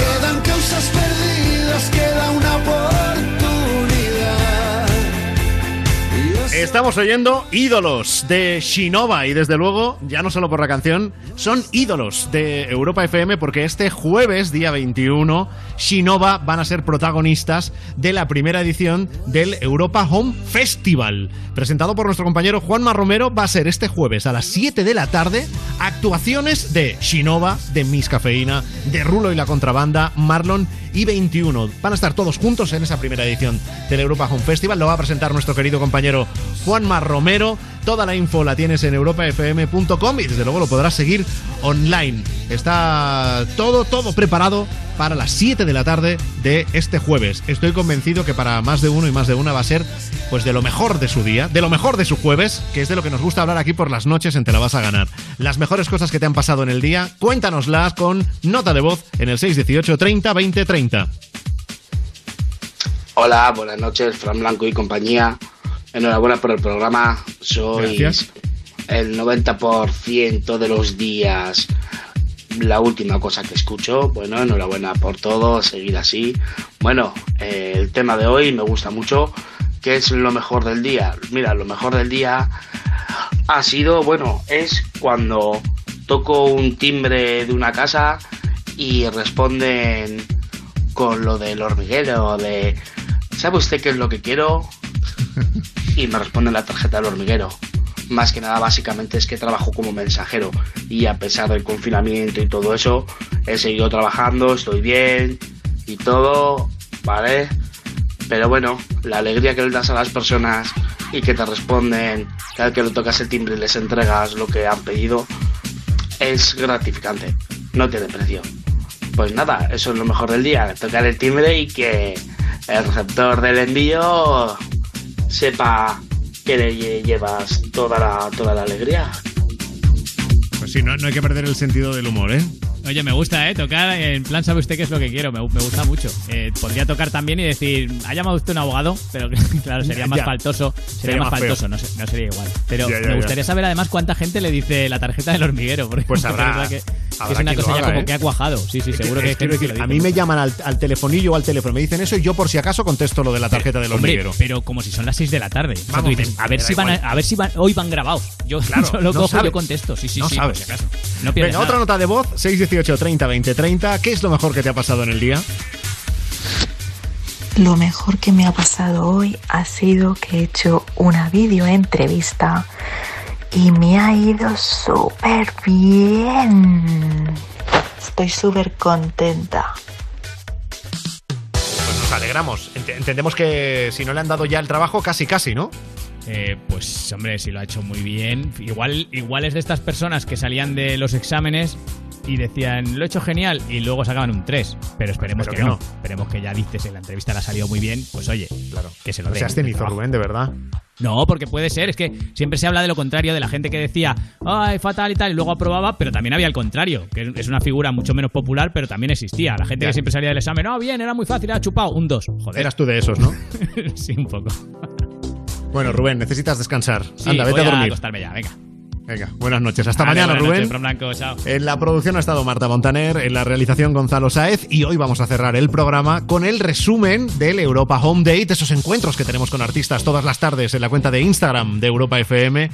[0.01, 3.50] quedan causas perdidas, queda una oportunidad.
[6.55, 11.63] Estamos oyendo ídolos de Shinova y desde luego, ya no solo por la canción, son
[11.71, 15.49] ídolos de Europa FM porque este jueves, día 21,
[15.79, 21.31] Shinova van a ser protagonistas de la primera edición del Europa Home Festival.
[21.55, 24.95] Presentado por nuestro compañero Juanma Romero, va a ser este jueves a las 7 de
[24.95, 25.47] la tarde
[25.79, 31.71] actuaciones de Shinova, de Miss Cafeína, de Rulo y la Contrabanda, Marlon y 21.
[31.83, 34.79] Van a estar todos juntos en esa primera edición del Europa Home Festival.
[34.79, 36.27] Lo va a presentar nuestro querido compañero
[36.65, 37.59] Juanma Romero.
[37.85, 41.25] Toda la info la tienes en europafm.com y desde luego lo podrás seguir
[41.63, 42.23] online.
[42.49, 44.67] Está todo, todo preparado
[44.99, 47.43] para las 7 de la tarde de este jueves.
[47.47, 49.85] Estoy convencido que para más de uno y más de una va a ser
[50.29, 52.89] pues de lo mejor de su día, de lo mejor de su jueves, que es
[52.89, 54.81] de lo que nos gusta hablar aquí por las noches en Te la vas a
[54.81, 55.09] ganar.
[55.39, 59.05] Las mejores cosas que te han pasado en el día, cuéntanoslas con nota de voz
[59.19, 61.09] en el 618 30 20 30.
[63.15, 65.39] Hola, buenas noches, Fran Blanco y compañía.
[65.93, 67.25] Enhorabuena por el programa.
[67.41, 68.33] Soy Gracias.
[68.89, 71.67] el 90% de los días
[72.59, 74.09] la última cosa que escucho.
[74.11, 76.35] Bueno, enhorabuena por todo, seguir así.
[76.81, 79.33] Bueno, eh, el tema de hoy me gusta mucho.
[79.81, 81.15] ¿qué es lo mejor del día?
[81.31, 82.49] Mira, lo mejor del día
[83.49, 85.61] ha sido, bueno, es cuando
[86.07, 88.19] toco un timbre de una casa
[88.77, 90.23] y responden
[90.93, 92.77] con lo del hormiguero, de
[93.37, 94.69] ¿sabe usted qué es lo que quiero?
[95.97, 97.49] Y me responden la tarjeta del hormiguero.
[98.09, 100.51] Más que nada, básicamente es que trabajo como mensajero
[100.89, 103.07] y a pesar del confinamiento y todo eso,
[103.47, 105.39] he seguido trabajando, estoy bien
[105.87, 106.69] y todo,
[107.05, 107.49] ¿vale?
[108.29, 110.73] Pero bueno, la alegría que le das a las personas
[111.13, 114.67] y que te responden cada que le tocas el timbre y les entregas lo que
[114.67, 115.27] han pedido
[116.19, 117.35] es gratificante,
[117.73, 118.43] no tiene precio.
[119.17, 122.15] Pues nada, eso es lo mejor del día, tocar el timbre y que
[122.69, 124.57] el receptor del envío
[125.31, 126.01] sepa
[126.45, 129.11] que le lle- llevas toda la, toda la alegría.
[130.59, 132.43] Pues sí, no, no hay que perder el sentido del humor, ¿eh?
[132.91, 133.55] Oye, me gusta, ¿eh?
[133.55, 135.31] Tocar, en plan, ¿sabe usted qué es lo que quiero?
[135.31, 136.09] Me, me gusta mucho.
[136.29, 138.97] Eh, podría tocar también y decir, ¿ha llamado usted un abogado?
[139.13, 139.31] Pero
[139.63, 140.25] claro, sería más Ya.
[140.25, 140.75] faltoso.
[140.77, 142.49] Sería, Sería más faltoso, no, no sería igual.
[142.67, 145.89] Pero Ya, ya, me gustaría saber además cuánta gente le dice la tarjeta del hormiguero.
[145.89, 148.05] Porque Pues es habrá- que, es una cosa ya como ¿eh?
[148.05, 148.59] que ha cuajado.
[148.59, 149.87] Sí, sí, seguro que Es- que lo a dice.
[149.87, 152.49] mí me llaman al, al telefonillo o al teléfono, me dicen eso y yo por
[152.49, 154.33] si acaso contesto lo de la tarjeta del Hombre, hormiguero.
[154.37, 155.75] pero como si son las 6 de la tarde.
[155.75, 157.53] O sea, Vamos, tú dices, me- a ver si van a, a ver si van,
[157.55, 158.23] hoy van grabados.
[158.47, 159.45] Yo, Claro, yo lo no cojo, sabes.
[159.45, 159.97] yo contesto.
[159.97, 160.59] Sí, sí, No sí, sabes.
[160.59, 160.89] por si acaso.
[161.23, 164.01] No pierdes Venga, otra nota de voz, 618 30 20 30.
[164.03, 165.41] ¿Qué es lo mejor que te ha pasado en el día?
[167.57, 172.65] Lo mejor que me ha pasado hoy ha sido que he hecho una video entrevista
[173.53, 177.35] y me ha ido súper bien.
[178.01, 179.75] Estoy súper contenta.
[181.53, 182.71] Pues nos alegramos.
[182.77, 185.71] Ent- entendemos que si no le han dado ya el trabajo, casi casi, ¿no?
[186.33, 188.53] Eh, pues hombre, si lo ha hecho muy bien.
[188.61, 191.77] Igual, igual es de estas personas que salían de los exámenes
[192.27, 194.77] y decían, lo he hecho genial, y luego sacaban un 3.
[194.99, 195.71] Pero esperemos Pero que, que no.
[195.71, 195.79] no.
[195.97, 198.05] Esperemos que ya dices en la entrevista le ha salido muy bien.
[198.13, 199.41] Pues oye, claro, que se lo No den.
[199.41, 199.97] seas cenizo, trabajo.
[199.97, 200.53] Rubén, de verdad.
[201.01, 203.71] No, porque puede ser, es que siempre se habla de lo contrario, de la gente
[203.71, 207.33] que decía, ay, fatal y tal, y luego aprobaba, pero también había el contrario, que
[207.35, 209.57] es una figura mucho menos popular, pero también existía.
[209.59, 209.89] La gente Ya.
[209.89, 212.27] que siempre salía del examen, no, bien, era muy fácil, ha chupado, un 2.
[212.45, 212.61] Joder.
[212.61, 213.33] Eras tú de esos, ¿no?
[213.95, 214.51] sí, un poco.
[215.73, 217.05] Bueno, Rubén, necesitas descansar.
[217.17, 217.87] Sí, Anda, vete voy a dormir.
[217.87, 218.51] acostarme ya, venga.
[219.07, 219.87] Venga, buenas noches.
[219.89, 220.63] Hasta Vale, mañana, Rubén.
[220.69, 221.37] noches, Blanco, chao.
[221.45, 225.21] En la producción ha estado Marta Montaner, en la realización Gonzalo Saez y hoy vamos
[225.21, 229.51] a cerrar el programa con el resumen del Europa Home Date, esos encuentros que tenemos
[229.51, 232.71] con artistas todas las tardes en la cuenta de Instagram de Europa FM,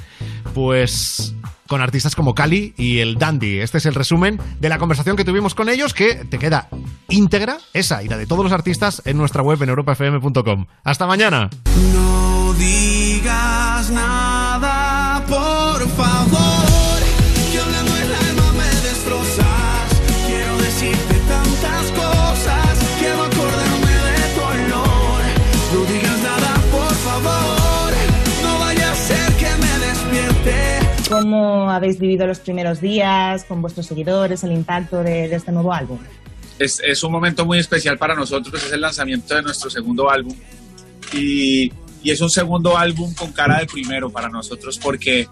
[0.53, 1.33] pues
[1.67, 3.59] con artistas como Cali y el Dandy.
[3.59, 6.69] Este es el resumen de la conversación que tuvimos con ellos que te queda
[7.09, 10.65] íntegra, esa y la de todos los artistas en nuestra web en europafm.com.
[10.83, 11.49] Hasta mañana.
[11.93, 12.53] No
[13.87, 16.99] digas nada, por favor.
[17.51, 20.01] Que hablando el alma me destrozas.
[20.27, 22.79] Quiero decirte tantas cosas.
[22.99, 25.21] Quiero acordarme de tu olor.
[25.73, 27.93] No digas nada, por favor.
[28.43, 31.09] No vaya a ser que me despierte.
[31.09, 35.73] ¿Cómo habéis vivido los primeros días con vuestros seguidores, el impacto de, de este nuevo
[35.73, 35.99] álbum?
[36.59, 40.35] es, es un momento muy especial para nosotros, es el lanzamiento de nuestro segundo álbum
[41.13, 41.71] y,
[42.03, 45.27] y es un segundo álbum con cara de primero para nosotros porque,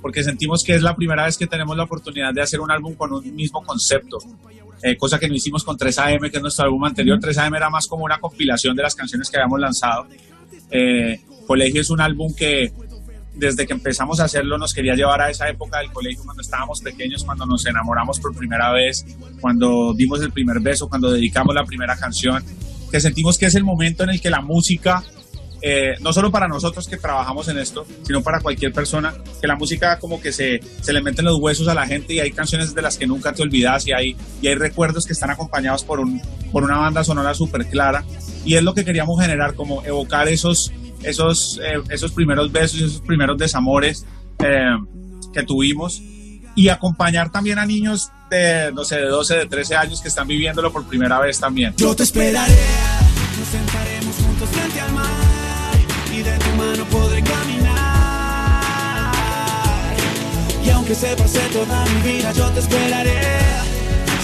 [0.00, 2.94] porque sentimos que es la primera vez que tenemos la oportunidad de hacer un álbum
[2.94, 4.18] con un mismo concepto,
[4.82, 7.18] eh, cosa que no hicimos con 3AM, que es nuestro álbum anterior.
[7.18, 10.06] 3AM era más como una compilación de las canciones que habíamos lanzado.
[10.70, 12.72] Eh, Colegio es un álbum que
[13.34, 16.80] desde que empezamos a hacerlo nos quería llevar a esa época del colegio cuando estábamos
[16.80, 19.04] pequeños, cuando nos enamoramos por primera vez,
[19.40, 22.44] cuando dimos el primer beso, cuando dedicamos la primera canción,
[22.90, 25.02] que sentimos que es el momento en el que la música,
[25.66, 29.56] eh, no solo para nosotros que trabajamos en esto, sino para cualquier persona, que la
[29.56, 32.74] música como que se, se le meten los huesos a la gente y hay canciones
[32.74, 36.00] de las que nunca te olvidas y hay, y hay recuerdos que están acompañados por,
[36.00, 36.20] un,
[36.52, 38.04] por una banda sonora súper clara.
[38.44, 40.70] Y es lo que queríamos generar, como evocar esos
[41.02, 44.04] esos, eh, esos primeros besos esos primeros desamores
[44.40, 44.76] eh,
[45.32, 46.02] que tuvimos.
[46.56, 50.28] Y acompañar también a niños de, no sé, de 12, de 13 años que están
[50.28, 51.74] viviéndolo por primera vez también.
[51.78, 52.54] Yo te esperaré,
[53.38, 55.23] nos sentaremos juntos frente al mar
[60.84, 63.18] aunque se pase toda mi vida, yo te esperaré.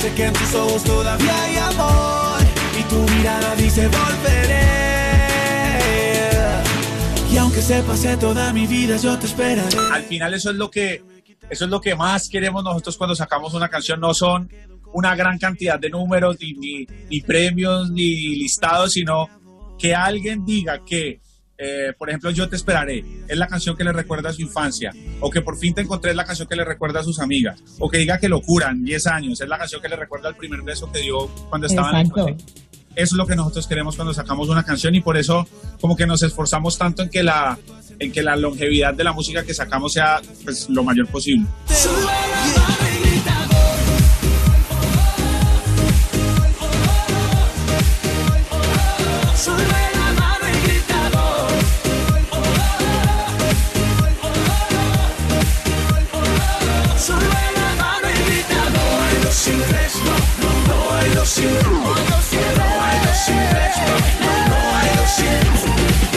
[0.02, 2.38] Sé que en tus ojos todavía hay amor
[2.78, 4.60] y tu mirada dice volveré.
[7.32, 9.74] Y aunque se pase toda mi vida, yo te esperaré.
[9.90, 11.02] Al final eso es lo que
[11.48, 13.98] eso es lo que más queremos nosotros cuando sacamos una canción.
[13.98, 14.50] No son
[14.92, 19.30] una gran cantidad de números, ni, ni, ni premios, ni listados, sino
[19.78, 21.22] que alguien diga que,
[21.62, 24.92] eh, por ejemplo, Yo te esperaré, es la canción que le recuerda a su infancia,
[25.20, 27.62] o que por fin te encontré es la canción que le recuerda a sus amigas,
[27.78, 30.36] o que diga que lo curan, 10 años, es la canción que le recuerda al
[30.36, 32.28] primer beso que dio cuando estaba en el Exacto.
[32.30, 32.44] eso
[32.94, 35.46] es lo que nosotros queremos cuando sacamos una canción y por eso
[35.82, 37.58] como que nos esforzamos tanto en que la,
[37.98, 41.46] en que la longevidad de la música que sacamos sea pues, lo mayor posible.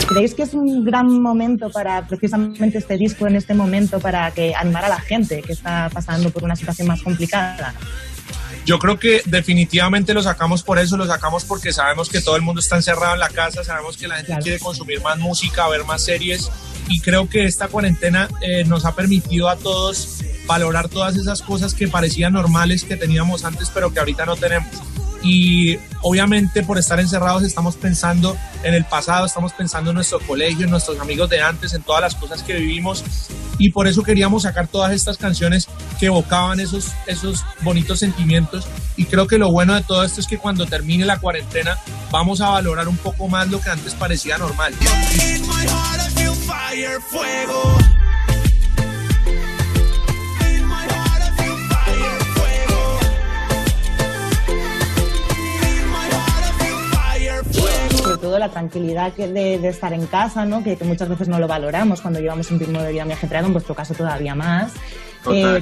[0.08, 4.56] ¿Creéis que es un gran momento para precisamente este disco en este momento para que
[4.56, 7.76] animar a la gente que está pasando por una situación más complicada?
[8.66, 12.42] Yo creo que definitivamente lo sacamos por eso, lo sacamos porque sabemos que todo el
[12.42, 15.84] mundo está encerrado en la casa, sabemos que la gente quiere consumir más música, ver
[15.84, 16.50] más series
[16.88, 21.74] y creo que esta cuarentena eh, nos ha permitido a todos valorar todas esas cosas
[21.74, 24.93] que parecían normales que teníamos antes pero que ahorita no tenemos.
[25.24, 30.66] Y obviamente por estar encerrados estamos pensando en el pasado, estamos pensando en nuestro colegio,
[30.66, 33.04] en nuestros amigos de antes, en todas las cosas que vivimos
[33.58, 35.68] y por eso queríamos sacar todas estas canciones
[36.00, 38.66] que evocaban esos, esos bonitos sentimientos
[38.98, 41.78] y creo que lo bueno de todo esto es que cuando termine la cuarentena
[42.12, 44.74] vamos a valorar un poco más lo que antes parecía normal.
[46.46, 47.78] Fire, fuego.
[58.24, 60.64] Todo la tranquilidad que de, de estar en casa, ¿no?
[60.64, 63.48] que, que muchas veces no lo valoramos cuando llevamos un ritmo de vida muy ajetreado,
[63.48, 64.72] en vuestro caso todavía más.
[65.30, 65.62] Eh,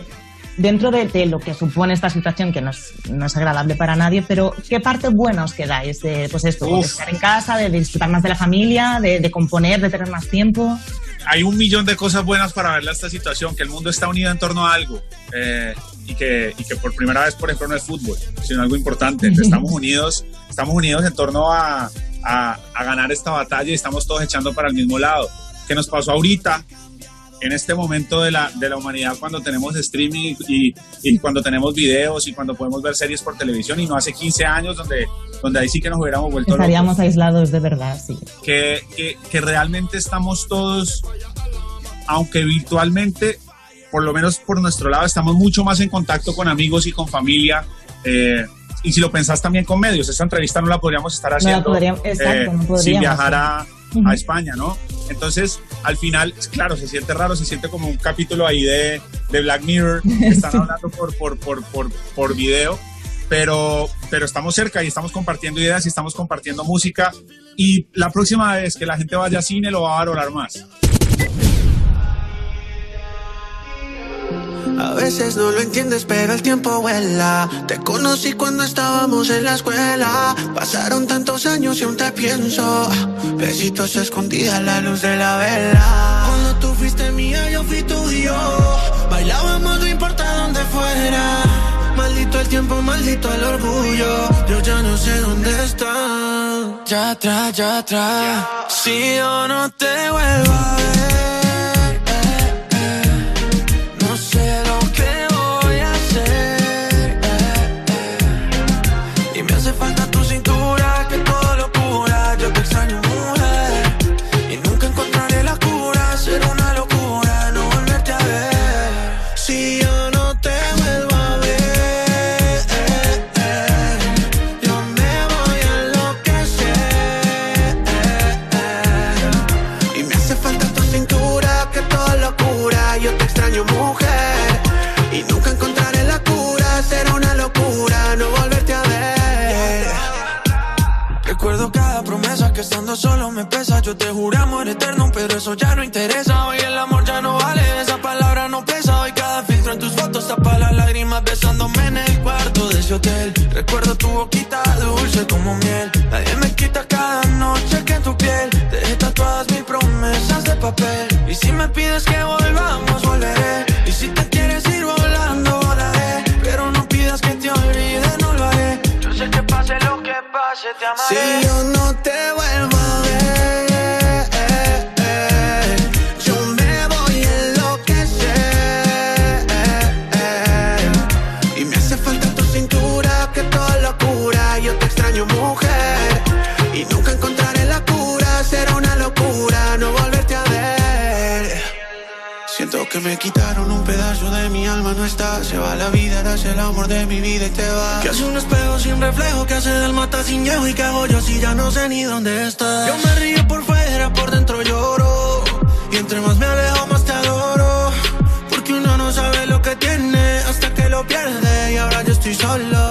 [0.58, 3.96] dentro de, de lo que supone esta situación, que no es, no es agradable para
[3.96, 7.72] nadie, pero ¿qué parte buena os quedáis de pues esto, de estar en casa, de
[7.72, 10.78] disfrutar más de la familia, de, de componer, de tener más tiempo?
[11.26, 14.32] hay un millón de cosas buenas para verla esta situación, que el mundo está unido
[14.32, 15.02] en torno a algo
[15.34, 15.74] eh,
[16.06, 19.32] y, que, y que por primera vez, por ejemplo, no es fútbol, sino algo importante.
[19.32, 21.90] que Estamos unidos, estamos unidos en torno a,
[22.24, 25.30] a, a ganar esta batalla y estamos todos echando para el mismo lado.
[25.68, 26.64] ¿Qué nos pasó ahorita?
[27.44, 31.74] En este momento de la, de la humanidad, cuando tenemos streaming y, y cuando tenemos
[31.74, 35.08] videos y cuando podemos ver series por televisión, y no hace 15 años, donde,
[35.42, 38.16] donde ahí sí que nos hubiéramos vuelto locos Estaríamos aislados de verdad, sí.
[38.44, 41.02] que, que, que realmente estamos todos,
[42.06, 43.40] aunque virtualmente,
[43.92, 47.08] por lo menos por nuestro lado, estamos mucho más en contacto con amigos y con
[47.08, 47.66] familia.
[48.04, 48.46] eh,
[48.84, 52.02] y si lo pensás también con medios, esta entrevista no la podríamos estar haciendo podríamos-
[52.04, 53.66] exacto, eh, no sin viajar a,
[54.06, 54.78] a España, ¿no?
[55.10, 59.42] Entonces, al final, claro, se siente raro, se siente como un capítulo ahí de, de
[59.42, 62.80] Black Mirror, que están hablando por, por, por, por, por video,
[63.30, 67.12] pero, pero estamos cerca y estamos compartiendo ideas y estamos compartiendo música.
[67.58, 70.66] Y la próxima vez que la gente vaya a cine lo va a valorar más.
[74.82, 77.48] A veces no lo entiendes, pero el tiempo vuela.
[77.68, 80.36] Te conocí cuando estábamos en la escuela.
[80.56, 82.90] Pasaron tantos años y aún te pienso.
[83.36, 86.24] Besitos escondidas a la luz de la vela.
[86.28, 88.36] Cuando tú fuiste mía, yo fui tuyo.
[89.12, 91.44] Bailábamos, no importa dónde fuera.
[91.96, 94.30] Maldito el tiempo, maldito el orgullo.
[94.50, 95.94] Yo ya no sé dónde está.
[96.88, 98.46] Ya atrás, ya atrás.
[98.68, 101.41] Si yo no te vuelvo a ver.
[142.96, 143.80] Solo me pesa.
[143.82, 146.48] Yo te juré amor eterno, pero eso ya no interesa.
[146.48, 149.02] Hoy el amor ya no vale, esa palabra no pesa.
[149.02, 152.94] Hoy cada filtro en tus fotos tapa las lágrimas besándome en el cuarto de ese
[152.96, 153.34] hotel.
[153.52, 155.92] Recuerdo tu boquita dulce como miel.
[156.10, 160.56] Nadie me quita cada noche que en tu piel te dejé tatuadas mis promesas de
[160.56, 161.08] papel.
[161.28, 163.66] Y si me pides que volvamos, volveré.
[163.86, 166.24] Y si te quieres ir volando, volaré.
[166.44, 168.82] Pero no pidas que te olvide, no lo haré.
[169.00, 171.42] Yo sé que pase lo que pase, te amaré.
[171.42, 172.41] Si yo no te vuelvo
[194.52, 195.44] mi alma no está.
[195.44, 198.02] Se va la vida, eras el amor de mi vida y te va.
[198.02, 201.06] Que hace un espejo sin reflejo, que hace del mata sin llevo y que hago
[201.08, 202.88] yo si ya no sé ni dónde estás.
[202.88, 205.44] Yo me río por fuera, por dentro lloro.
[205.92, 207.92] Y entre más me alejo, más te adoro.
[208.50, 211.74] Porque uno no sabe lo que tiene hasta que lo pierde.
[211.74, 212.91] Y ahora yo estoy solo.